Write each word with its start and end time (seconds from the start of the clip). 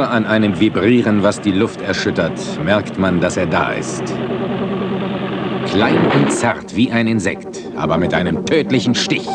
Nur 0.00 0.10
an 0.10 0.24
einem 0.24 0.58
Vibrieren, 0.58 1.22
was 1.22 1.42
die 1.42 1.52
Luft 1.52 1.82
erschüttert, 1.82 2.32
merkt 2.64 2.98
man, 2.98 3.20
dass 3.20 3.36
er 3.36 3.44
da 3.44 3.72
ist. 3.72 4.02
Klein 5.66 5.98
und 6.14 6.32
zart 6.32 6.74
wie 6.74 6.90
ein 6.90 7.06
Insekt, 7.06 7.60
aber 7.76 7.98
mit 7.98 8.14
einem 8.14 8.46
tödlichen 8.46 8.94
Stich. 8.94 9.28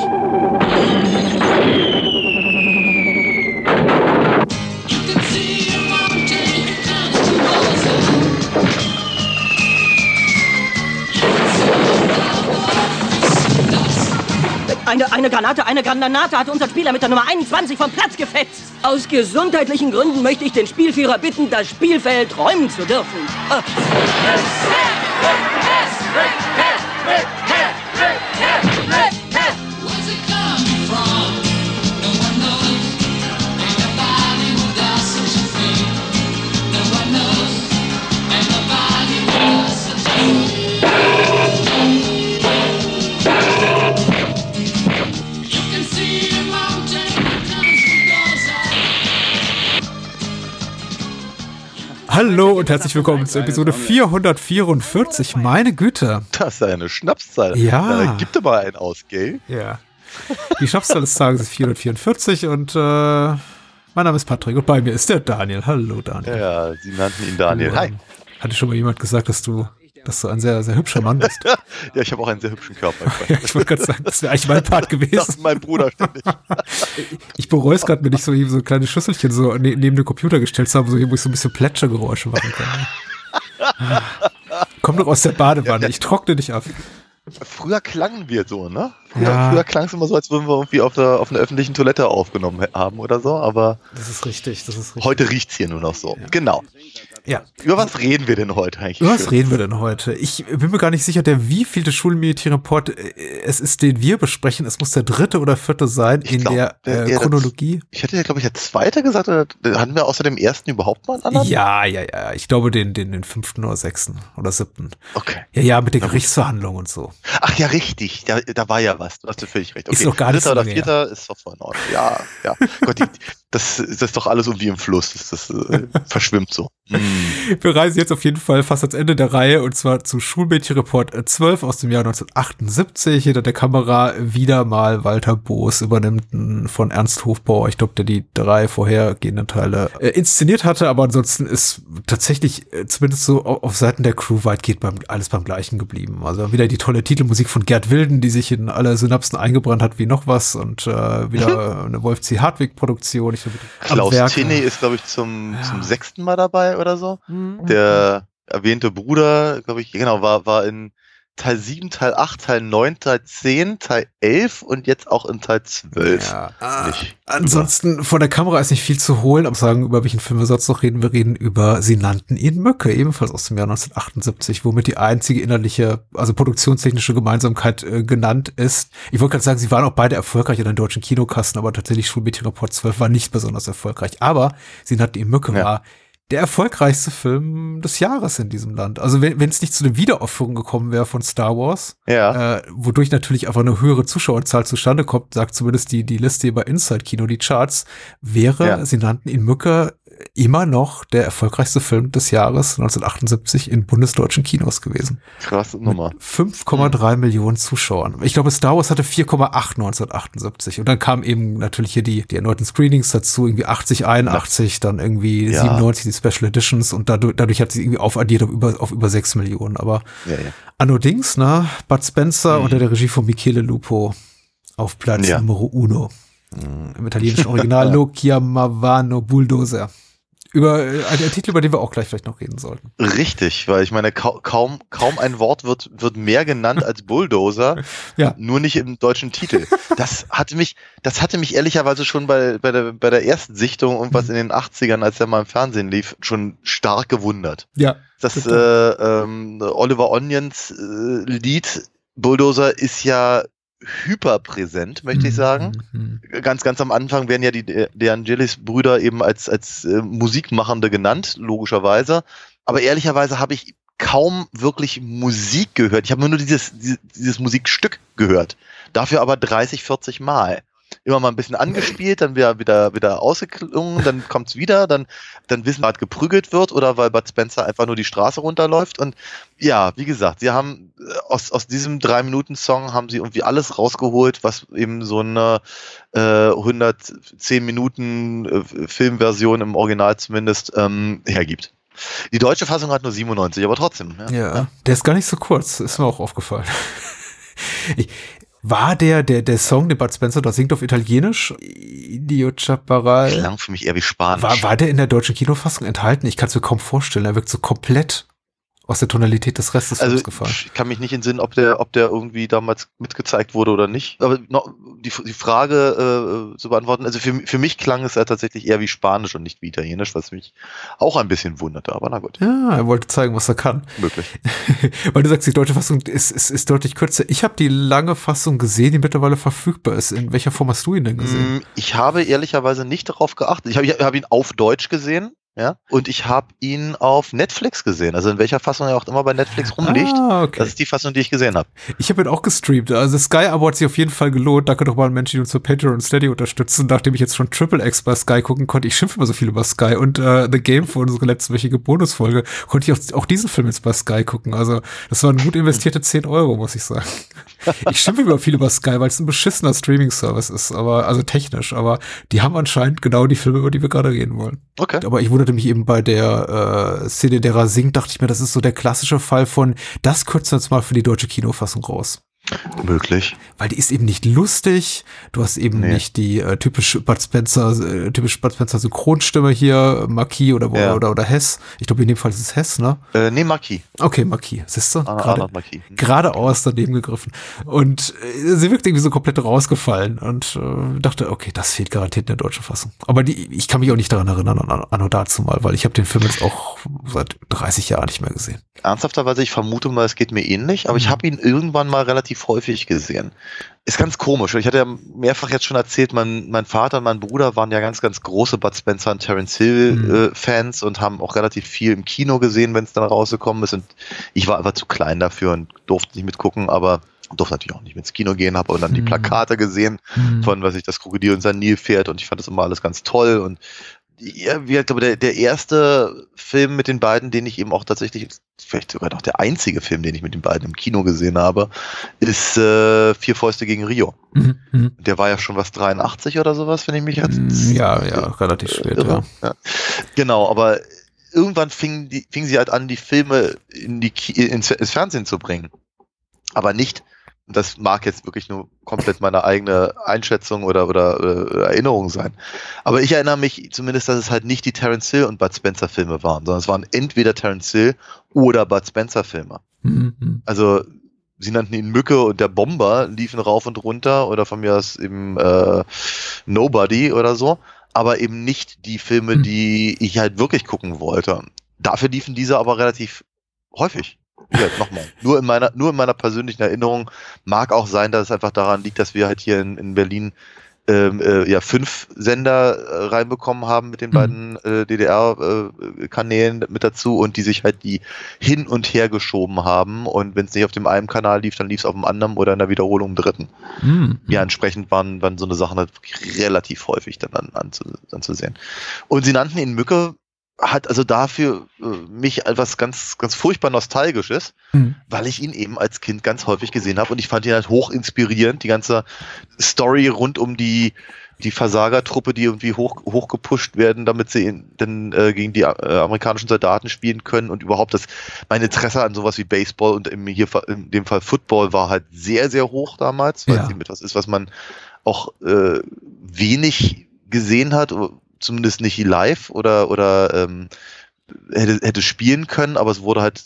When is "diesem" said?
188.49-188.73, 281.67-281.99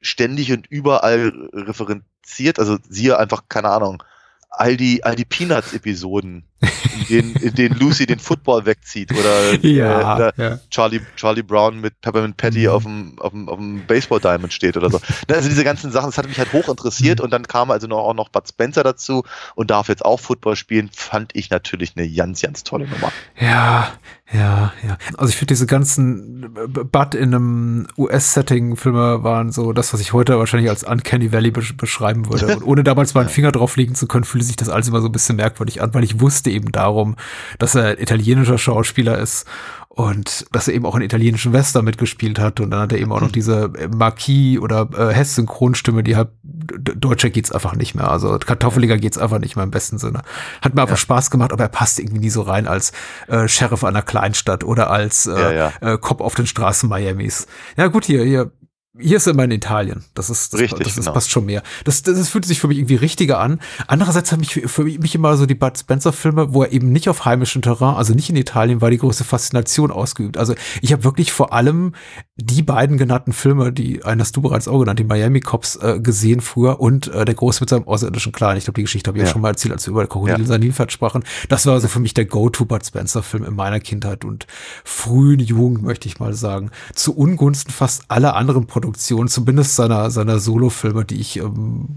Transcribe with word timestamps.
ständig 0.00 0.52
und 0.52 0.66
überall 0.68 1.32
referenziert. 1.52 2.58
Also 2.58 2.78
siehe 2.88 3.18
einfach, 3.18 3.44
keine 3.48 3.70
Ahnung, 3.70 4.02
all 4.50 4.76
die, 4.76 5.04
all 5.04 5.16
die 5.16 5.24
Peanuts-Episoden, 5.24 6.47
in 6.60 7.06
denen, 7.08 7.36
in 7.36 7.54
denen 7.54 7.78
Lucy 7.78 8.06
den 8.06 8.18
Football 8.18 8.66
wegzieht 8.66 9.12
oder, 9.12 9.54
ja, 9.64 10.28
äh, 10.28 10.32
ja. 10.36 10.58
Charlie, 10.70 11.00
Charlie 11.16 11.42
Brown 11.42 11.80
mit 11.80 12.00
Peppermint 12.00 12.36
Patty 12.36 12.66
mhm. 12.66 12.68
auf 12.68 12.82
dem, 12.82 13.18
auf 13.18 13.30
dem, 13.30 13.48
auf 13.48 13.58
dem 13.58 13.86
Baseball 13.86 14.20
Diamond 14.20 14.52
steht 14.52 14.76
oder 14.76 14.90
so. 14.90 15.00
Also 15.28 15.48
diese 15.48 15.64
ganzen 15.64 15.92
Sachen, 15.92 16.06
das 16.06 16.18
hat 16.18 16.26
mich 16.26 16.38
halt 16.38 16.52
hoch 16.52 16.68
interessiert 16.68 17.18
mhm. 17.18 17.26
und 17.26 17.30
dann 17.32 17.46
kam 17.46 17.70
also 17.70 17.86
noch, 17.86 17.98
auch 17.98 18.14
noch 18.14 18.28
Bud 18.28 18.48
Spencer 18.48 18.82
dazu 18.82 19.22
und 19.54 19.70
darf 19.70 19.88
jetzt 19.88 20.04
auch 20.04 20.18
Football 20.18 20.56
spielen, 20.56 20.90
fand 20.92 21.30
ich 21.34 21.50
natürlich 21.50 21.92
eine 21.96 22.10
ganz, 22.10 22.42
ganz 22.42 22.64
tolle 22.64 22.88
Nummer. 22.88 23.12
Ja, 23.38 23.92
ja, 24.32 24.72
ja. 24.86 24.98
Also 25.16 25.30
ich 25.30 25.36
finde 25.36 25.54
diese 25.54 25.66
ganzen 25.66 26.52
Bud 26.52 27.14
in 27.14 27.34
einem 27.34 27.86
US-Setting 27.96 28.76
Filme 28.76 29.24
waren 29.24 29.52
so 29.52 29.72
das, 29.72 29.94
was 29.94 30.00
ich 30.00 30.12
heute 30.12 30.38
wahrscheinlich 30.38 30.68
als 30.68 30.84
Uncanny 30.84 31.32
Valley 31.32 31.50
beschreiben 31.50 32.28
würde. 32.30 32.56
Und 32.56 32.62
ohne 32.62 32.84
damals 32.84 33.14
mal 33.14 33.22
einen 33.22 33.30
Finger 33.30 33.52
drauf 33.52 33.76
legen 33.76 33.94
zu 33.94 34.06
können, 34.06 34.24
fühlte 34.24 34.46
sich 34.46 34.56
das 34.56 34.68
alles 34.68 34.88
immer 34.88 35.00
so 35.00 35.08
ein 35.08 35.12
bisschen 35.12 35.36
merkwürdig 35.36 35.80
an, 35.80 35.94
weil 35.94 36.04
ich 36.04 36.20
wusste, 36.20 36.47
Geschichte 36.48 36.50
eben 36.50 36.72
darum, 36.72 37.16
dass 37.58 37.74
er 37.74 38.00
italienischer 38.00 38.58
Schauspieler 38.58 39.18
ist 39.18 39.46
und 39.88 40.46
dass 40.52 40.68
er 40.68 40.74
eben 40.74 40.86
auch 40.86 40.94
in 40.94 41.02
italienischen 41.02 41.52
Western 41.52 41.84
mitgespielt 41.84 42.38
hat 42.38 42.60
und 42.60 42.70
dann 42.70 42.80
hat 42.80 42.92
er 42.92 42.98
eben 42.98 43.12
auch 43.12 43.20
noch 43.20 43.32
diese 43.32 43.72
Marquis 43.94 44.58
oder 44.58 44.88
äh, 44.96 45.12
Hess-Synchronstimme, 45.12 46.02
die 46.02 46.16
halt 46.16 46.28
deutscher 46.42 47.30
geht's 47.30 47.50
einfach 47.50 47.74
nicht 47.74 47.94
mehr. 47.94 48.10
Also 48.10 48.38
kartoffeliger 48.38 48.96
geht's 48.96 49.18
einfach 49.18 49.38
nicht 49.38 49.56
mehr 49.56 49.64
im 49.64 49.70
besten 49.70 49.98
Sinne. 49.98 50.22
Hat 50.62 50.74
mir 50.74 50.82
einfach 50.82 50.96
ja. 50.96 51.00
Spaß 51.00 51.30
gemacht, 51.30 51.52
aber 51.52 51.64
er 51.64 51.68
passt 51.68 51.98
irgendwie 51.98 52.20
nie 52.20 52.30
so 52.30 52.42
rein 52.42 52.68
als 52.68 52.92
äh, 53.26 53.48
Sheriff 53.48 53.84
einer 53.84 54.02
Kleinstadt 54.02 54.62
oder 54.62 54.90
als 54.90 55.26
äh, 55.26 55.32
ja, 55.32 55.52
ja. 55.52 55.72
Äh, 55.80 55.98
Cop 55.98 56.20
auf 56.20 56.34
den 56.34 56.46
Straßen 56.46 56.88
Miamis. 56.88 57.46
Ja 57.76 57.88
gut, 57.88 58.04
hier, 58.04 58.22
hier 58.22 58.52
hier 59.00 59.16
ist 59.18 59.26
er 59.26 59.32
immer 59.32 59.44
in 59.44 59.50
Italien. 59.50 60.04
Das 60.14 60.30
ist, 60.30 60.52
das, 60.52 60.60
Richtig, 60.60 60.84
das, 60.84 60.94
das 60.94 61.04
genau. 61.04 61.14
passt 61.14 61.30
schon 61.30 61.46
mehr. 61.46 61.62
Das, 61.84 62.02
das, 62.02 62.16
das 62.16 62.28
fühlt 62.28 62.44
sich 62.44 62.60
für 62.60 62.68
mich 62.68 62.78
irgendwie 62.78 62.96
richtiger 62.96 63.38
an. 63.38 63.60
Andererseits 63.86 64.32
haben 64.32 64.40
mich 64.40 64.52
für, 64.52 64.84
mich 64.84 65.14
immer 65.14 65.36
so 65.36 65.46
die 65.46 65.54
Bud 65.54 65.78
Spencer 65.78 66.12
Filme, 66.12 66.52
wo 66.52 66.62
er 66.62 66.72
eben 66.72 66.92
nicht 66.92 67.08
auf 67.08 67.24
heimischem 67.24 67.62
Terrain, 67.62 67.94
also 67.94 68.14
nicht 68.14 68.30
in 68.30 68.36
Italien, 68.36 68.80
war 68.80 68.90
die 68.90 68.98
große 68.98 69.24
Faszination 69.24 69.90
ausgeübt. 69.90 70.36
Also 70.36 70.54
ich 70.82 70.92
habe 70.92 71.04
wirklich 71.04 71.32
vor 71.32 71.52
allem 71.52 71.92
die 72.36 72.62
beiden 72.62 72.98
genannten 72.98 73.32
Filme, 73.32 73.72
die 73.72 74.04
einen 74.04 74.20
hast 74.20 74.36
du 74.36 74.42
bereits 74.42 74.68
auch 74.68 74.78
genannt, 74.78 74.98
die 74.98 75.04
Miami 75.04 75.40
Cops 75.40 75.76
äh, 75.76 76.00
gesehen 76.00 76.40
früher 76.40 76.80
und 76.80 77.08
äh, 77.08 77.24
der 77.24 77.34
Große 77.34 77.62
mit 77.62 77.70
seinem 77.70 77.86
außerirdischen 77.86 78.32
Clan. 78.32 78.56
Ich 78.56 78.64
glaube, 78.64 78.76
die 78.76 78.82
Geschichte 78.82 79.08
habe 79.08 79.18
ich 79.18 79.24
ja. 79.24 79.30
schon 79.30 79.42
mal 79.42 79.50
erzählt, 79.50 79.72
als 79.72 79.86
wir 79.86 79.92
über 79.92 80.06
Krokodil 80.06 80.40
ja. 80.40 80.44
Sanilfeld 80.44 80.92
sprachen. 80.92 81.24
Das 81.48 81.66
war 81.66 81.74
also 81.74 81.88
für 81.88 82.00
mich 82.00 82.14
der 82.14 82.26
Go-To 82.26 82.64
Bud 82.64 82.84
Spencer 82.84 83.22
Film 83.22 83.44
in 83.44 83.54
meiner 83.54 83.80
Kindheit 83.80 84.24
und 84.24 84.46
frühen 84.84 85.40
Jugend, 85.40 85.82
möchte 85.82 86.08
ich 86.08 86.18
mal 86.18 86.34
sagen. 86.34 86.70
Zu 86.94 87.16
Ungunsten 87.16 87.72
fast 87.72 88.04
aller 88.08 88.36
anderen 88.36 88.66
Produktionen, 88.88 89.28
zumindest 89.28 89.76
seiner, 89.76 90.10
seiner 90.10 90.38
Solo-Filme, 90.38 91.04
die 91.04 91.20
ich 91.20 91.36
ähm, 91.36 91.88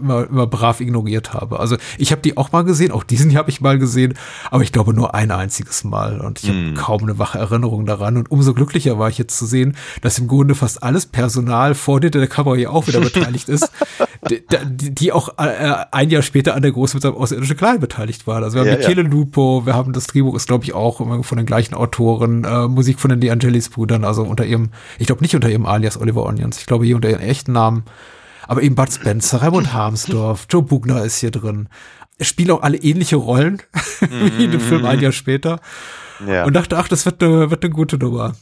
immer, 0.00 0.28
immer 0.28 0.46
brav 0.46 0.80
ignoriert 0.80 1.34
habe. 1.34 1.58
Also 1.58 1.76
ich 1.98 2.12
habe 2.12 2.22
die 2.22 2.36
auch 2.36 2.52
mal 2.52 2.62
gesehen, 2.62 2.92
auch 2.92 3.02
diesen 3.02 3.36
habe 3.36 3.50
ich 3.50 3.60
mal 3.60 3.76
gesehen, 3.76 4.14
aber 4.52 4.62
ich 4.62 4.70
glaube 4.70 4.94
nur 4.94 5.16
ein 5.16 5.32
einziges 5.32 5.82
Mal 5.82 6.20
und 6.20 6.40
ich 6.40 6.48
habe 6.48 6.58
mm. 6.58 6.74
kaum 6.74 7.02
eine 7.02 7.18
wache 7.18 7.38
Erinnerung 7.38 7.86
daran. 7.86 8.16
Und 8.16 8.30
umso 8.30 8.54
glücklicher 8.54 9.00
war 9.00 9.08
ich 9.08 9.18
jetzt 9.18 9.36
zu 9.36 9.46
sehen, 9.46 9.76
dass 10.00 10.20
im 10.20 10.28
Grunde 10.28 10.54
fast 10.54 10.80
alles 10.82 11.06
Personal 11.06 11.74
vor 11.74 11.98
dir 11.98 12.12
der 12.12 12.28
Kamera 12.28 12.54
hier 12.54 12.72
auch 12.72 12.86
wieder 12.86 13.00
beteiligt 13.00 13.48
ist, 13.48 13.68
die, 14.28 14.94
die, 14.94 15.12
auch 15.12 15.30
äh, 15.38 15.74
ein 15.92 16.10
Jahr 16.10 16.22
später 16.22 16.54
an 16.54 16.62
der 16.62 16.72
Groß 16.72 16.94
mit 16.94 17.02
seinem 17.02 17.14
außerirdischen 17.14 17.56
Klein 17.56 17.80
beteiligt 17.80 18.26
waren. 18.26 18.42
Also 18.42 18.56
wir 18.56 18.62
haben 18.62 18.68
ja, 18.68 18.76
Michele 18.76 19.02
ja. 19.02 19.08
Lupo, 19.08 19.64
wir 19.64 19.74
haben 19.74 19.92
das 19.92 20.06
Drehbuch 20.06 20.34
ist 20.34 20.48
glaube 20.48 20.64
ich 20.64 20.74
auch 20.74 21.00
immer 21.00 21.22
von 21.22 21.38
den 21.38 21.46
gleichen 21.46 21.74
Autoren, 21.74 22.44
äh, 22.44 22.66
Musik 22.66 22.98
von 22.98 23.10
den 23.10 23.20
De 23.20 23.30
Angelis 23.30 23.68
Brüdern, 23.68 24.04
also 24.04 24.22
unter 24.22 24.44
ihrem, 24.44 24.70
ich 24.98 25.06
glaube 25.06 25.22
nicht 25.22 25.34
unter 25.34 25.48
ihrem 25.48 25.66
Alias 25.66 26.00
Oliver 26.00 26.24
Onions, 26.26 26.58
ich 26.58 26.66
glaube 26.66 26.84
hier 26.84 26.96
unter 26.96 27.10
ihrem 27.10 27.20
echten 27.20 27.52
Namen. 27.52 27.84
Aber 28.46 28.62
eben 28.62 28.74
Bud 28.74 28.92
Spencer, 28.92 29.42
Raimund 29.42 29.72
Harmsdorf, 29.72 30.46
Joe 30.50 30.62
Bugner 30.62 31.04
ist 31.04 31.18
hier 31.18 31.30
drin. 31.30 31.68
Spielt 32.20 32.50
auch 32.50 32.62
alle 32.62 32.78
ähnliche 32.78 33.16
Rollen 33.16 33.62
wie 34.00 34.44
in 34.44 34.50
dem 34.50 34.60
Film 34.60 34.84
ein 34.84 35.00
Jahr 35.00 35.12
später. 35.12 35.60
Ja. 36.26 36.44
Und 36.44 36.54
dachte, 36.54 36.78
ach, 36.78 36.88
das 36.88 37.06
wird 37.06 37.22
eine, 37.22 37.50
wird 37.50 37.62
eine 37.62 37.72
gute 37.72 37.96
Nummer. 37.96 38.32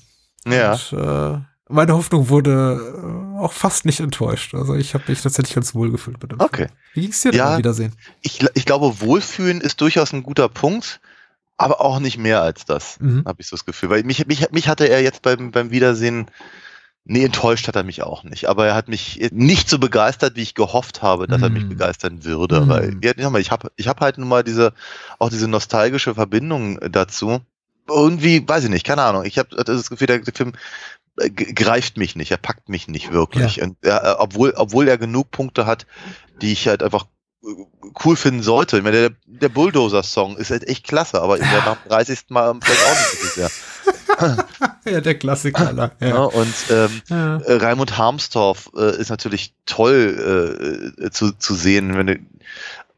Ja. 0.46 0.72
Und, 0.72 0.92
äh, 0.92 1.38
meine 1.68 1.94
Hoffnung 1.94 2.28
wurde 2.28 2.80
äh, 2.80 3.25
auch 3.40 3.52
fast 3.52 3.84
nicht 3.84 4.00
enttäuscht. 4.00 4.54
Also 4.54 4.74
ich 4.74 4.94
habe 4.94 5.04
mich 5.08 5.22
tatsächlich 5.22 5.54
ganz 5.54 5.74
wohl 5.74 5.90
gefühlt 5.90 6.20
mit 6.22 6.32
dem 6.32 6.40
Okay. 6.40 6.66
Film. 6.66 6.70
Wie 6.94 7.00
ging's 7.02 7.20
dir 7.20 7.32
ja, 7.32 7.50
denn 7.50 7.58
Wiedersehen? 7.58 7.92
Ich, 8.22 8.44
ich 8.54 8.64
glaube, 8.64 9.00
Wohlfühlen 9.00 9.60
ist 9.60 9.80
durchaus 9.80 10.12
ein 10.12 10.22
guter 10.22 10.48
Punkt, 10.48 11.00
aber 11.56 11.80
auch 11.80 12.00
nicht 12.00 12.18
mehr 12.18 12.42
als 12.42 12.64
das, 12.64 12.98
mhm. 13.00 13.24
habe 13.24 13.40
ich 13.40 13.48
so 13.48 13.56
das 13.56 13.64
Gefühl. 13.64 13.90
Weil 13.90 14.02
mich, 14.04 14.26
mich, 14.26 14.50
mich 14.50 14.68
hatte 14.68 14.88
er 14.88 15.02
jetzt 15.02 15.22
beim, 15.22 15.50
beim 15.50 15.70
Wiedersehen 15.70 16.30
Nee, 17.08 17.24
enttäuscht 17.24 17.68
hat 17.68 17.76
er 17.76 17.84
mich 17.84 18.02
auch 18.02 18.24
nicht. 18.24 18.48
Aber 18.48 18.66
er 18.66 18.74
hat 18.74 18.88
mich 18.88 19.28
nicht 19.30 19.70
so 19.70 19.78
begeistert, 19.78 20.34
wie 20.34 20.42
ich 20.42 20.56
gehofft 20.56 21.02
habe, 21.02 21.28
dass 21.28 21.40
mm. 21.40 21.44
er 21.44 21.50
mich 21.50 21.62
hm. 21.62 21.68
begeistern 21.68 22.24
würde. 22.24 22.62
Mm. 22.62 22.68
Weil, 22.68 22.98
ja, 23.00 23.12
ich 23.36 23.50
habe 23.52 23.70
ich 23.76 23.86
hab 23.86 24.00
halt 24.00 24.18
nun 24.18 24.28
mal 24.28 24.42
diese, 24.42 24.72
auch 25.20 25.30
diese 25.30 25.46
nostalgische 25.46 26.16
Verbindung 26.16 26.80
dazu. 26.90 27.40
Irgendwie, 27.88 28.46
weiß 28.46 28.64
ich 28.64 28.70
nicht, 28.70 28.84
keine 28.84 29.02
Ahnung. 29.02 29.24
Ich 29.24 29.38
habe 29.38 29.54
das 29.54 29.88
Gefühl, 29.88 30.08
der, 30.08 30.20
Film 30.34 30.54
greift 31.16 31.96
mich 31.96 32.16
nicht, 32.16 32.30
er 32.30 32.36
packt 32.36 32.68
mich 32.68 32.88
nicht 32.88 33.12
wirklich. 33.12 33.56
Ja. 33.56 33.64
Und 33.64 33.76
er, 33.82 34.04
äh, 34.04 34.14
obwohl, 34.18 34.52
obwohl 34.56 34.88
er 34.88 34.98
genug 34.98 35.30
Punkte 35.30 35.66
hat, 35.66 35.86
die 36.42 36.52
ich 36.52 36.68
halt 36.68 36.82
einfach 36.82 37.06
äh, 37.42 37.48
cool 38.04 38.16
finden 38.16 38.42
sollte. 38.42 38.76
Ich 38.76 38.82
meine, 38.82 39.08
der, 39.08 39.10
der 39.26 39.48
Bulldozer-Song 39.48 40.36
ist 40.36 40.50
halt 40.50 40.68
echt 40.68 40.86
klasse, 40.86 41.22
aber 41.22 41.38
ja. 41.38 41.46
nach 41.64 41.76
dem 41.82 41.88
30. 41.88 42.18
Mal 42.28 42.54
vielleicht 42.62 42.84
auch 42.84 42.90
nicht 42.90 43.22
so 43.22 43.28
sehr. 43.28 43.50
ja, 44.92 45.00
der 45.00 45.14
Klassiker. 45.14 45.92
Ja. 46.00 46.06
ja 46.06 46.22
und 46.22 46.54
ähm, 46.70 47.02
ja. 47.08 47.36
Äh, 47.38 47.56
Raimund 47.56 47.96
Harmstorff 47.96 48.70
äh, 48.76 48.98
ist 49.00 49.10
natürlich 49.10 49.54
toll 49.64 50.92
äh, 50.98 51.10
zu, 51.10 51.32
zu 51.32 51.54
sehen. 51.54 51.96
Wenn, 51.96 52.28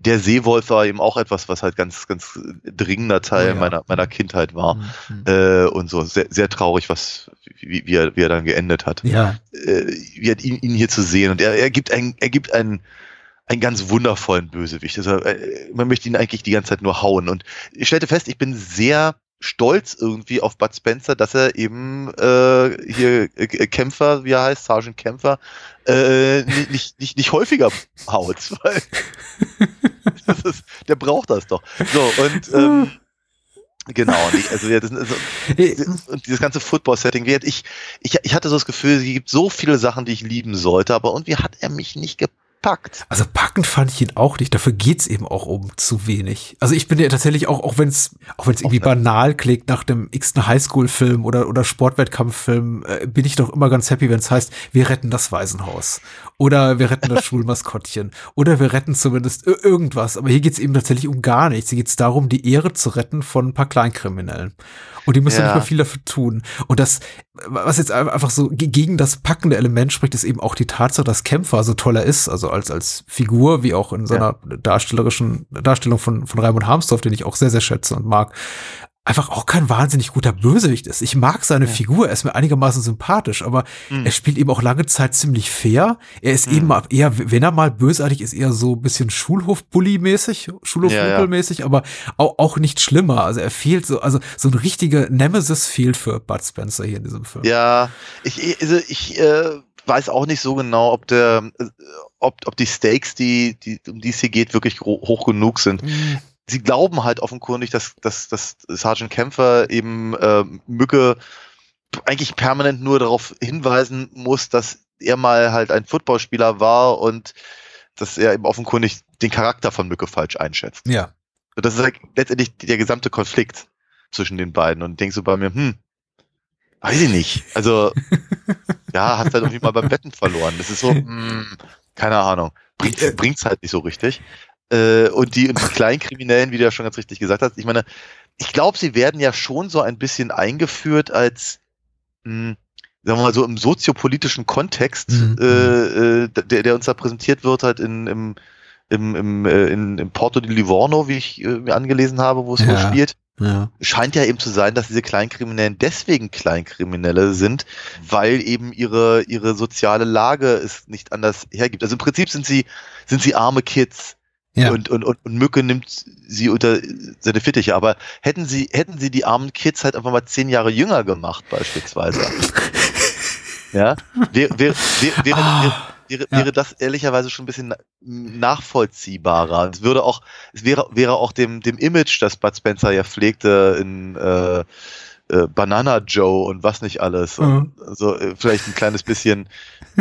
der 0.00 0.18
Seewolf 0.18 0.70
war 0.70 0.86
eben 0.86 1.00
auch 1.00 1.16
etwas, 1.16 1.48
was 1.48 1.62
halt 1.62 1.76
ganz, 1.76 2.06
ganz 2.06 2.38
dringender 2.64 3.20
Teil 3.20 3.46
oh 3.46 3.54
ja. 3.54 3.60
meiner, 3.60 3.84
meiner 3.88 4.06
Kindheit 4.06 4.54
war. 4.54 4.76
Mhm. 4.76 5.24
Äh, 5.26 5.64
und 5.66 5.90
so 5.90 6.02
sehr, 6.02 6.26
sehr 6.30 6.48
traurig, 6.48 6.88
was, 6.88 7.30
wie, 7.60 7.86
wie, 7.86 7.94
er, 7.96 8.14
wie 8.16 8.22
er 8.22 8.28
dann 8.28 8.44
geendet 8.44 8.86
hat. 8.86 9.02
Ja. 9.04 9.36
Äh, 9.52 9.86
wie 10.14 10.30
hat 10.30 10.44
ihn, 10.44 10.56
ihn 10.56 10.74
hier 10.74 10.88
zu 10.88 11.02
sehen. 11.02 11.32
Und 11.32 11.40
er, 11.40 11.54
er 11.54 11.70
gibt 11.70 11.92
ein, 11.92 12.14
er 12.20 12.30
gibt 12.30 12.52
einen, 12.52 12.80
einen 13.46 13.60
ganz 13.60 13.88
wundervollen 13.88 14.50
Bösewicht. 14.50 14.98
Also, 14.98 15.16
äh, 15.16 15.68
man 15.74 15.88
möchte 15.88 16.08
ihn 16.08 16.16
eigentlich 16.16 16.42
die 16.42 16.52
ganze 16.52 16.70
Zeit 16.70 16.82
nur 16.82 17.02
hauen. 17.02 17.28
Und 17.28 17.42
ich 17.72 17.88
stellte 17.88 18.06
fest, 18.06 18.28
ich 18.28 18.38
bin 18.38 18.54
sehr 18.54 19.16
stolz 19.40 19.94
irgendwie 19.94 20.40
auf 20.40 20.58
Bud 20.58 20.74
Spencer, 20.74 21.14
dass 21.14 21.34
er 21.34 21.56
eben 21.56 22.08
äh, 22.14 22.92
hier 22.92 23.28
äh, 23.36 23.66
Kämpfer, 23.66 24.24
wie 24.24 24.32
er 24.32 24.42
heißt, 24.42 24.64
Sergeant 24.64 24.96
Kämpfer, 24.96 25.38
äh, 25.86 26.42
nicht, 26.42 26.70
nicht, 26.70 27.00
nicht, 27.00 27.16
nicht 27.16 27.32
häufiger 27.32 27.70
haut, 28.08 28.50
weil 28.62 28.82
das 30.26 30.40
ist, 30.40 30.64
der 30.88 30.96
braucht 30.96 31.30
das 31.30 31.46
doch. 31.46 31.62
So, 31.92 32.22
und 32.22 32.52
ähm, 32.54 32.90
Genau, 33.94 34.18
also, 34.50 34.68
ja, 34.68 34.80
das, 34.80 34.92
also 34.92 35.14
dieses 35.56 36.40
ganze 36.40 36.60
Football-Setting, 36.60 37.24
ich, 37.24 37.64
ich, 38.02 38.16
ich 38.22 38.34
hatte 38.34 38.50
so 38.50 38.56
das 38.56 38.66
Gefühl, 38.66 38.98
es 38.98 39.02
gibt 39.02 39.30
so 39.30 39.48
viele 39.48 39.78
Sachen, 39.78 40.04
die 40.04 40.12
ich 40.12 40.20
lieben 40.20 40.54
sollte, 40.56 40.94
aber 40.94 41.12
irgendwie 41.12 41.36
hat 41.36 41.56
er 41.60 41.70
mich 41.70 41.96
nicht 41.96 42.18
gepackt 42.18 42.47
packt. 42.62 43.04
Also 43.08 43.24
packen 43.32 43.64
fand 43.64 43.90
ich 43.90 44.00
ihn 44.00 44.12
auch 44.16 44.38
nicht. 44.38 44.54
Dafür 44.54 44.72
geht's 44.72 45.06
eben 45.06 45.26
auch 45.26 45.46
um 45.46 45.70
zu 45.76 46.06
wenig. 46.06 46.56
Also 46.60 46.74
ich 46.74 46.88
bin 46.88 46.98
ja 46.98 47.08
tatsächlich 47.08 47.48
auch, 47.48 47.60
auch 47.60 47.78
wenn 47.78 47.88
es, 47.88 48.16
auch 48.36 48.46
wenn 48.46 48.54
es 48.54 48.60
irgendwie 48.60 48.80
banal 48.80 49.34
klingt 49.34 49.68
nach 49.68 49.84
dem 49.84 50.08
x-ten 50.10 50.46
Highschool-Film 50.46 51.24
oder 51.24 51.48
oder 51.48 51.64
Sportwettkampffilm, 51.64 52.84
äh, 52.86 53.06
bin 53.06 53.24
ich 53.24 53.36
doch 53.36 53.52
immer 53.52 53.70
ganz 53.70 53.90
happy, 53.90 54.10
wenn 54.10 54.18
es 54.18 54.30
heißt, 54.30 54.52
wir 54.72 54.88
retten 54.88 55.10
das 55.10 55.32
Waisenhaus 55.32 56.00
oder 56.36 56.78
wir 56.78 56.90
retten 56.90 57.08
das 57.08 57.24
Schulmaskottchen 57.26 58.12
oder 58.34 58.60
wir 58.60 58.72
retten 58.72 58.94
zumindest 58.94 59.46
irgendwas. 59.46 60.16
Aber 60.16 60.28
hier 60.28 60.40
geht's 60.40 60.58
eben 60.58 60.74
tatsächlich 60.74 61.08
um 61.08 61.22
gar 61.22 61.48
nichts. 61.50 61.70
Hier 61.70 61.78
geht's 61.78 61.96
darum, 61.96 62.28
die 62.28 62.50
Ehre 62.50 62.72
zu 62.72 62.90
retten 62.90 63.22
von 63.22 63.48
ein 63.48 63.54
paar 63.54 63.68
Kleinkriminellen. 63.68 64.54
Und 65.08 65.16
die 65.16 65.22
müssen 65.22 65.40
ja. 65.40 65.46
nicht 65.46 65.54
mehr 65.54 65.62
viel 65.62 65.78
dafür 65.78 66.04
tun. 66.04 66.42
Und 66.66 66.80
das, 66.80 67.00
was 67.46 67.78
jetzt 67.78 67.90
einfach 67.92 68.30
so 68.30 68.48
gegen 68.50 68.96
das 68.96 69.16
packende 69.16 69.56
Element 69.56 69.92
spricht, 69.92 70.14
ist 70.14 70.24
eben 70.24 70.40
auch 70.40 70.54
die 70.54 70.66
Tatsache, 70.66 71.04
dass 71.04 71.24
Kämpfer 71.24 71.64
so 71.64 71.74
toller 71.74 72.02
ist, 72.02 72.28
also 72.28 72.50
als, 72.50 72.70
als 72.70 73.04
Figur, 73.06 73.62
wie 73.62 73.74
auch 73.74 73.92
in 73.92 74.06
seiner 74.06 74.36
ja. 74.48 74.56
darstellerischen 74.56 75.46
Darstellung 75.50 75.98
von, 75.98 76.26
von 76.26 76.40
Raimund 76.40 76.66
Harmsdorf, 76.66 77.00
den 77.00 77.12
ich 77.12 77.24
auch 77.24 77.36
sehr, 77.36 77.50
sehr 77.50 77.60
schätze 77.60 77.96
und 77.96 78.06
mag, 78.06 78.32
einfach 79.08 79.30
auch 79.30 79.46
kein 79.46 79.70
wahnsinnig 79.70 80.12
guter 80.12 80.32
Bösewicht 80.32 80.86
ist. 80.86 81.00
Ich 81.00 81.16
mag 81.16 81.42
seine 81.42 81.64
ja. 81.64 81.70
Figur, 81.70 82.08
er 82.08 82.12
ist 82.12 82.24
mir 82.24 82.34
einigermaßen 82.34 82.82
sympathisch, 82.82 83.42
aber 83.42 83.64
mhm. 83.88 84.04
er 84.04 84.12
spielt 84.12 84.36
eben 84.36 84.50
auch 84.50 84.60
lange 84.60 84.84
Zeit 84.84 85.14
ziemlich 85.14 85.50
fair. 85.50 85.98
Er 86.20 86.34
ist 86.34 86.50
mhm. 86.50 86.56
eben 86.58 86.72
eher, 86.90 87.12
wenn 87.16 87.42
er 87.42 87.50
mal 87.50 87.70
bösartig 87.70 88.20
ist, 88.20 88.34
eher 88.34 88.52
so 88.52 88.74
ein 88.74 88.82
bisschen 88.82 89.08
Schulhof-Bully-mäßig, 89.08 90.50
Schulhof-mäßig, 90.62 91.58
ja, 91.58 91.62
ja. 91.62 91.66
aber 91.66 91.84
auch, 92.18 92.38
auch 92.38 92.58
nicht 92.58 92.80
schlimmer. 92.80 93.24
Also 93.24 93.40
er 93.40 93.50
fehlt 93.50 93.86
so, 93.86 94.02
also 94.02 94.20
so 94.36 94.50
ein 94.50 94.54
richtiger 94.54 95.08
Nemesis 95.08 95.66
fehlt 95.66 95.96
für 95.96 96.20
Bud 96.20 96.44
Spencer 96.44 96.84
hier 96.84 96.98
in 96.98 97.04
diesem 97.04 97.24
Film. 97.24 97.46
Ja, 97.46 97.88
ich, 98.24 98.60
also 98.60 98.76
ich 98.88 99.18
äh, 99.18 99.58
weiß 99.86 100.10
auch 100.10 100.26
nicht 100.26 100.42
so 100.42 100.54
genau, 100.54 100.92
ob 100.92 101.06
der, 101.06 101.50
äh, 101.58 101.64
ob, 102.18 102.34
ob 102.44 102.56
die 102.56 102.66
Stakes, 102.66 103.14
die, 103.14 103.58
die, 103.58 103.80
um 103.88 104.02
die 104.02 104.10
es 104.10 104.20
hier 104.20 104.28
geht, 104.28 104.52
wirklich 104.52 104.82
hoch 104.82 105.24
genug 105.24 105.60
sind. 105.60 105.82
Mhm 105.82 106.18
sie 106.48 106.62
glauben 106.62 107.04
halt 107.04 107.20
offenkundig, 107.20 107.70
dass, 107.70 107.94
dass, 107.96 108.28
dass 108.28 108.56
Sergeant 108.68 109.10
Kämpfer 109.10 109.70
eben 109.70 110.14
äh, 110.14 110.44
Mücke 110.66 111.16
eigentlich 112.04 112.36
permanent 112.36 112.82
nur 112.82 112.98
darauf 112.98 113.34
hinweisen 113.42 114.10
muss, 114.12 114.48
dass 114.48 114.80
er 115.00 115.16
mal 115.16 115.52
halt 115.52 115.70
ein 115.70 115.84
Footballspieler 115.84 116.60
war 116.60 116.98
und 116.98 117.34
dass 117.96 118.18
er 118.18 118.32
eben 118.32 118.44
offenkundig 118.44 119.00
den 119.22 119.30
Charakter 119.30 119.72
von 119.72 119.88
Mücke 119.88 120.06
falsch 120.06 120.36
einschätzt. 120.36 120.86
Ja. 120.86 121.12
Und 121.56 121.66
das 121.66 121.74
ist 121.74 121.82
halt 121.82 121.96
letztendlich 122.16 122.56
der 122.56 122.78
gesamte 122.78 123.10
Konflikt 123.10 123.66
zwischen 124.12 124.38
den 124.38 124.52
beiden. 124.52 124.82
Und 124.82 125.00
denkst 125.00 125.16
du 125.16 125.22
bei 125.22 125.36
mir, 125.36 125.52
hm, 125.52 125.74
weiß 126.80 127.00
ich 127.00 127.10
nicht. 127.10 127.44
Also, 127.54 127.92
ja, 128.94 129.18
hast 129.18 129.34
halt 129.34 129.42
irgendwie 129.42 129.58
mal 129.58 129.72
beim 129.72 129.88
Betten 129.88 130.12
verloren. 130.12 130.54
Das 130.58 130.70
ist 130.70 130.80
so, 130.80 130.90
hm, 130.90 131.46
keine 131.94 132.18
Ahnung. 132.18 132.52
Bringt, 132.78 133.02
äh, 133.02 133.12
bringt's 133.12 133.44
halt 133.44 133.60
nicht 133.62 133.72
so 133.72 133.80
richtig. 133.80 134.22
Äh, 134.70 135.08
und, 135.08 135.34
die, 135.34 135.48
und 135.48 135.60
die 135.60 135.66
Kleinkriminellen, 135.66 136.50
wie 136.50 136.58
du 136.58 136.64
ja 136.64 136.70
schon 136.70 136.84
ganz 136.84 136.98
richtig 136.98 137.18
gesagt 137.18 137.42
hast, 137.42 137.56
ich 137.56 137.64
meine, 137.64 137.84
ich 138.36 138.52
glaube, 138.52 138.78
sie 138.78 138.94
werden 138.94 139.20
ja 139.20 139.32
schon 139.32 139.68
so 139.70 139.80
ein 139.80 139.98
bisschen 139.98 140.30
eingeführt 140.30 141.10
als, 141.10 141.60
mh, 142.24 142.50
hm, 142.50 142.56
sagen 143.04 143.18
wir 143.18 143.22
mal 143.24 143.34
so 143.34 143.44
im 143.44 143.56
soziopolitischen 143.56 144.46
Kontext, 144.46 145.10
mhm. 145.10 145.36
äh, 145.40 146.24
äh 146.24 146.28
der, 146.28 146.62
der 146.62 146.74
uns 146.74 146.86
da 146.86 146.94
präsentiert 146.94 147.44
wird, 147.44 147.62
halt 147.62 147.80
in, 147.80 148.06
im, 148.06 148.34
im, 148.90 149.14
im, 149.14 149.46
äh, 149.46 149.66
in, 149.68 149.98
im 149.98 150.10
Porto 150.10 150.40
di 150.40 150.48
Livorno, 150.48 151.08
wie 151.08 151.16
ich 151.16 151.42
äh, 151.42 151.60
mir 151.60 151.74
angelesen 151.74 152.20
habe, 152.20 152.44
wo 152.44 152.54
es 152.54 152.60
ja. 152.60 152.88
spielt. 152.88 153.16
Ja. 153.40 153.70
Scheint 153.80 154.16
ja 154.16 154.24
eben 154.24 154.38
zu 154.38 154.50
sein, 154.50 154.74
dass 154.74 154.88
diese 154.88 155.02
Kleinkriminellen 155.02 155.78
deswegen 155.78 156.30
Kleinkriminelle 156.30 157.34
sind, 157.34 157.66
weil 158.08 158.42
eben 158.42 158.72
ihre, 158.72 159.22
ihre 159.22 159.54
soziale 159.54 160.04
Lage 160.04 160.54
es 160.54 160.88
nicht 160.88 161.12
anders 161.12 161.46
hergibt. 161.52 161.82
Also 161.84 161.94
im 161.94 161.98
Prinzip 161.98 162.28
sind 162.30 162.44
sie, 162.44 162.64
sind 163.06 163.22
sie 163.22 163.36
arme 163.36 163.62
Kids. 163.62 164.17
Ja. 164.58 164.70
Und, 164.70 164.88
und, 164.88 165.04
und, 165.04 165.18
und 165.24 165.34
Mücke 165.34 165.62
nimmt 165.62 165.88
sie 165.88 166.48
unter 166.48 166.78
seine 167.20 167.40
Fittiche. 167.40 167.74
Aber 167.74 167.96
hätten 168.22 168.46
sie, 168.46 168.68
hätten 168.72 168.98
sie 168.98 169.10
die 169.10 169.24
armen 169.24 169.52
Kids 169.52 169.84
halt 169.84 169.96
einfach 169.96 170.12
mal 170.12 170.24
zehn 170.24 170.48
Jahre 170.48 170.70
jünger 170.70 171.04
gemacht, 171.04 171.44
beispielsweise. 171.50 172.20
ja, 173.72 173.96
wäre, 174.32 174.58
wäre, 174.58 174.74
wäre, 175.24 175.38
ah 175.38 175.94
wäre, 176.08 176.26
ja. 176.30 176.38
wäre 176.38 176.52
das 176.52 176.72
ehrlicherweise 176.72 177.30
schon 177.30 177.44
ein 177.44 177.46
bisschen 177.46 177.74
nachvollziehbarer. 178.00 179.70
Es 179.70 179.82
würde 179.82 180.02
auch, 180.02 180.22
es 180.52 180.64
wäre, 180.64 180.88
wäre 180.92 181.14
auch 181.14 181.32
dem, 181.32 181.60
dem 181.60 181.78
Image, 181.78 182.20
das 182.20 182.36
Bud 182.36 182.56
Spencer 182.56 182.90
ja 182.90 183.04
pflegte 183.04 183.76
in 183.80 184.16
äh, 184.16 184.60
äh, 185.30 185.46
Banana 185.46 185.98
Joe 185.98 186.46
und 186.46 186.62
was 186.62 186.82
nicht 186.82 187.00
alles. 187.00 187.38
Mhm. 187.38 187.72
So 187.92 188.16
äh, 188.16 188.34
vielleicht 188.36 188.66
ein 188.68 188.74
kleines 188.74 189.02
bisschen 189.02 189.48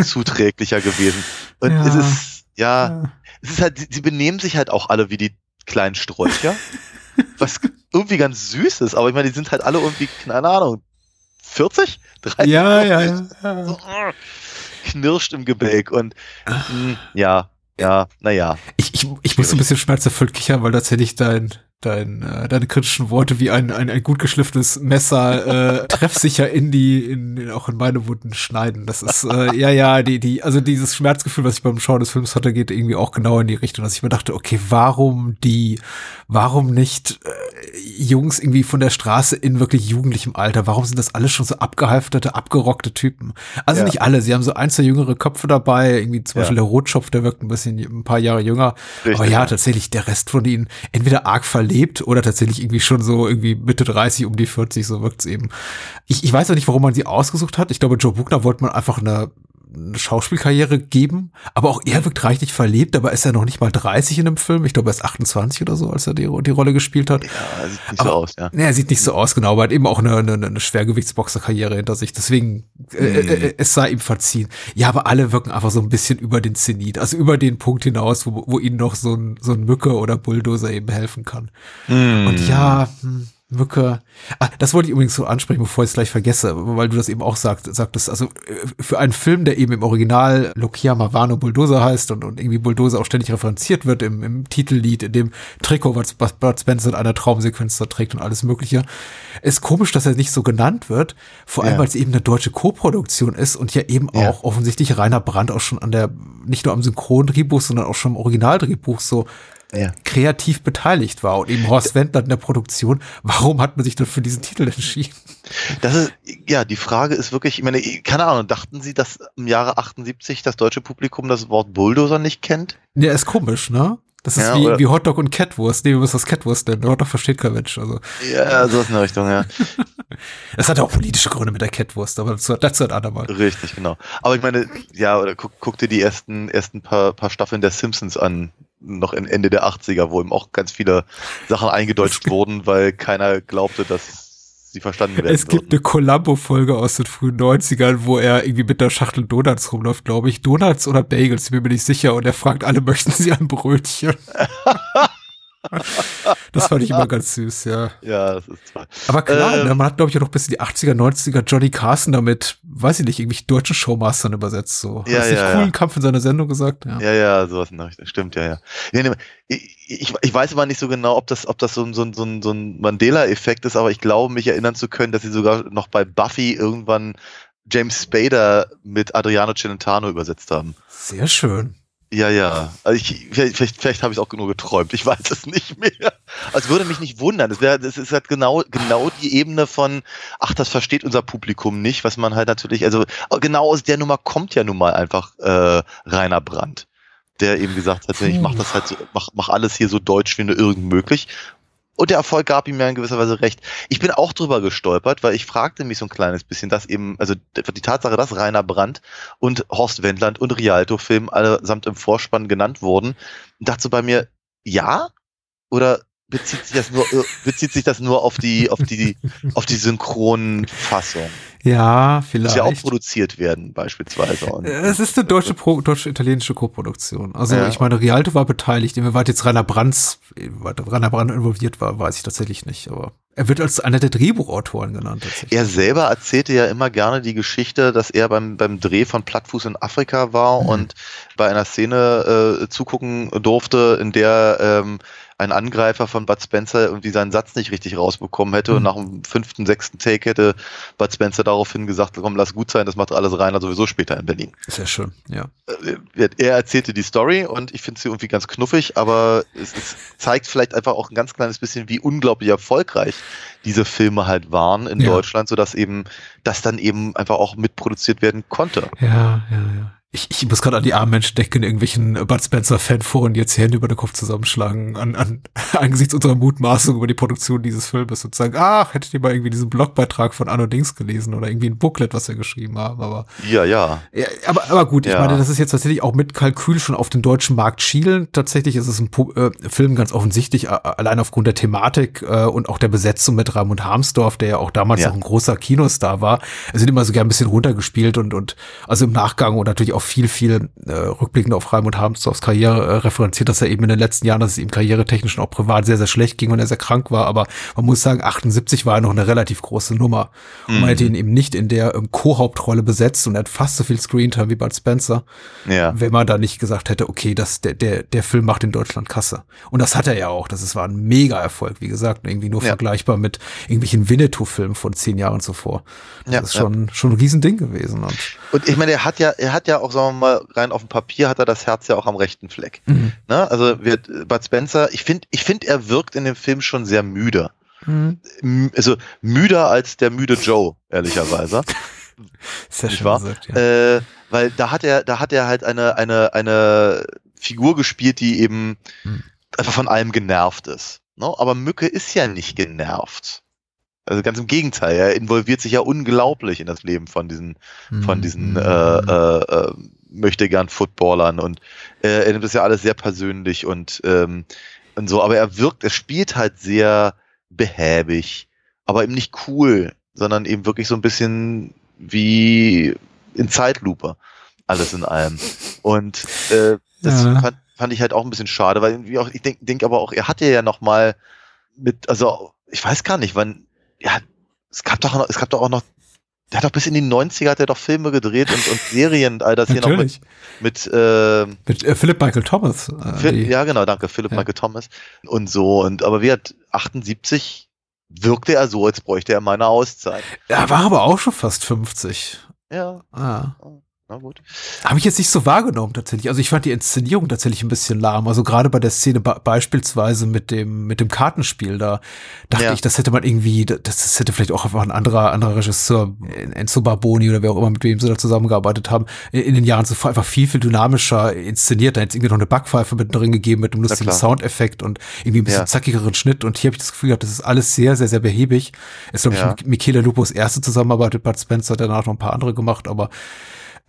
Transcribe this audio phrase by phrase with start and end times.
[0.01, 1.23] zuträglicher gewesen.
[1.59, 1.85] Und ja.
[1.85, 3.11] es ist, ja, ja,
[3.41, 6.56] es ist halt, sie benehmen sich halt auch alle wie die kleinen Sträucher.
[7.38, 7.60] was
[7.94, 10.84] irgendwie ganz süß ist, aber ich meine, die sind halt alle irgendwie, keine Ahnung,
[11.44, 12.00] 40?
[12.22, 12.51] 30?
[12.51, 13.65] Ja, ja, ja.
[13.65, 13.79] So,
[14.86, 16.15] knirscht im Gebälk und
[16.48, 18.58] mh, hm, ja, ja, naja.
[18.77, 23.12] Ich, ich, ich muss ein bisschen schmerzerfüllt kichern, weil tatsächlich dein, dein, äh, deine kritischen
[23.12, 27.77] Worte wie ein, ein, ein gut geschliffenes Messer äh, treffsicher in die, in, auch in
[27.77, 28.88] meine Wunden schneiden.
[28.88, 32.10] Das ist, äh, ja, ja, die, die, also dieses Schmerzgefühl, was ich beim Schauen des
[32.10, 35.36] Films hatte, geht irgendwie auch genau in die Richtung, dass ich mir dachte, okay, warum
[35.43, 35.79] die,
[36.27, 40.65] warum nicht äh, Jungs irgendwie von der Straße in wirklich jugendlichem Alter?
[40.65, 43.34] Warum sind das alles schon so abgehalfterte, abgerockte Typen?
[43.67, 43.86] Also ja.
[43.86, 46.41] nicht alle, sie haben so ein, zwei jüngere Köpfe dabei, irgendwie zum ja.
[46.41, 48.74] Beispiel der Rotschopf, der wirkt ein bisschen, ein paar Jahre jünger.
[49.05, 52.79] Richtig, Aber ja, tatsächlich, der Rest von ihnen entweder arg verliebt lebt oder tatsächlich irgendwie
[52.79, 55.50] schon so irgendwie Mitte 30 um die 40, so wirkt's eben.
[56.07, 57.71] Ich, ich weiß auch nicht, warum man sie ausgesucht hat.
[57.71, 59.29] Ich glaube, Joe Buchner wollte man einfach eine
[59.74, 63.71] eine Schauspielkarriere geben, aber auch er wirkt reichlich verlebt, aber ist er noch nicht mal
[63.71, 64.65] 30 in dem Film.
[64.65, 67.24] Ich glaube, er ist 28 oder so, als er die, die Rolle gespielt hat.
[67.24, 67.29] Ja,
[67.62, 68.50] er sieht nicht aber, so aus, ja.
[68.53, 71.95] Er sieht nicht so aus, genau, aber hat eben auch eine, eine, eine Schwergewichtsboxerkarriere hinter
[71.95, 72.13] sich.
[72.13, 73.29] Deswegen, äh, äh, mhm.
[73.29, 74.47] äh, es sei ihm verziehen.
[74.75, 77.83] Ja, aber alle wirken einfach so ein bisschen über den Zenit, also über den Punkt
[77.83, 81.51] hinaus, wo, wo ihnen noch so ein, so ein Mücke oder Bulldozer eben helfen kann.
[81.88, 82.27] Mhm.
[82.27, 84.01] Und ja, hm, Mücke.
[84.39, 87.08] Ah, das wollte ich übrigens so ansprechen, bevor ich es gleich vergesse, weil du das
[87.08, 88.10] eben auch sagt, sagtest.
[88.10, 92.42] Also äh, für einen Film, der eben im Original Lokia Mavano Bulldozer heißt und, und
[92.42, 96.89] irgendwie Bulldozer auch ständig referenziert wird im, im Titellied, in dem Trikot, was Bud Spencer
[96.89, 98.84] in einer Traumsequenz da trägt und alles Mögliche,
[99.42, 101.16] ist komisch, dass er nicht so genannt wird.
[101.46, 101.80] Vor allem, ja.
[101.80, 104.30] weil es eben eine deutsche Co-Produktion ist und ja eben ja.
[104.30, 106.10] auch offensichtlich Rainer Brandt auch schon an der,
[106.46, 109.25] nicht nur am Synchrondrehbuch, sondern auch schon im Originaldrehbuch so
[109.74, 109.92] ja.
[110.03, 113.01] kreativ beteiligt war und eben Horst Wendler in der Produktion.
[113.24, 115.14] Warum hat man sich dann für diesen Titel entschieden?
[115.82, 116.14] Das ist,
[116.48, 120.44] ja, die Frage ist wirklich, ich meine, keine Ahnung, dachten Sie, dass im Jahre 78
[120.44, 122.77] das deutsche Publikum das Wort Bulldozer nicht kennt?
[122.96, 123.98] Ja, ist komisch, ne?
[124.24, 125.86] Das ist ja, wie, wie Hotdog und Catwurst.
[125.86, 126.84] Nee, wir müssen das Catwurst nennen.
[126.84, 127.77] Hotdog versteht kein Mensch.
[127.77, 128.01] Also.
[128.30, 129.46] Ja, so ist eine Richtung, ja.
[130.58, 133.25] das hat ja auch politische Gründe mit der Catwurst, aber dazu, dazu ein andermal.
[133.27, 133.96] Richtig, genau.
[134.22, 137.72] Aber ich meine, ja, oder guck, guck dir die ersten, ersten paar, paar Staffeln der
[137.72, 141.05] Simpsons an noch Ende der 80er, wo ihm auch ganz viele
[141.48, 144.27] Sachen eingedeutscht wurden, weil keiner glaubte, dass
[144.72, 145.33] sie verstanden werden.
[145.33, 145.72] Es gibt würden.
[145.72, 150.29] eine Columbo-Folge aus den frühen 90ern, wo er irgendwie mit der Schachtel Donuts rumläuft, glaube
[150.29, 150.42] ich.
[150.42, 152.13] Donuts oder Bagels, bin mir nicht sicher.
[152.13, 154.16] Und er fragt alle, möchten sie ein Brötchen?
[156.51, 157.91] das fand ich immer ganz süß, ja.
[158.01, 158.85] Ja, das ist toll.
[159.07, 161.43] Aber klar, ähm, ne, man hat, glaube ich, auch noch bis in die 80er, 90er
[161.46, 164.79] Johnny Carson damit, weiß ich nicht, irgendwie deutschen Showmastern übersetzt.
[164.79, 165.03] So.
[165.07, 165.72] Ja, Hat ja, nicht coolen ja.
[165.72, 166.85] Kampf in seiner Sendung gesagt?
[166.85, 168.05] Ja, ja, ja sowas in der Richtung.
[168.05, 168.59] Stimmt, ja,
[168.93, 169.13] ja.
[169.48, 172.03] Ich, ich, ich weiß aber nicht so genau, ob das, ob das so, ein, so,
[172.03, 175.63] ein, so ein Mandela-Effekt ist, aber ich glaube, mich erinnern zu können, dass sie sogar
[175.70, 177.15] noch bei Buffy irgendwann
[177.70, 180.75] James Spader mit Adriano Celentano übersetzt haben.
[180.87, 181.75] Sehr schön.
[182.11, 182.74] Ja, ja.
[182.85, 184.93] Also ich, vielleicht vielleicht, habe ich auch nur geträumt.
[184.93, 186.13] Ich weiß es nicht mehr.
[186.53, 187.51] Also würde mich nicht wundern.
[187.51, 190.03] Es, wäre, es ist halt genau, genau die Ebene von,
[190.39, 193.03] ach, das versteht unser Publikum nicht, was man halt natürlich, also
[193.41, 196.87] genau aus der Nummer kommt ja nun mal einfach äh, Rainer Brandt
[197.39, 200.37] der eben gesagt hat, ich mach das halt so, mach, mach alles hier so deutsch
[200.37, 201.27] wie nur irgend möglich.
[201.98, 203.60] Und der Erfolg gab ihm ja in gewisser Weise recht.
[203.90, 207.16] Ich bin auch drüber gestolpert, weil ich fragte mich so ein kleines bisschen, dass eben,
[207.20, 209.01] also die Tatsache, dass Rainer Brandt
[209.40, 213.16] und Horst Wendland und Rialto-Film allesamt im Vorspann genannt wurden,
[213.60, 214.27] dachte bei mir,
[214.64, 215.10] ja?
[215.70, 219.18] Oder bezieht sich das nur, äh, bezieht sich das nur auf die, auf die,
[219.53, 221.29] auf die Synchronfassung?
[221.63, 222.55] Ja, vielleicht.
[222.55, 224.46] Muss ja auch produziert werden, beispielsweise.
[224.48, 227.35] Und, es ist eine deutsche, deutsche-italienische Koproduktion.
[227.35, 227.68] Also, ja.
[227.68, 228.98] ich meine, Rialto war beteiligt.
[228.98, 232.90] Inwieweit jetzt Rainer Brands, Rainer Brand involviert war, weiß ich tatsächlich nicht.
[232.90, 235.24] Aber er wird als einer der Drehbuchautoren genannt.
[235.51, 239.66] Er selber erzählte ja immer gerne die Geschichte, dass er beim, beim Dreh von Plattfuß
[239.66, 240.70] in Afrika war mhm.
[240.70, 240.94] und
[241.35, 245.00] bei einer Szene äh, zugucken durfte, in der ähm,
[245.39, 248.77] ein Angreifer von Bud Spencer irgendwie seinen Satz nicht richtig rausbekommen hätte mhm.
[248.77, 250.55] und nach dem fünften, sechsten Take hätte
[250.97, 254.25] Bud Spencer daraufhin gesagt, komm, lass gut sein, das macht alles reiner sowieso später in
[254.25, 254.51] Berlin.
[254.67, 255.45] Sehr schön, ja.
[256.15, 259.95] Äh, er erzählte die Story und ich finde sie irgendwie ganz knuffig, aber es, es
[260.17, 263.15] zeigt vielleicht einfach auch ein ganz kleines bisschen, wie unglaublich erfolgreich
[263.63, 265.07] diese Filme halt waren in ja.
[265.09, 266.05] Deutschland, sodass eben
[266.43, 268.89] das dann eben einfach auch mitproduziert werden konnte.
[269.00, 273.33] Ja, ja, ja ich, ich muss gerade an die armen Menschen denken, irgendwelchen Bud Spencer-Fanforen,
[273.33, 275.41] die jetzt die Hände über den Kopf zusammenschlagen, an, an,
[275.74, 279.50] angesichts unserer Mutmaßung über die Produktion dieses Filmes und sagen, ach, hättet ihr mal irgendwie
[279.50, 283.25] diesen Blogbeitrag von Anno Dings gelesen oder irgendwie ein Booklet, was wir geschrieben haben, aber.
[283.50, 284.01] Ja, ja.
[284.13, 285.20] ja aber, aber gut, ich ja.
[285.20, 288.29] meine, das ist jetzt tatsächlich auch mit Kalkül schon auf den deutschen Markt schielen.
[288.31, 292.77] Tatsächlich ist es ein äh, Film ganz offensichtlich, allein aufgrund der Thematik äh, und auch
[292.77, 295.09] der Besetzung mit Raimund Harmsdorf, der ja auch damals ja.
[295.09, 296.39] noch ein großer Kinostar war.
[296.72, 298.55] Es sind immer so gern ein bisschen runtergespielt und, und
[298.87, 302.96] also im Nachgang und natürlich auch viel, viel äh, rückblickend auf Raimund Harmsdorfs Karriere äh,
[302.98, 305.86] referenziert, dass er eben in den letzten Jahren, dass es ihm karrieretechnisch und auch privat
[305.86, 307.25] sehr, sehr schlecht ging und er sehr krank war.
[307.25, 310.31] Aber man muss sagen, 78 war er noch eine relativ große Nummer.
[310.68, 310.75] Mhm.
[310.75, 313.77] Und man hätte ihn eben nicht in der ähm, Co-Hauptrolle besetzt und er hat fast
[313.77, 315.24] so viel Screentime wie Bud Spencer.
[315.68, 315.94] Ja.
[316.00, 319.10] Wenn man da nicht gesagt hätte, okay, das, der, der, der Film macht in Deutschland
[319.10, 319.44] Kasse.
[319.72, 320.48] Und das hat er ja auch.
[320.48, 322.70] Das ist, war ein Mega-Erfolg, wie gesagt, irgendwie nur ja.
[322.70, 325.83] vergleichbar mit irgendwelchen Winnetou-Filmen von zehn Jahren zuvor.
[326.25, 328.03] Das ja, ist schon, schon ein Riesending gewesen.
[328.03, 330.71] Und, und ich meine, er hat ja, er hat ja auch, sagen wir mal, rein
[330.71, 332.81] auf dem Papier hat er das Herz ja auch am rechten Fleck.
[332.85, 333.13] Mhm.
[333.27, 333.50] Ne?
[333.50, 337.03] Also wird Bud Spencer, ich finde, ich finde, er wirkt in dem Film schon sehr
[337.03, 337.51] müde.
[337.85, 338.19] Mhm.
[338.75, 341.61] Also müder als der müde Joe, ehrlicherweise.
[342.69, 343.05] Sehr schön?
[343.05, 343.97] Gesagt, ja.
[343.97, 348.39] äh, weil da hat er, da hat er halt eine, eine, eine Figur gespielt, die
[348.39, 349.23] eben mhm.
[349.55, 351.01] einfach von allem genervt ist.
[351.15, 351.31] Ne?
[351.37, 353.43] Aber Mücke ist ja nicht genervt.
[354.07, 357.57] Also ganz im Gegenteil, er involviert sich ja unglaublich in das Leben von diesen,
[357.89, 358.03] mhm.
[358.03, 358.57] von diesen mhm.
[358.57, 359.74] äh, äh, äh,
[360.09, 361.59] möchte gern Footballern und
[362.01, 364.46] äh, er nimmt das ja alles sehr persönlich und, ähm,
[364.96, 367.15] und so, aber er wirkt, er spielt halt sehr
[367.50, 368.48] behäbig,
[368.85, 372.96] aber eben nicht cool, sondern eben wirklich so ein bisschen wie
[373.33, 374.15] in Zeitlupe,
[374.65, 375.37] alles in allem.
[375.81, 377.39] Und äh, das ja.
[377.39, 380.00] fand, fand ich halt auch ein bisschen schade, weil irgendwie auch, ich denke denk aber
[380.00, 381.15] auch, er hatte ja noch mal
[381.75, 383.67] mit, also ich weiß gar nicht, wann
[384.00, 384.20] ja,
[384.70, 385.81] es gab doch noch, es gab doch auch noch,
[386.51, 389.42] der hat doch bis in die 90er hat er doch Filme gedreht und, und Serien,
[389.42, 390.20] all das hier noch mit,
[390.62, 392.90] mit, äh, mit äh, Philip Michael Thomas.
[392.90, 394.38] Äh, Phil, ja, genau, danke, Philip ja.
[394.38, 394.90] Michael Thomas
[395.25, 395.81] und so.
[395.81, 397.70] Und aber wie hat 78
[398.10, 400.24] wirkte er so, als bräuchte er meine Auszeit.
[400.48, 402.40] Er war aber auch schon fast 50.
[402.72, 403.01] Ja.
[403.12, 403.55] Ah.
[404.09, 404.41] Na gut.
[404.85, 406.29] Habe ich jetzt nicht so wahrgenommen tatsächlich.
[406.29, 408.25] Also ich fand die Inszenierung tatsächlich ein bisschen lahm.
[408.29, 412.00] Also gerade bei der Szene be beispielsweise mit dem mit dem Kartenspiel da
[412.50, 412.74] dachte ja.
[412.74, 416.15] ich, das hätte man irgendwie, das, das, hätte vielleicht auch einfach ein anderer anderer Regisseur,
[416.53, 419.65] Enzo Barboni oder wer auch immer mit wem sie da zusammengearbeitet haben, in, in den
[419.65, 421.98] Jahren zuvor einfach viel viel dynamischer inszeniert.
[421.98, 425.00] Da hätte es irgendwie noch eine Backpfeife mit drin gegeben mit einem lustigen Soundeffekt und
[425.25, 425.65] irgendwie ein bisschen ja.
[425.65, 426.46] zackigeren Schnitt.
[426.46, 428.72] Und hier habe ich das Gefühl gehabt, das ist alles sehr sehr sehr behäbig.
[429.11, 429.53] Ist glaube ja.
[429.59, 433.09] ich Michele Lupos erste Zusammenarbeit mit Bud Spencer, danach noch ein paar andere gemacht, aber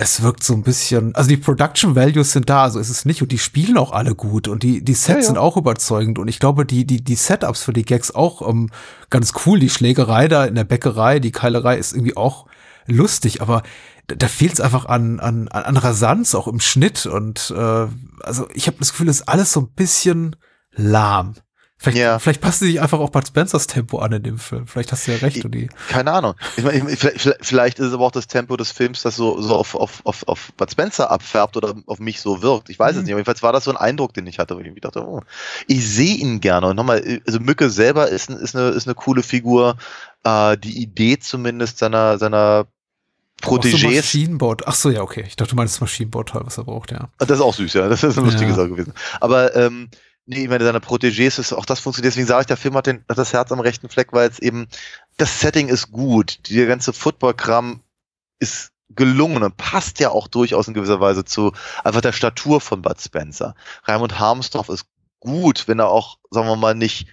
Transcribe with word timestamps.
es 0.01 0.23
wirkt 0.23 0.45
so 0.45 0.55
ein 0.55 0.63
bisschen, 0.63 1.13
also 1.17 1.29
die 1.29 1.37
Production 1.37 1.97
Values 1.97 2.31
sind 2.31 2.49
da, 2.49 2.71
so 2.71 2.79
ist 2.79 2.89
es 2.89 3.05
nicht 3.05 3.21
und 3.21 3.33
die 3.33 3.39
spielen 3.39 3.77
auch 3.77 3.91
alle 3.91 4.15
gut 4.15 4.47
und 4.47 4.63
die 4.63 4.83
die 4.83 4.95
Sets 4.95 5.09
ja, 5.09 5.17
ja. 5.17 5.23
sind 5.23 5.39
auch 5.39 5.57
überzeugend 5.57 6.21
und 6.21 6.29
ich 6.29 6.39
glaube 6.39 6.65
die 6.65 6.87
die 6.87 7.03
die 7.03 7.17
Setups 7.17 7.65
für 7.65 7.73
die 7.73 7.85
Gags 7.85 8.15
auch 8.15 8.49
ähm, 8.49 8.71
ganz 9.11 9.33
cool, 9.45 9.59
die 9.59 9.69
Schlägerei 9.69 10.29
da 10.29 10.45
in 10.45 10.55
der 10.55 10.63
Bäckerei, 10.63 11.19
die 11.19 11.33
Keilerei 11.33 11.77
ist 11.77 11.95
irgendwie 11.95 12.17
auch 12.17 12.47
lustig, 12.87 13.43
aber 13.43 13.65
da, 14.07 14.15
da 14.15 14.29
fehlt 14.29 14.53
es 14.53 14.61
einfach 14.61 14.85
an, 14.85 15.19
an 15.19 15.49
an 15.49 15.77
Rasanz 15.77 16.37
auch 16.37 16.47
im 16.47 16.61
Schnitt 16.61 17.07
und 17.07 17.53
äh, 17.57 17.87
also 18.23 18.49
ich 18.55 18.69
habe 18.69 18.79
das 18.79 18.93
Gefühl, 18.93 19.09
es 19.09 19.21
ist 19.21 19.29
alles 19.29 19.53
so 19.53 19.63
ein 19.63 19.73
bisschen 19.75 20.37
lahm. 20.71 21.35
Vielleicht, 21.81 21.99
ja. 21.99 22.19
vielleicht 22.19 22.41
passt 22.41 22.59
sie 22.59 22.67
sich 22.67 22.81
einfach 22.81 22.99
auch 22.99 23.11
Bud 23.11 23.29
Spencers 23.29 23.69
Tempo 23.69 23.99
an 24.01 24.11
in 24.11 24.25
dem 24.25 24.39
Film. 24.39 24.67
Vielleicht 24.67 24.91
hast 24.91 25.07
du 25.07 25.13
ja 25.13 25.19
recht. 25.19 25.45
Ich, 25.45 25.69
keine 25.89 26.11
Ahnung. 26.11 26.35
Ich 26.57 26.65
meine, 26.65 26.85
vielleicht, 26.97 27.39
vielleicht, 27.41 27.79
ist 27.79 27.87
es 27.87 27.93
aber 27.93 28.05
auch 28.05 28.11
das 28.11 28.27
Tempo 28.27 28.57
des 28.57 28.73
Films, 28.73 29.03
das 29.03 29.15
so, 29.15 29.41
so 29.41 29.55
auf, 29.55 29.77
auf, 29.77 30.01
auf, 30.03 30.27
auf 30.27 30.53
Bud 30.57 30.71
Spencer 30.73 31.09
abfärbt 31.09 31.57
oder 31.57 31.75
auf 31.87 32.01
mich 32.01 32.21
so 32.21 32.43
wirkt. 32.43 32.69
Ich 32.69 32.81
weiß 32.81 32.95
mhm. 32.95 32.99
es 32.99 33.05
nicht. 33.05 33.13
Aber 33.13 33.21
jedenfalls 33.21 33.45
war 33.45 33.53
das 33.53 33.63
so 33.63 33.71
ein 33.71 33.77
Eindruck, 33.77 34.13
den 34.13 34.27
ich 34.27 34.41
hatte, 34.41 34.57
wo 34.57 34.61
ich 34.61 34.67
irgendwie 34.67 34.81
dachte, 34.81 35.07
oh, 35.07 35.23
ich 35.69 35.89
sehe 35.89 36.17
ihn 36.17 36.41
gerne. 36.41 36.67
Und 36.67 36.75
nochmal, 36.75 37.21
also 37.25 37.39
Mücke 37.39 37.71
selber 37.71 38.09
ist, 38.09 38.29
ist, 38.29 38.57
eine, 38.57 38.71
ist 38.71 38.89
eine 38.89 38.97
coole 38.97 39.23
Figur. 39.23 39.77
Äh, 40.25 40.57
die 40.59 40.83
Idee 40.83 41.21
zumindest 41.21 41.79
seiner, 41.79 42.19
seiner 42.19 42.67
Protégés. 43.41 43.83
So 43.83 43.89
Maschinenbord. 43.89 44.67
Ach 44.67 44.75
so, 44.75 44.91
ja, 44.91 45.03
okay. 45.03 45.25
Ich 45.29 45.37
dachte, 45.37 45.51
du 45.51 45.57
meinst 45.57 45.77
das 45.77 45.81
Maschinenbordteil, 45.81 46.43
was 46.45 46.59
er 46.59 46.65
braucht, 46.65 46.91
ja. 46.91 47.09
Das 47.19 47.31
ist 47.31 47.41
auch 47.41 47.55
süß, 47.55 47.73
ja. 47.75 47.89
Das 47.89 48.03
ist 48.03 48.19
eine 48.19 48.27
lustige 48.27 48.51
ja. 48.51 48.57
Sache 48.57 48.71
gewesen. 48.71 48.93
Aber 49.21 49.55
ähm, 49.55 49.91
Nee, 50.31 50.43
ich 50.43 50.49
meine, 50.51 50.63
seine 50.63 50.81
Protégés 50.81 51.39
ist 51.39 51.55
auch 51.55 51.65
das 51.65 51.81
funktioniert. 51.81 52.13
Deswegen 52.13 52.27
sage 52.27 52.43
ich, 52.43 52.47
der 52.47 52.59
Film 52.59 52.75
hat, 52.75 52.87
den, 52.87 53.03
hat 53.09 53.17
das 53.17 53.33
Herz 53.33 53.51
am 53.51 53.61
rechten 53.61 53.89
Fleck, 53.89 54.13
weil 54.13 54.29
es 54.29 54.39
eben, 54.39 54.69
das 55.17 55.41
Setting 55.41 55.69
ist 55.69 55.91
gut. 55.91 56.41
Der 56.51 56.67
ganze 56.67 56.93
Football-Kram 56.93 57.81
ist 58.39 58.73
gelungen 58.91 59.43
und 59.43 59.57
passt 59.57 60.01
ja 60.01 60.11
auch 60.11 60.29
durchaus 60.29 60.69
in 60.69 60.75
gewisser 60.75 61.01
Weise 61.01 61.25
zu 61.25 61.53
einfach 61.83 62.03
der 62.03 62.13
Statur 62.13 62.61
von 62.61 62.83
Bud 62.83 63.01
Spencer. 63.01 63.55
Raimund 63.85 64.19
Harmsdorf 64.19 64.69
ist 64.69 64.85
gut, 65.19 65.67
wenn 65.67 65.79
er 65.79 65.89
auch, 65.89 66.19
sagen 66.31 66.47
wir 66.47 66.57
mal, 66.57 66.75
nicht 66.75 67.09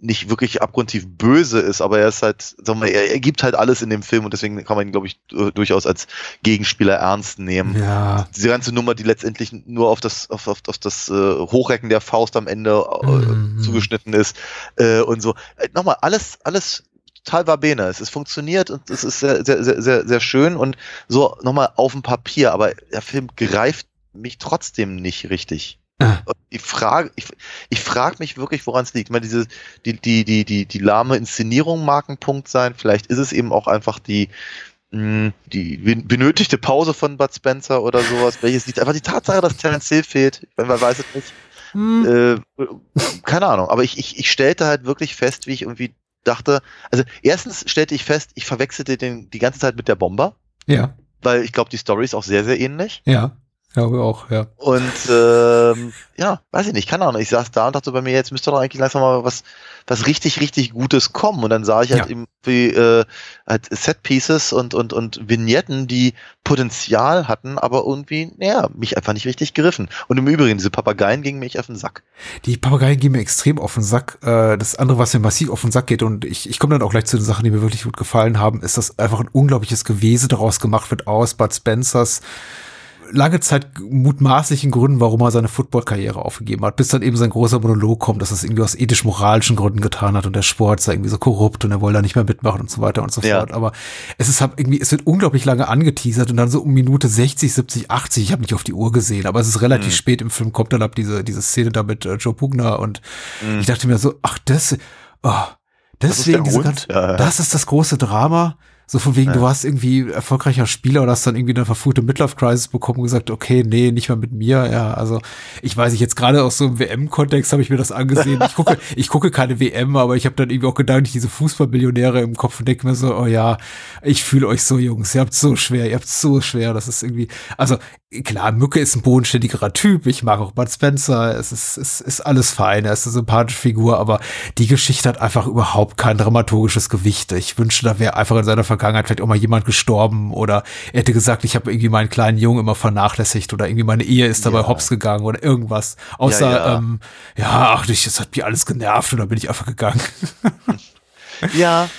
nicht 0.00 0.30
wirklich 0.30 0.62
abgrundtief 0.62 1.06
böse 1.06 1.58
ist, 1.60 1.80
aber 1.80 1.98
er 1.98 2.08
ist 2.08 2.22
halt, 2.22 2.42
sagen 2.42 2.80
wir, 2.80 2.88
er, 2.88 3.10
er 3.10 3.20
gibt 3.20 3.42
halt 3.42 3.54
alles 3.54 3.82
in 3.82 3.90
dem 3.90 4.02
Film 4.02 4.24
und 4.24 4.32
deswegen 4.32 4.64
kann 4.64 4.76
man 4.76 4.86
ihn, 4.86 4.92
glaube 4.92 5.06
ich, 5.06 5.20
durchaus 5.54 5.86
als 5.86 6.06
Gegenspieler 6.42 6.94
ernst 6.94 7.38
nehmen. 7.38 7.76
Ja. 7.76 8.28
Diese 8.36 8.48
ganze 8.48 8.72
Nummer, 8.72 8.94
die 8.94 9.02
letztendlich 9.02 9.52
nur 9.66 9.88
auf 9.88 10.00
das, 10.00 10.30
auf, 10.30 10.46
auf, 10.46 10.58
auf 10.66 10.78
das 10.78 11.08
äh, 11.08 11.12
Hochrecken 11.12 11.88
der 11.88 12.00
Faust 12.00 12.36
am 12.36 12.46
Ende 12.46 12.84
äh, 13.02 13.06
mhm. 13.06 13.60
zugeschnitten 13.62 14.12
ist 14.12 14.36
äh, 14.76 15.00
und 15.00 15.20
so. 15.20 15.34
Äh, 15.56 15.68
nochmal, 15.74 15.96
alles, 16.00 16.38
alles 16.44 16.84
total 17.24 17.44
Verbene. 17.44 17.84
Es 17.84 18.00
ist 18.00 18.10
funktioniert 18.10 18.70
und 18.70 18.88
es 18.90 19.04
ist 19.04 19.20
sehr, 19.20 19.44
sehr, 19.44 19.64
sehr, 19.64 19.82
sehr, 19.82 20.06
sehr 20.06 20.20
schön 20.20 20.56
und 20.56 20.76
so 21.08 21.36
nochmal 21.42 21.70
auf 21.76 21.92
dem 21.92 22.02
Papier, 22.02 22.52
aber 22.52 22.72
der 22.92 23.02
Film 23.02 23.28
greift 23.36 23.86
mich 24.12 24.38
trotzdem 24.38 24.96
nicht 24.96 25.30
richtig. 25.30 25.78
Ah. 26.00 26.18
Ich 26.50 26.60
frage, 26.62 27.10
ich, 27.16 27.26
ich 27.70 27.80
frage 27.80 28.16
mich 28.20 28.36
wirklich, 28.36 28.66
woran 28.66 28.84
es 28.84 28.94
liegt. 28.94 29.08
Ich 29.08 29.12
meine, 29.12 29.24
diese, 29.24 29.46
die, 29.84 29.94
die, 29.94 30.24
die, 30.24 30.44
die, 30.44 30.66
die 30.66 30.78
lahme 30.78 31.16
Inszenierung 31.16 31.84
mag 31.84 32.08
ein 32.08 32.18
Punkt 32.18 32.48
sein. 32.48 32.74
Vielleicht 32.76 33.06
ist 33.08 33.18
es 33.18 33.32
eben 33.32 33.52
auch 33.52 33.66
einfach 33.66 33.98
die, 33.98 34.28
mh, 34.92 35.32
die 35.46 35.76
benötigte 35.76 36.56
Pause 36.56 36.94
von 36.94 37.16
Bud 37.16 37.34
Spencer 37.34 37.82
oder 37.82 38.00
sowas. 38.00 38.38
Welches 38.42 38.66
liegt 38.66 38.78
einfach 38.78 38.92
die 38.92 39.00
Tatsache, 39.00 39.40
dass 39.40 39.56
Terence 39.56 39.88
Hill 39.88 40.04
fehlt. 40.04 40.46
Man 40.56 40.80
weiß 40.80 41.00
es 41.00 41.14
nicht. 41.14 41.32
hm. 41.72 42.40
äh, 42.58 42.66
keine 43.24 43.46
Ahnung, 43.46 43.68
aber 43.68 43.84
ich, 43.84 43.98
ich, 43.98 44.18
ich 44.18 44.30
stellte 44.30 44.66
halt 44.66 44.84
wirklich 44.84 45.14
fest, 45.16 45.46
wie 45.46 45.52
ich 45.52 45.62
irgendwie 45.62 45.94
dachte, 46.24 46.60
also 46.90 47.04
erstens 47.22 47.64
stellte 47.70 47.94
ich 47.94 48.04
fest, 48.04 48.30
ich 48.34 48.46
verwechselte 48.46 48.96
den 48.96 49.30
die 49.30 49.38
ganze 49.38 49.60
Zeit 49.60 49.76
mit 49.76 49.88
der 49.88 49.96
Bomber. 49.96 50.36
Ja. 50.66 50.94
Weil 51.22 51.42
ich 51.42 51.52
glaube, 51.52 51.70
die 51.70 51.76
Story 51.76 52.04
ist 52.04 52.14
auch 52.14 52.22
sehr, 52.22 52.44
sehr 52.44 52.60
ähnlich. 52.60 53.02
Ja. 53.04 53.36
Glaube 53.74 54.00
auch, 54.00 54.30
ja. 54.30 54.46
Und 54.56 54.82
ähm, 55.10 55.92
ja, 56.16 56.40
weiß 56.52 56.68
ich 56.68 56.72
nicht, 56.72 56.88
keine 56.88 57.04
Ahnung. 57.04 57.20
Ich 57.20 57.28
saß 57.28 57.50
da 57.50 57.66
und 57.66 57.76
dachte 57.76 57.92
bei 57.92 58.00
mir, 58.00 58.12
jetzt 58.12 58.32
müsste 58.32 58.50
doch 58.50 58.58
eigentlich 58.58 58.80
langsam 58.80 59.02
mal 59.02 59.24
was, 59.24 59.44
was 59.86 60.06
richtig, 60.06 60.40
richtig 60.40 60.72
Gutes 60.72 61.12
kommen. 61.12 61.44
Und 61.44 61.50
dann 61.50 61.64
sah 61.64 61.82
ich 61.82 61.92
halt 61.92 62.06
ja. 62.06 62.08
eben 62.08 62.26
wie 62.44 62.68
äh, 62.68 63.04
halt 63.46 63.68
Set 63.70 64.02
Pieces 64.02 64.54
und, 64.54 64.72
und, 64.72 64.94
und 64.94 65.20
Vignetten, 65.28 65.86
die 65.86 66.14
Potenzial 66.44 67.28
hatten, 67.28 67.58
aber 67.58 67.84
irgendwie, 67.86 68.32
naja, 68.38 68.70
mich 68.74 68.96
einfach 68.96 69.12
nicht 69.12 69.26
richtig 69.26 69.52
geriffen. 69.52 69.90
Und 70.06 70.16
im 70.16 70.26
Übrigen, 70.26 70.56
diese 70.56 70.70
Papageien 70.70 71.20
gingen 71.20 71.38
mich 71.38 71.58
auf 71.58 71.66
den 71.66 71.76
Sack. 71.76 72.04
Die 72.46 72.56
Papageien 72.56 72.98
gehen 72.98 73.12
mir 73.12 73.20
extrem 73.20 73.58
auf 73.58 73.74
den 73.74 73.82
Sack. 73.82 74.18
Äh, 74.22 74.56
das 74.56 74.76
andere, 74.76 74.96
was 74.96 75.12
mir 75.12 75.20
massiv 75.20 75.50
auf 75.50 75.60
den 75.60 75.72
Sack 75.72 75.88
geht, 75.88 76.02
und 76.02 76.24
ich, 76.24 76.48
ich 76.48 76.58
komme 76.58 76.74
dann 76.74 76.82
auch 76.82 76.90
gleich 76.90 77.04
zu 77.04 77.18
den 77.18 77.26
Sachen, 77.26 77.44
die 77.44 77.50
mir 77.50 77.60
wirklich 77.60 77.84
gut 77.84 77.98
gefallen 77.98 78.38
haben, 78.38 78.62
ist, 78.62 78.78
dass 78.78 78.98
einfach 78.98 79.20
ein 79.20 79.28
unglaubliches 79.28 79.84
Gewese 79.84 80.26
daraus 80.26 80.58
gemacht 80.58 80.90
wird 80.90 81.06
aus 81.06 81.34
Bud 81.34 81.54
Spencers 81.54 82.22
lange 83.10 83.40
Zeit 83.40 83.68
mutmaßlichen 83.80 84.70
Gründen, 84.70 85.00
warum 85.00 85.20
er 85.20 85.30
seine 85.30 85.48
Football-Karriere 85.48 86.24
aufgegeben 86.24 86.64
hat, 86.64 86.76
bis 86.76 86.88
dann 86.88 87.02
eben 87.02 87.16
sein 87.16 87.30
großer 87.30 87.60
Monolog 87.60 87.98
kommt, 87.98 88.22
dass 88.22 88.30
er 88.30 88.34
es 88.34 88.44
irgendwie 88.44 88.62
aus 88.62 88.74
ethisch-moralischen 88.74 89.56
Gründen 89.56 89.80
getan 89.80 90.16
hat 90.16 90.26
und 90.26 90.36
der 90.36 90.42
Sport 90.42 90.80
sei 90.80 90.92
irgendwie 90.92 91.10
so 91.10 91.18
korrupt 91.18 91.64
und 91.64 91.70
er 91.70 91.80
wolle 91.80 91.94
da 91.94 92.02
nicht 92.02 92.16
mehr 92.16 92.24
mitmachen 92.24 92.60
und 92.60 92.70
so 92.70 92.80
weiter 92.80 93.02
und 93.02 93.12
so 93.12 93.20
ja. 93.20 93.38
fort. 93.38 93.52
Aber 93.52 93.72
es 94.18 94.28
ist 94.28 94.40
halt 94.40 94.52
irgendwie, 94.56 94.80
es 94.80 94.90
wird 94.90 95.06
unglaublich 95.06 95.44
lange 95.44 95.68
angeteasert 95.68 96.30
und 96.30 96.36
dann 96.36 96.48
so 96.48 96.60
um 96.60 96.72
Minute 96.72 97.08
60, 97.08 97.52
70, 97.52 97.90
80, 97.90 98.22
ich 98.24 98.32
habe 98.32 98.42
nicht 98.42 98.54
auf 98.54 98.64
die 98.64 98.74
Uhr 98.74 98.92
gesehen, 98.92 99.26
aber 99.26 99.40
es 99.40 99.48
ist 99.48 99.62
relativ 99.62 99.92
mhm. 99.92 99.96
spät 99.96 100.20
im 100.22 100.30
Film, 100.30 100.52
kommt 100.52 100.72
dann 100.72 100.82
ab 100.82 100.94
diese, 100.94 101.24
diese 101.24 101.42
Szene 101.42 101.70
da 101.70 101.82
mit 101.82 102.04
äh, 102.04 102.14
Joe 102.14 102.34
Pugner 102.34 102.78
und 102.78 103.00
mhm. 103.46 103.60
ich 103.60 103.66
dachte 103.66 103.86
mir 103.86 103.98
so, 103.98 104.14
ach, 104.22 104.38
das, 104.44 104.76
oh, 105.22 105.32
deswegen, 106.00 106.44
das 106.44 106.56
ist, 106.56 106.86
ja, 106.88 107.10
ja. 107.10 107.16
das 107.16 107.40
ist 107.40 107.54
das 107.54 107.66
große 107.66 107.98
Drama 107.98 108.56
so 108.90 108.98
von 108.98 109.16
wegen, 109.16 109.28
ja. 109.28 109.34
du 109.34 109.42
warst 109.42 109.66
irgendwie 109.66 110.08
erfolgreicher 110.08 110.66
Spieler 110.66 111.02
und 111.02 111.10
hast 111.10 111.26
dann 111.26 111.36
irgendwie 111.36 111.54
eine 111.54 111.66
verfluchte 111.66 112.00
Midlife-Crisis 112.00 112.68
bekommen 112.68 113.00
und 113.00 113.04
gesagt, 113.04 113.30
okay, 113.30 113.62
nee, 113.62 113.92
nicht 113.92 114.08
mehr 114.08 114.16
mit 114.16 114.32
mir. 114.32 114.66
Ja, 114.72 114.94
also 114.94 115.20
ich 115.60 115.76
weiß 115.76 115.92
nicht, 115.92 116.00
jetzt 116.00 116.16
gerade 116.16 116.42
aus 116.42 116.56
so 116.56 116.68
einem 116.68 116.78
WM-Kontext 116.78 117.52
habe 117.52 117.60
ich 117.60 117.68
mir 117.68 117.76
das 117.76 117.92
angesehen. 117.92 118.42
Ich 118.46 118.54
gucke, 118.54 118.78
ich 118.96 119.08
gucke 119.08 119.30
keine 119.30 119.60
WM, 119.60 119.94
aber 119.96 120.16
ich 120.16 120.24
habe 120.24 120.36
dann 120.36 120.48
irgendwie 120.48 120.68
auch 120.68 120.74
gedanklich 120.74 121.12
diese 121.12 121.28
Fußballmillionäre 121.28 122.22
im 122.22 122.34
Kopf 122.34 122.60
und 122.60 122.66
denke 122.66 122.86
mir 122.86 122.94
so, 122.94 123.14
oh 123.14 123.26
ja, 123.26 123.58
ich 124.02 124.24
fühle 124.24 124.48
euch 124.48 124.62
so, 124.62 124.78
Jungs, 124.78 125.14
ihr 125.14 125.20
habt 125.20 125.34
so 125.34 125.54
schwer, 125.54 125.86
ihr 125.86 125.96
habt 125.96 126.08
so 126.08 126.40
schwer. 126.40 126.72
Das 126.72 126.88
ist 126.88 127.02
irgendwie, 127.02 127.28
also 127.58 127.76
klar, 128.24 128.52
Mücke 128.52 128.80
ist 128.80 128.96
ein 128.96 129.02
bodenständigerer 129.02 129.72
Typ. 129.72 130.06
Ich 130.06 130.22
mag 130.22 130.40
auch 130.40 130.52
Bud 130.52 130.70
Spencer. 130.70 131.36
Es 131.36 131.52
ist, 131.52 131.76
es 131.76 132.00
ist 132.00 132.20
alles 132.22 132.50
fein. 132.50 132.86
Er 132.86 132.92
ist 132.94 133.06
eine 133.06 133.12
sympathische 133.12 133.60
Figur, 133.60 133.98
aber 133.98 134.20
die 134.56 134.66
Geschichte 134.66 135.08
hat 135.08 135.20
einfach 135.20 135.46
überhaupt 135.46 135.98
kein 135.98 136.16
dramaturgisches 136.16 136.88
Gewicht. 136.88 137.32
Ich 137.32 137.58
wünsche, 137.58 137.84
da 137.84 137.98
wäre 137.98 138.16
einfach 138.16 138.36
in 138.36 138.44
seiner 138.44 138.64
Vergangenheit 138.64 139.06
vielleicht 139.06 139.20
auch 139.20 139.26
mal 139.26 139.36
jemand 139.36 139.66
gestorben 139.66 140.32
oder 140.32 140.62
er 140.92 141.00
hätte 141.00 141.12
gesagt, 141.12 141.44
ich 141.44 141.54
habe 141.54 141.70
irgendwie 141.70 141.90
meinen 141.90 142.08
kleinen 142.08 142.38
Jungen 142.38 142.60
immer 142.60 142.74
vernachlässigt 142.74 143.52
oder 143.52 143.66
irgendwie 143.66 143.84
meine 143.84 144.04
Ehe 144.04 144.26
ist 144.26 144.46
dabei 144.46 144.60
ja. 144.60 144.68
hops 144.68 144.88
gegangen 144.88 145.24
oder 145.24 145.42
irgendwas. 145.42 145.96
Außer, 146.16 146.50
ja, 146.50 146.56
ja. 146.56 146.76
Ähm, 146.78 147.00
ja 147.36 147.74
ach, 147.74 147.86
das 147.86 148.20
hat 148.20 148.34
mich 148.34 148.44
alles 148.44 148.64
genervt 148.64 149.12
und 149.12 149.18
dann 149.18 149.28
bin 149.28 149.36
ich 149.36 149.50
einfach 149.50 149.66
gegangen. 149.66 150.00
ja, 151.54 151.90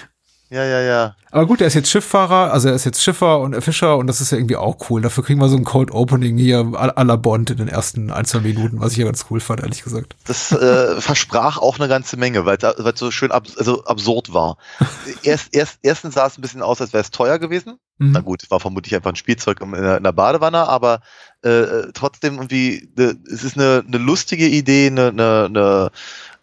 ja, 0.49 0.63
ja, 0.63 0.81
ja. 0.81 1.15
Aber 1.31 1.45
gut, 1.45 1.61
er 1.61 1.67
ist 1.67 1.75
jetzt 1.75 1.91
Schifffahrer, 1.91 2.51
also 2.51 2.69
er 2.69 2.75
ist 2.75 2.83
jetzt 2.83 3.03
Schiffer 3.03 3.39
und 3.39 3.61
Fischer 3.61 3.97
und 3.97 4.07
das 4.07 4.19
ist 4.19 4.31
ja 4.31 4.37
irgendwie 4.39 4.55
auch 4.55 4.89
cool. 4.89 4.99
Dafür 5.01 5.23
kriegen 5.23 5.39
wir 5.39 5.47
so 5.47 5.55
ein 5.55 5.63
Cold 5.63 5.91
Opening 5.91 6.37
hier 6.37 6.59
à 6.61 7.03
la 7.03 7.15
Bond 7.17 7.51
in 7.51 7.57
den 7.57 7.67
ersten 7.67 8.09
ein, 8.09 8.25
zwei 8.25 8.39
Minuten, 8.39 8.79
was 8.79 8.93
ich 8.93 8.97
ja 8.97 9.05
ganz 9.05 9.25
cool 9.29 9.39
fand, 9.39 9.61
ehrlich 9.61 9.83
gesagt. 9.83 10.15
Das 10.25 10.51
äh, 10.51 10.99
versprach 11.01 11.59
auch 11.59 11.77
eine 11.77 11.87
ganze 11.87 12.17
Menge, 12.17 12.45
weil 12.45 12.57
es 12.57 12.99
so 12.99 13.11
schön 13.11 13.31
ab, 13.31 13.45
also 13.57 13.83
absurd 13.83 14.33
war. 14.33 14.57
erst, 15.21 15.55
erst, 15.55 15.79
erstens 15.83 16.15
sah 16.15 16.25
es 16.25 16.37
ein 16.37 16.41
bisschen 16.41 16.63
aus, 16.63 16.81
als 16.81 16.93
wäre 16.93 17.03
es 17.03 17.11
teuer 17.11 17.37
gewesen. 17.37 17.77
Mhm. 17.99 18.13
Na 18.13 18.21
gut, 18.21 18.49
war 18.49 18.59
vermutlich 18.59 18.95
einfach 18.95 19.11
ein 19.11 19.17
Spielzeug 19.17 19.61
in 19.61 19.71
der, 19.71 20.11
Badewanne, 20.13 20.67
aber 20.67 21.01
äh, 21.43 21.91
trotzdem 21.93 22.35
irgendwie, 22.35 22.89
ne, 22.97 23.15
es 23.31 23.43
ist 23.43 23.55
eine, 23.55 23.83
eine 23.85 23.97
lustige 23.97 24.47
Idee, 24.47 24.87
eine, 24.87 25.09
eine, 25.09 25.45
eine 25.45 25.91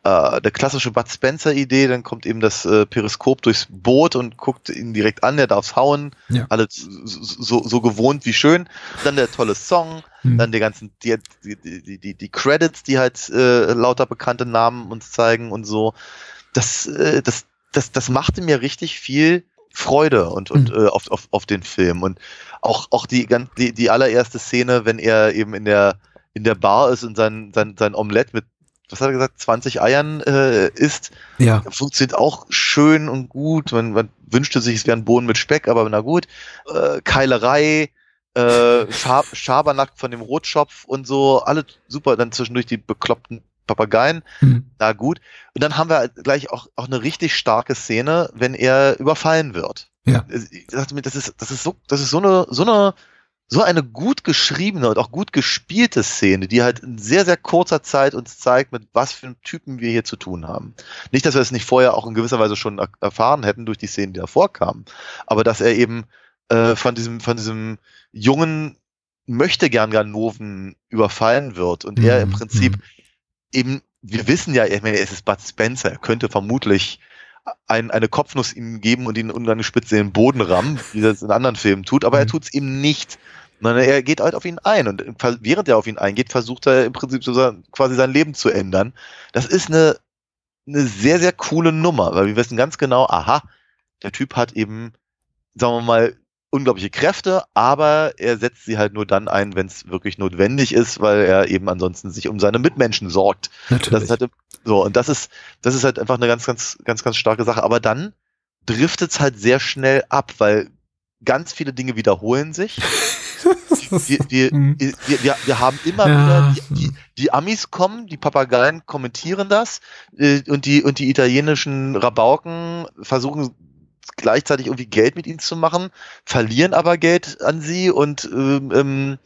äh, 0.07 0.40
der 0.40 0.53
klassische 0.53 0.92
Bud 0.92 1.09
Spencer-Idee, 1.09 1.88
dann 1.88 2.05
kommt 2.05 2.27
eben 2.27 2.38
das 2.38 2.64
äh, 2.64 2.87
Periskop 2.87 3.42
durchs 3.42 3.66
Boot 3.69 4.14
und 4.14 4.37
guckt 4.37 4.69
ihn 4.69 4.95
direkt 4.95 5.25
an, 5.25 5.37
der 5.37 5.49
darf's 5.49 5.75
hauen, 5.75 6.12
ja. 6.29 6.47
alles 6.49 6.69
so, 6.71 7.64
so 7.64 7.81
gewohnt 7.81 8.25
wie 8.25 8.33
schön. 8.33 8.69
Dann 9.03 9.16
der 9.16 9.31
tolle 9.31 9.57
Song, 9.57 10.05
mhm. 10.23 10.38
dann 10.38 10.53
die 10.53 10.61
ganzen, 10.61 10.92
die, 11.03 11.16
die, 11.42 11.99
die, 11.99 12.14
die 12.14 12.29
Credits, 12.29 12.85
die 12.85 12.99
halt 12.99 13.29
äh, 13.31 13.73
lauter 13.73 14.07
bekannte 14.07 14.47
Namen 14.47 14.92
uns 14.92 15.11
zeigen 15.11 15.51
und 15.51 15.64
so. 15.64 15.92
Das, 16.53 16.87
äh, 16.87 17.21
das, 17.23 17.47
das, 17.73 17.90
das 17.90 18.09
machte 18.09 18.42
mir 18.42 18.61
richtig 18.61 19.01
viel 19.01 19.45
Freude 19.73 20.31
und, 20.31 20.53
und 20.53 20.71
mhm. 20.71 20.87
äh, 20.87 20.88
auf, 20.88 21.11
auf, 21.11 21.27
auf 21.33 21.47
den 21.47 21.64
Film. 21.64 22.05
Und 22.05 22.21
auch, 22.62 22.87
auch 22.92 23.07
die, 23.07 23.27
die, 23.59 23.73
die 23.73 23.90
allererste 23.90 24.38
Szene, 24.38 24.85
wenn 24.85 25.01
er 25.01 25.35
eben 25.35 25.53
in 25.53 25.64
der, 25.64 25.99
in 26.33 26.45
der 26.45 26.55
Bar 26.55 26.90
ist 26.92 27.03
und 27.03 27.16
sein, 27.16 27.51
sein, 27.53 27.75
sein 27.77 27.95
Omelett 27.95 28.35
mit 28.35 28.45
was 28.90 29.01
hat 29.01 29.09
er 29.09 29.12
gesagt, 29.12 29.40
20 29.40 29.83
Eiern 29.83 30.20
äh, 30.20 30.68
isst. 30.68 31.11
Ja. 31.38 31.62
Funktioniert 31.70 32.16
auch 32.16 32.46
schön 32.51 33.09
und 33.09 33.29
gut. 33.29 33.72
Man, 33.72 33.92
man 33.92 34.09
wünschte 34.27 34.61
sich, 34.61 34.77
es 34.77 34.87
wäre 34.87 34.96
ein 34.96 35.05
Bohnen 35.05 35.27
mit 35.27 35.38
Speck, 35.38 35.68
aber 35.68 35.88
na 35.88 36.01
gut. 36.01 36.27
Äh, 36.72 37.01
Keilerei, 37.03 37.90
äh, 38.35 38.92
Schab 38.92 39.27
Schabernack 39.33 39.92
von 39.96 40.11
dem 40.11 40.20
Rotschopf 40.20 40.85
und 40.85 41.07
so, 41.07 41.42
alle 41.42 41.64
super. 41.88 42.16
Dann 42.16 42.33
zwischendurch 42.33 42.66
die 42.66 42.77
bekloppten 42.77 43.42
Papageien. 43.66 44.22
Mhm. 44.40 44.66
Na 44.79 44.92
gut. 44.92 45.20
Und 45.55 45.62
dann 45.62 45.77
haben 45.77 45.90
wir 45.90 46.09
gleich 46.09 46.51
auch, 46.51 46.68
auch 46.77 46.87
eine 46.87 47.03
richtig 47.03 47.35
starke 47.35 47.75
Szene, 47.75 48.31
wenn 48.35 48.55
er 48.55 48.99
überfallen 49.01 49.55
wird. 49.55 49.90
Ja. 50.05 50.25
Ich 50.29 50.68
dachte 50.68 50.94
mir, 50.94 51.03
das 51.03 51.16
ist, 51.16 51.35
das 51.38 51.51
ist 51.51 51.64
so, 51.64 51.75
das 51.88 52.01
ist 52.01 52.11
so 52.11 52.18
eine, 52.18 52.46
so 52.49 52.62
eine, 52.62 52.94
so 53.49 53.63
eine 53.63 53.83
gut 53.85 54.25
geschriebene 54.25 54.89
und 54.89 54.99
auch 54.99 55.13
gut 55.13 55.33
gespielte 55.33 56.03
Szene, 56.03 56.49
die 56.49 56.63
halt 56.63 56.81
in 56.81 56.99
sehr, 56.99 57.25
sehr 57.25 57.37
kurzer 57.37 57.83
Zeit 57.83 58.15
uns 58.15 58.39
zeigt, 58.39 58.73
mit 58.73 58.89
was 58.93 59.13
für 59.13 59.27
einem 59.27 59.41
Typen 59.43 59.79
wir 59.79 59.91
hier 59.91 60.05
zu 60.05 60.17
tun 60.17 60.49
haben. 60.49 60.75
Nicht, 61.13 61.27
dass 61.27 61.35
wir 61.35 61.41
es 61.41 61.53
nicht 61.53 61.65
vorher 61.65 61.95
auch 61.95 62.07
in 62.07 62.15
gewisser 62.15 62.41
Weise 62.41 62.57
schon 62.57 62.81
erfahren 63.01 63.45
hätten 63.45 63.65
durch 63.65 63.79
die 63.79 63.87
Szenen, 63.87 64.15
die 64.15 64.21
davor 64.21 64.53
kamen, 64.53 64.85
aber 65.27 65.45
dass 65.45 65.61
er 65.61 65.75
eben 65.77 66.07
äh, 66.49 66.75
von 66.75 66.95
diesem, 66.97 67.21
von 67.21 67.37
diesem 67.37 67.79
jungen 68.11 68.79
möchte 69.27 69.71
gern 69.71 69.91
Ganoven 69.91 70.77
überfallen 70.89 71.57
wird 71.57 71.85
und 71.85 71.99
er 71.99 72.23
im 72.23 72.31
mhm, 72.31 72.33
Prinzip 72.33 72.77
mhm. 72.77 72.83
eben, 73.53 73.83
wir 74.03 74.27
wissen 74.27 74.55
ja, 74.55 74.67
ich 74.67 74.83
meine, 74.83 74.99
es 74.99 75.13
ist 75.13 75.25
Bud 75.25 75.41
Spencer, 75.41 75.91
er 75.91 75.99
könnte 75.99 76.29
vermutlich 76.29 77.01
ein, 77.67 77.91
eine 77.91 78.09
Kopfnuss 78.09 78.53
ihm 78.53 78.81
geben 78.81 79.07
und 79.07 79.17
ihn 79.19 79.31
ungespitzt 79.31 79.93
in 79.93 79.99
den 79.99 80.13
Boden 80.13 80.41
rammen, 80.41 80.81
wie 80.93 81.03
er 81.03 81.11
es 81.11 81.23
in 81.23 81.31
anderen 81.31 81.57
Filmen 81.57 81.85
tut, 81.85 82.05
aber 82.05 82.19
er 82.19 82.25
mhm. 82.25 82.31
tut 82.31 82.45
es 82.45 82.55
ihm 82.55 82.81
nicht. 82.81 83.19
Sondern 83.61 83.85
er 83.85 84.03
geht 84.03 84.21
halt 84.21 84.35
auf 84.35 84.45
ihn 84.45 84.59
ein 84.59 84.87
und 84.87 85.03
während 85.41 85.69
er 85.69 85.79
auf 85.79 85.87
ihn 85.87 85.97
eingeht, 85.97 86.31
versucht 86.31 86.67
er 86.67 86.85
im 86.85 86.93
Prinzip 86.93 87.25
so 87.25 87.33
quasi 87.73 87.95
sein 87.95 88.13
Leben 88.13 88.35
zu 88.35 88.51
ändern. 88.51 88.93
Das 89.33 89.47
ist 89.47 89.69
eine, 89.69 89.97
eine 90.67 90.83
sehr, 90.83 91.19
sehr 91.19 91.33
coole 91.33 91.73
Nummer, 91.73 92.15
weil 92.15 92.27
wir 92.27 92.37
wissen 92.37 92.59
ganz 92.59 92.77
genau, 92.77 93.07
aha, 93.07 93.43
der 94.03 94.13
Typ 94.13 94.37
hat 94.37 94.53
eben, 94.53 94.93
sagen 95.55 95.77
wir 95.77 95.81
mal, 95.81 96.17
unglaubliche 96.51 96.91
Kräfte, 96.91 97.43
aber 97.55 98.13
er 98.19 98.39
setzt 98.39 98.65
sie 98.65 98.79
halt 98.79 98.95
nur 98.95 99.07
dann 99.07 99.29
ein, 99.29 99.55
wenn 99.55 99.67
es 99.67 99.89
wirklich 99.89 100.19
notwendig 100.19 100.73
ist, 100.73 101.01
weil 101.01 101.21
er 101.23 101.49
eben 101.49 101.69
ansonsten 101.69 102.11
sich 102.11 102.29
um 102.29 102.39
seine 102.39 102.59
Mitmenschen 102.59 103.11
sorgt. 103.11 103.51
Natürlich. 103.69 104.09
Halt, 104.09 104.31
so, 104.65 104.85
und 104.85 104.97
das 104.97 105.09
ist, 105.09 105.31
das 105.63 105.75
ist 105.75 105.85
halt 105.85 105.99
einfach 105.99 106.17
eine 106.17 106.27
ganz, 106.27 106.47
ganz, 106.47 106.79
ganz, 106.85 107.03
ganz 107.03 107.17
starke 107.17 107.45
Sache. 107.45 107.63
Aber 107.63 107.81
dann 107.81 108.13
driftet 108.65 109.13
es 109.13 109.21
halt 109.21 109.39
sehr 109.39 109.61
schnell 109.61 110.05
ab, 110.09 110.35
weil 110.39 110.71
ganz 111.25 111.53
viele 111.53 111.73
Dinge 111.73 111.97
wiederholen 111.97 112.53
sich. 112.53 112.81
wir, 113.91 114.19
wir, 114.29 114.55
mhm. 114.55 114.77
wir, 114.79 115.23
wir, 115.23 115.37
wir, 115.45 115.59
haben 115.59 115.79
immer 115.85 116.09
ja. 116.09 116.15
wieder, 116.15 116.55
die, 116.55 116.75
die, 116.75 116.93
die, 117.19 117.33
Amis 117.33 117.71
kommen, 117.71 118.07
die 118.07 118.17
Papageien 118.17 118.85
kommentieren 118.87 119.49
das 119.49 119.81
äh, 120.17 120.43
und, 120.49 120.65
die, 120.65 120.83
und 120.83 120.99
die 120.99 121.11
italienischen 121.11 121.97
Rabauken 121.97 122.87
versuchen 123.03 123.55
gleichzeitig 124.16 124.66
irgendwie 124.66 124.87
Geld 124.87 125.16
mit 125.16 125.27
ihnen 125.27 125.38
zu 125.38 125.57
machen, 125.57 125.90
verlieren 126.25 126.75
aber 126.75 126.97
Geld 126.97 127.42
an 127.42 127.61
sie 127.61 127.90
und 127.90 128.29
ähm, 128.33 128.73
ähm 128.75 129.19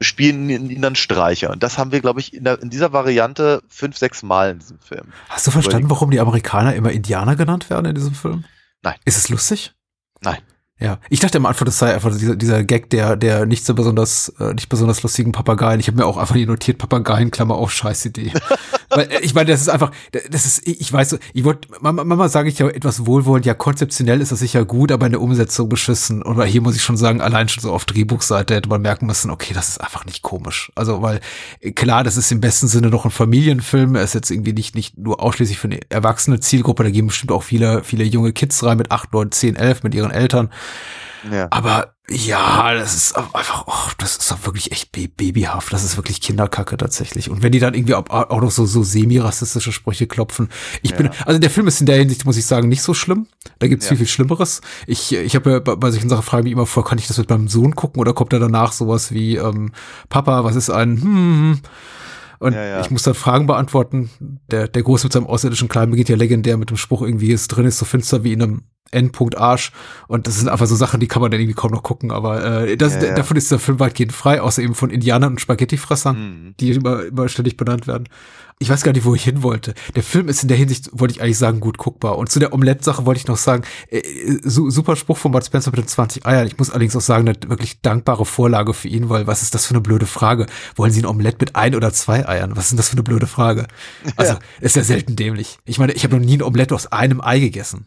spielen 0.00 0.48
ihnen 0.48 0.82
dann 0.82 0.96
Streiche. 0.96 1.50
Und 1.50 1.62
das 1.62 1.78
haben 1.78 1.92
wir, 1.92 2.00
glaube 2.00 2.20
ich, 2.20 2.34
in, 2.34 2.44
der, 2.44 2.60
in, 2.60 2.70
dieser 2.70 2.92
Variante 2.92 3.62
fünf, 3.68 3.96
sechs 3.96 4.22
Mal 4.22 4.52
in 4.52 4.58
diesem 4.58 4.78
Film. 4.78 5.12
Hast 5.28 5.46
du 5.46 5.50
verstanden, 5.50 5.90
warum 5.90 6.10
die 6.10 6.20
Amerikaner 6.20 6.74
immer 6.74 6.92
Indianer 6.92 7.36
genannt 7.36 7.70
werden 7.70 7.86
in 7.86 7.94
diesem 7.94 8.14
Film? 8.14 8.44
Nein. 8.82 8.96
Ist 9.04 9.16
es 9.16 9.28
lustig? 9.28 9.72
Nein. 10.20 10.38
Ja, 10.82 10.98
ich 11.08 11.20
dachte 11.20 11.38
am 11.38 11.46
Anfang, 11.46 11.66
das 11.66 11.78
sei 11.78 11.94
einfach 11.94 12.10
dieser, 12.10 12.34
dieser 12.34 12.64
Gag 12.64 12.90
der, 12.90 13.14
der 13.14 13.46
nicht 13.46 13.64
so 13.64 13.72
besonders, 13.72 14.30
äh, 14.40 14.52
nicht 14.52 14.68
besonders 14.68 15.00
lustigen 15.04 15.30
Papageien. 15.30 15.78
Ich 15.78 15.86
habe 15.86 15.96
mir 15.96 16.06
auch 16.06 16.16
einfach 16.16 16.34
hier 16.34 16.48
notiert, 16.48 16.78
Papageien, 16.78 17.30
Klammer 17.30 17.54
auf, 17.54 17.70
Scheißidee. 17.70 18.32
Weil, 18.94 19.10
äh, 19.10 19.20
ich 19.20 19.34
meine, 19.34 19.50
das 19.50 19.60
ist 19.62 19.68
einfach, 19.68 19.90
das 20.30 20.46
ist, 20.46 20.66
ich 20.66 20.92
weiß, 20.92 21.18
ich 21.32 21.44
wollte, 21.44 21.68
manchmal 21.80 22.28
sage 22.28 22.48
ich 22.48 22.58
ja 22.58 22.68
etwas 22.68 23.06
wohlwollend, 23.06 23.46
ja, 23.46 23.54
konzeptionell 23.54 24.20
ist 24.20 24.32
das 24.32 24.40
sicher 24.40 24.64
gut, 24.64 24.92
aber 24.92 25.06
in 25.06 25.12
der 25.12 25.20
Umsetzung 25.20 25.68
beschissen. 25.68 26.22
Oder 26.22 26.44
hier 26.44 26.60
muss 26.60 26.76
ich 26.76 26.82
schon 26.82 26.96
sagen, 26.96 27.20
allein 27.20 27.48
schon 27.48 27.62
so 27.62 27.72
auf 27.72 27.84
Drehbuchseite 27.84 28.54
hätte 28.54 28.68
man 28.68 28.82
merken 28.82 29.06
müssen, 29.06 29.30
okay, 29.30 29.54
das 29.54 29.70
ist 29.70 29.80
einfach 29.80 30.04
nicht 30.04 30.22
komisch. 30.22 30.70
Also, 30.74 31.02
weil, 31.02 31.20
klar, 31.74 32.04
das 32.04 32.16
ist 32.16 32.30
im 32.32 32.40
besten 32.40 32.68
Sinne 32.68 32.88
noch 32.88 33.04
ein 33.04 33.10
Familienfilm, 33.10 33.94
er 33.94 34.02
ist 34.02 34.14
jetzt 34.14 34.30
irgendwie 34.30 34.52
nicht, 34.52 34.74
nicht 34.74 34.98
nur 34.98 35.20
ausschließlich 35.20 35.58
für 35.58 35.68
eine 35.68 35.80
erwachsene 35.88 36.40
Zielgruppe, 36.40 36.84
da 36.84 36.90
gehen 36.90 37.06
bestimmt 37.06 37.32
auch 37.32 37.42
viele, 37.42 37.82
viele 37.84 38.04
junge 38.04 38.32
Kids 38.32 38.62
rein 38.62 38.78
mit 38.78 38.90
acht, 38.90 39.12
neun, 39.12 39.32
zehn, 39.32 39.56
elf 39.56 39.82
mit 39.82 39.94
ihren 39.94 40.10
Eltern. 40.10 40.50
Ja. 41.30 41.48
Aber 41.50 41.91
ja, 42.10 42.74
das 42.74 42.94
ist 42.94 43.16
einfach, 43.16 43.64
oh, 43.68 43.90
das 43.98 44.16
ist 44.16 44.32
auch 44.32 44.44
wirklich 44.44 44.72
echt 44.72 44.90
babyhaft. 44.90 45.72
Das 45.72 45.84
ist 45.84 45.96
wirklich 45.96 46.20
Kinderkacke 46.20 46.76
tatsächlich. 46.76 47.30
Und 47.30 47.42
wenn 47.42 47.52
die 47.52 47.60
dann 47.60 47.74
irgendwie 47.74 47.94
auch, 47.94 48.40
noch 48.40 48.50
so, 48.50 48.66
so 48.66 48.82
semi-rassistische 48.82 49.70
Sprüche 49.70 50.08
klopfen. 50.08 50.48
Ich 50.82 50.90
ja. 50.90 50.96
bin, 50.96 51.10
also 51.24 51.38
der 51.38 51.48
Film 51.48 51.68
ist 51.68 51.80
in 51.80 51.86
der 51.86 51.96
Hinsicht, 51.96 52.24
muss 52.24 52.36
ich 52.36 52.44
sagen, 52.44 52.68
nicht 52.68 52.82
so 52.82 52.92
schlimm. 52.92 53.28
Da 53.60 53.68
gibt's 53.68 53.86
ja. 53.86 53.90
viel, 53.90 53.98
viel 53.98 54.08
Schlimmeres. 54.08 54.62
Ich, 54.86 55.14
ich 55.14 55.36
habe 55.36 55.50
ja 55.52 55.58
bei, 55.60 55.76
bei 55.76 55.90
solchen 55.92 56.08
Sachen 56.08 56.24
frage 56.24 56.42
mich 56.42 56.52
immer 56.52 56.66
vor, 56.66 56.84
kann 56.84 56.98
ich 56.98 57.06
das 57.06 57.18
mit 57.18 57.30
meinem 57.30 57.46
Sohn 57.46 57.76
gucken 57.76 58.00
oder 58.00 58.14
kommt 58.14 58.32
da 58.32 58.40
danach 58.40 58.72
sowas 58.72 59.12
wie, 59.12 59.36
ähm, 59.36 59.70
Papa, 60.08 60.42
was 60.42 60.56
ist 60.56 60.70
ein, 60.70 61.00
hm, 61.00 61.02
hm, 61.02 61.36
hm. 61.36 61.60
Und 62.40 62.54
ja, 62.54 62.64
ja. 62.64 62.80
ich 62.80 62.90
muss 62.90 63.04
dann 63.04 63.14
Fragen 63.14 63.46
beantworten. 63.46 64.10
Der, 64.50 64.66
der 64.66 64.82
Große 64.82 65.06
mit 65.06 65.12
seinem 65.12 65.28
außerirdischen 65.28 65.68
Kleinen 65.68 65.92
beginnt 65.92 66.08
ja 66.08 66.16
legendär 66.16 66.56
mit 66.56 66.70
dem 66.70 66.76
Spruch 66.76 67.02
irgendwie, 67.02 67.30
ist 67.30 67.46
drin 67.46 67.66
ist 67.66 67.78
so 67.78 67.84
finster 67.84 68.24
wie 68.24 68.32
in 68.32 68.42
einem 68.42 68.62
Endpunkt 68.92 69.36
Arsch. 69.36 69.72
Und 70.08 70.26
das 70.26 70.38
sind 70.38 70.48
einfach 70.48 70.66
so 70.66 70.76
Sachen, 70.76 71.00
die 71.00 71.08
kann 71.08 71.22
man 71.22 71.30
dann 71.30 71.40
irgendwie 71.40 71.54
kaum 71.54 71.72
noch 71.72 71.82
gucken. 71.82 72.10
Aber 72.10 72.44
äh, 72.44 72.76
das, 72.76 72.94
ja, 72.94 73.04
ja. 73.04 73.14
davon 73.14 73.36
ist 73.36 73.50
der 73.50 73.58
Film 73.58 73.80
weitgehend 73.80 74.12
frei, 74.12 74.40
außer 74.40 74.62
eben 74.62 74.74
von 74.74 74.90
Indianern 74.90 75.32
und 75.32 75.40
Spaghettifressern, 75.40 76.16
mhm. 76.16 76.54
die 76.60 76.70
immer, 76.72 77.04
immer 77.04 77.28
ständig 77.28 77.56
benannt 77.56 77.86
werden. 77.86 78.08
Ich 78.62 78.70
weiß 78.70 78.84
gar 78.84 78.92
nicht, 78.92 79.04
wo 79.04 79.12
ich 79.16 79.24
hin 79.24 79.42
wollte. 79.42 79.74
Der 79.96 80.04
Film 80.04 80.28
ist 80.28 80.42
in 80.42 80.48
der 80.48 80.56
Hinsicht, 80.56 80.90
wollte 80.92 81.14
ich 81.14 81.20
eigentlich 81.20 81.38
sagen, 81.38 81.58
gut 81.58 81.78
guckbar. 81.78 82.16
Und 82.16 82.30
zu 82.30 82.38
der 82.38 82.52
Omelette-Sache 82.52 83.04
wollte 83.04 83.18
ich 83.18 83.26
noch 83.26 83.36
sagen, 83.36 83.64
äh, 83.90 84.02
su 84.44 84.70
super 84.70 84.94
Spruch 84.94 85.16
von 85.16 85.32
Bud 85.32 85.44
Spencer 85.44 85.72
mit 85.72 85.78
den 85.78 85.88
20 85.88 86.24
Eiern. 86.26 86.46
Ich 86.46 86.58
muss 86.58 86.70
allerdings 86.70 86.94
auch 86.94 87.00
sagen, 87.00 87.28
eine 87.28 87.36
wirklich 87.48 87.80
dankbare 87.80 88.24
Vorlage 88.24 88.72
für 88.72 88.86
ihn, 88.86 89.08
weil 89.08 89.26
was 89.26 89.42
ist 89.42 89.56
das 89.56 89.66
für 89.66 89.74
eine 89.74 89.80
blöde 89.80 90.06
Frage? 90.06 90.46
Wollen 90.76 90.92
Sie 90.92 91.02
ein 91.02 91.06
Omelette 91.06 91.38
mit 91.40 91.56
ein 91.56 91.74
oder 91.74 91.92
zwei 91.92 92.28
Eiern? 92.28 92.54
Was 92.54 92.66
ist 92.66 92.70
denn 92.70 92.76
das 92.76 92.88
für 92.88 92.94
eine 92.94 93.02
blöde 93.02 93.26
Frage? 93.26 93.66
Also, 94.16 94.34
ja. 94.34 94.38
ist 94.60 94.76
ja 94.76 94.84
selten 94.84 95.16
dämlich. 95.16 95.58
Ich 95.64 95.78
meine, 95.78 95.92
ich 95.92 96.04
habe 96.04 96.16
noch 96.16 96.24
nie 96.24 96.36
ein 96.36 96.42
Omelette 96.42 96.74
aus 96.74 96.86
einem 96.86 97.20
Ei 97.20 97.40
gegessen. 97.40 97.86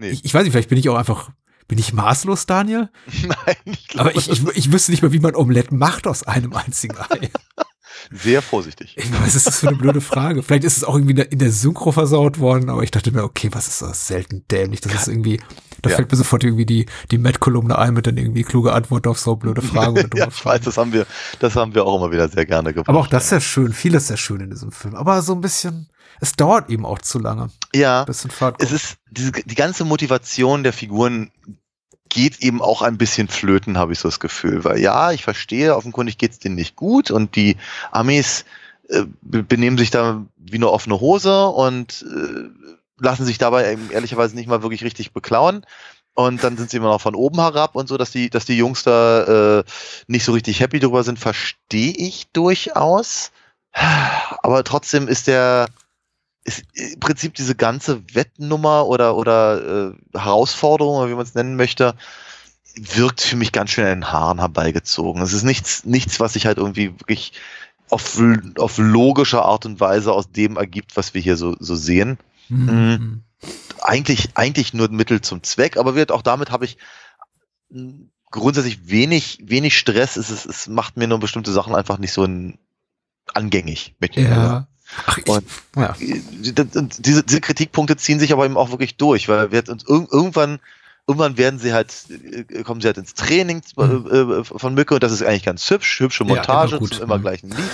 Nee. 0.00 0.08
Ich, 0.08 0.24
ich 0.24 0.32
weiß 0.32 0.44
nicht, 0.44 0.52
vielleicht 0.52 0.70
bin 0.70 0.78
ich 0.78 0.88
auch 0.88 0.96
einfach, 0.96 1.30
bin 1.68 1.78
ich 1.78 1.92
maßlos, 1.92 2.46
Daniel? 2.46 2.88
Nein, 3.22 3.56
ich 3.66 3.88
glaube, 3.88 4.10
Aber 4.10 4.18
ich, 4.18 4.30
ich, 4.30 4.46
ich 4.54 4.72
wüsste 4.72 4.92
nicht 4.92 5.02
mal, 5.02 5.12
wie 5.12 5.20
man 5.20 5.36
Omelette 5.36 5.74
macht 5.74 6.06
aus 6.06 6.22
einem 6.22 6.54
einzigen 6.54 6.96
Ei. 6.96 7.30
Sehr 8.10 8.42
vorsichtig. 8.42 8.94
Ich 8.96 9.12
weiß, 9.12 9.20
was 9.20 9.34
ist 9.36 9.46
das 9.46 9.60
für 9.60 9.68
eine 9.68 9.76
blöde 9.76 10.00
Frage? 10.00 10.42
Vielleicht 10.42 10.64
ist 10.64 10.76
es 10.76 10.84
auch 10.84 10.94
irgendwie 10.94 11.20
in 11.22 11.38
der 11.38 11.52
Synchro 11.52 11.92
versaut 11.92 12.38
worden, 12.38 12.70
aber 12.70 12.82
ich 12.82 12.90
dachte 12.90 13.12
mir, 13.12 13.24
okay, 13.24 13.50
was 13.52 13.68
ist 13.68 13.82
das? 13.82 14.06
Selten 14.06 14.44
dämlich. 14.50 14.80
Das 14.80 14.94
ist 14.94 15.08
irgendwie, 15.08 15.40
da 15.82 15.90
ja. 15.90 15.96
fällt 15.96 16.10
mir 16.10 16.16
sofort 16.16 16.44
irgendwie 16.44 16.66
die, 16.66 16.86
die 17.10 17.18
Matt-Kolumne 17.18 17.78
ein 17.78 17.94
mit 17.94 18.06
dann 18.06 18.16
irgendwie 18.16 18.42
kluge 18.42 18.72
Antwort 18.72 19.06
auf 19.06 19.18
so 19.18 19.36
blöde 19.36 19.62
Fragen. 19.62 20.10
ja, 20.14 20.28
ich 20.28 20.44
weiß, 20.44 20.62
das 20.62 20.76
haben 20.76 20.92
wir, 20.92 21.06
das 21.38 21.56
haben 21.56 21.74
wir 21.74 21.84
auch 21.84 21.96
immer 21.96 22.12
wieder 22.12 22.28
sehr 22.28 22.46
gerne 22.46 22.72
gemacht. 22.72 22.88
Aber 22.88 23.00
auch 23.00 23.06
das 23.06 23.24
ist 23.26 23.30
ja 23.32 23.40
schön. 23.40 23.72
Vieles 23.72 24.08
sehr 24.08 24.16
schön 24.16 24.40
in 24.40 24.50
diesem 24.50 24.72
Film. 24.72 24.94
Aber 24.94 25.22
so 25.22 25.34
ein 25.34 25.40
bisschen, 25.40 25.88
es 26.20 26.32
dauert 26.32 26.70
eben 26.70 26.84
auch 26.84 26.98
zu 26.98 27.18
lange. 27.18 27.50
Ja. 27.74 28.04
Es 28.08 28.24
ist, 28.24 28.96
diese, 29.10 29.32
die 29.32 29.54
ganze 29.54 29.84
Motivation 29.84 30.62
der 30.62 30.72
Figuren 30.72 31.30
geht 32.10 32.40
eben 32.40 32.60
auch 32.60 32.82
ein 32.82 32.98
bisschen 32.98 33.28
flöten, 33.28 33.78
habe 33.78 33.92
ich 33.92 33.98
so 33.98 34.08
das 34.08 34.20
Gefühl. 34.20 34.64
Weil 34.64 34.78
ja, 34.78 35.12
ich 35.12 35.24
verstehe, 35.24 35.74
offenkundig 35.74 36.18
geht 36.18 36.32
es 36.32 36.38
denen 36.38 36.56
nicht 36.56 36.76
gut 36.76 37.10
und 37.10 37.34
die 37.36 37.56
Amis 37.90 38.44
äh, 38.88 39.04
benehmen 39.22 39.78
sich 39.78 39.90
da 39.90 40.26
wie 40.36 40.56
eine 40.56 40.70
offene 40.70 41.00
Hose 41.00 41.46
und 41.46 42.04
äh, 42.04 42.50
lassen 42.98 43.24
sich 43.24 43.38
dabei 43.38 43.72
eben 43.72 43.90
ehrlicherweise 43.90 44.34
nicht 44.34 44.48
mal 44.48 44.62
wirklich 44.62 44.84
richtig 44.84 45.12
beklauen. 45.12 45.64
Und 46.14 46.42
dann 46.44 46.56
sind 46.56 46.70
sie 46.70 46.76
immer 46.76 46.88
noch 46.88 47.00
von 47.00 47.14
oben 47.14 47.40
herab 47.40 47.76
und 47.76 47.88
so, 47.88 47.96
dass 47.96 48.10
die, 48.10 48.28
dass 48.28 48.44
die 48.44 48.56
Jungs 48.56 48.82
da 48.82 49.60
äh, 49.60 49.64
nicht 50.08 50.24
so 50.24 50.32
richtig 50.32 50.60
happy 50.60 50.80
drüber 50.80 51.04
sind, 51.04 51.18
verstehe 51.18 51.92
ich 51.92 52.26
durchaus. 52.32 53.30
Aber 53.72 54.64
trotzdem 54.64 55.08
ist 55.08 55.28
der, 55.28 55.68
ist 56.44 56.64
im 56.74 57.00
Prinzip 57.00 57.34
diese 57.34 57.54
ganze 57.54 58.02
Wettnummer 58.14 58.86
oder, 58.86 59.16
oder 59.16 59.92
äh, 59.92 60.18
Herausforderung, 60.18 60.96
oder 60.96 61.10
wie 61.10 61.14
man 61.14 61.24
es 61.24 61.34
nennen 61.34 61.56
möchte, 61.56 61.94
wirkt 62.76 63.20
für 63.20 63.36
mich 63.36 63.52
ganz 63.52 63.70
schön 63.70 63.84
in 63.84 64.00
den 64.00 64.12
Haaren 64.12 64.38
herbeigezogen. 64.38 65.22
Es 65.22 65.32
ist 65.32 65.42
nichts, 65.42 65.84
nichts, 65.84 66.20
was 66.20 66.32
sich 66.34 66.46
halt 66.46 66.58
irgendwie 66.58 66.98
wirklich 67.00 67.32
auf, 67.90 68.20
auf 68.58 68.78
logische 68.78 69.42
Art 69.42 69.66
und 69.66 69.80
Weise 69.80 70.12
aus 70.12 70.30
dem 70.30 70.56
ergibt, 70.56 70.96
was 70.96 71.12
wir 71.12 71.20
hier 71.20 71.36
so, 71.36 71.56
so 71.58 71.74
sehen. 71.74 72.18
Mhm. 72.48 72.66
mhm. 72.66 73.22
Eigentlich, 73.82 74.28
eigentlich 74.34 74.74
nur 74.74 74.90
Mittel 74.90 75.22
zum 75.22 75.42
Zweck, 75.42 75.78
aber 75.78 75.94
wird 75.94 76.12
auch 76.12 76.20
damit 76.20 76.50
habe 76.50 76.66
ich 76.66 76.76
grundsätzlich 78.30 78.90
wenig, 78.90 79.38
wenig 79.42 79.78
Stress. 79.78 80.18
Es, 80.18 80.30
ist, 80.30 80.44
es 80.44 80.68
macht 80.68 80.98
mir 80.98 81.08
nur 81.08 81.20
bestimmte 81.20 81.50
Sachen 81.50 81.74
einfach 81.74 81.96
nicht 81.96 82.12
so 82.12 82.24
ein, 82.24 82.58
angängig. 83.32 83.94
Ja. 84.12 84.68
Ach, 85.06 85.18
ich, 85.18 85.28
und 85.28 85.44
ja. 85.76 85.94
diese, 85.98 87.22
diese 87.22 87.40
Kritikpunkte 87.40 87.96
ziehen 87.96 88.18
sich 88.18 88.32
aber 88.32 88.44
eben 88.44 88.56
auch 88.56 88.70
wirklich 88.70 88.96
durch, 88.96 89.28
weil 89.28 89.52
wir 89.52 89.68
uns 89.68 89.84
irgendwann 89.84 90.60
irgendwann 91.06 91.36
werden 91.38 91.58
sie 91.58 91.72
halt, 91.72 91.92
äh, 92.10 92.62
kommen 92.62 92.80
sie 92.80 92.86
halt 92.86 92.98
ins 92.98 93.14
Training 93.14 93.62
mhm. 93.76 94.44
von 94.44 94.74
Mücke 94.74 94.94
und 94.94 95.02
das 95.02 95.12
ist 95.12 95.22
eigentlich 95.22 95.42
ganz 95.42 95.68
hübsch, 95.68 95.98
hübsche 95.98 96.24
Montage, 96.24 96.72
ja, 96.72 96.76
immer, 96.76 96.88
gut. 96.88 97.00
immer 97.00 97.18
mhm. 97.18 97.22
gleich 97.22 97.42
ein 97.42 97.50
Lied. 97.50 97.70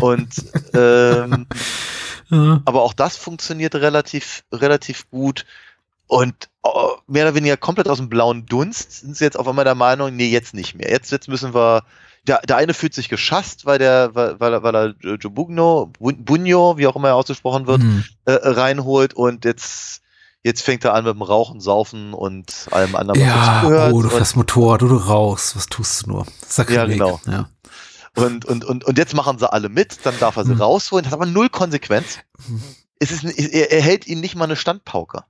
Und 0.00 0.34
ähm, 0.74 1.46
ja. 2.30 2.62
aber 2.64 2.82
auch 2.82 2.94
das 2.94 3.16
funktioniert 3.16 3.74
relativ, 3.74 4.44
relativ 4.52 5.10
gut. 5.10 5.44
Und 6.06 6.48
oh, 6.62 6.91
mehr 7.06 7.24
oder 7.24 7.34
weniger 7.34 7.56
komplett 7.56 7.88
aus 7.88 7.98
dem 7.98 8.08
blauen 8.08 8.46
Dunst 8.46 9.00
sind 9.00 9.16
sie 9.16 9.24
jetzt 9.24 9.38
auf 9.38 9.48
einmal 9.48 9.64
der 9.64 9.74
Meinung, 9.74 10.14
nee, 10.14 10.28
jetzt 10.28 10.54
nicht 10.54 10.74
mehr. 10.74 10.90
Jetzt, 10.90 11.12
jetzt 11.12 11.28
müssen 11.28 11.54
wir 11.54 11.82
der, 12.26 12.40
der 12.42 12.56
eine 12.56 12.74
fühlt 12.74 12.94
sich 12.94 13.08
geschasst, 13.08 13.66
weil 13.66 13.78
der, 13.78 14.14
weil, 14.14 14.38
weil, 14.38 14.62
weil 14.62 14.74
er 14.74 15.16
Jobugno, 15.16 15.92
Bunyo, 15.98 16.78
wie 16.78 16.86
auch 16.86 16.96
immer 16.96 17.08
er 17.08 17.16
ausgesprochen 17.16 17.66
wird, 17.66 17.82
mhm. 17.82 18.04
äh, 18.26 18.32
reinholt 18.32 19.14
und 19.14 19.44
jetzt, 19.44 20.02
jetzt 20.42 20.62
fängt 20.62 20.84
er 20.84 20.94
an 20.94 21.04
mit 21.04 21.14
dem 21.14 21.22
Rauchen, 21.22 21.60
Saufen 21.60 22.14
und 22.14 22.68
allem 22.70 22.94
anderen, 22.94 23.20
was 23.20 23.26
ja, 23.28 23.62
gehört. 23.62 23.92
Oh, 23.92 24.02
du 24.02 24.08
fährst 24.08 24.36
Motorrad, 24.36 24.82
du, 24.82 24.88
du 24.88 24.96
rauchst, 24.96 25.56
was 25.56 25.66
tust 25.66 26.06
du 26.06 26.10
nur? 26.10 26.26
Sag 26.46 26.70
ja, 26.70 26.84
genau. 26.86 27.20
Ja. 27.26 27.48
Und, 28.14 28.44
und, 28.44 28.64
und, 28.64 28.84
und 28.84 28.98
jetzt 28.98 29.14
machen 29.14 29.38
sie 29.38 29.52
alle 29.52 29.68
mit, 29.68 29.98
dann 30.04 30.18
darf 30.20 30.36
er 30.36 30.44
sie 30.44 30.54
mhm. 30.54 30.60
rausholen, 30.60 31.06
hat 31.06 31.14
aber 31.14 31.26
null 31.26 31.48
Konsequenz. 31.48 32.18
Mhm. 32.46 32.62
Es 33.00 33.10
ist, 33.10 33.24
er, 33.24 33.72
er 33.72 33.82
hält 33.82 34.06
ihnen 34.06 34.20
nicht 34.20 34.36
mal 34.36 34.44
eine 34.44 34.54
Standpauke 34.54 35.24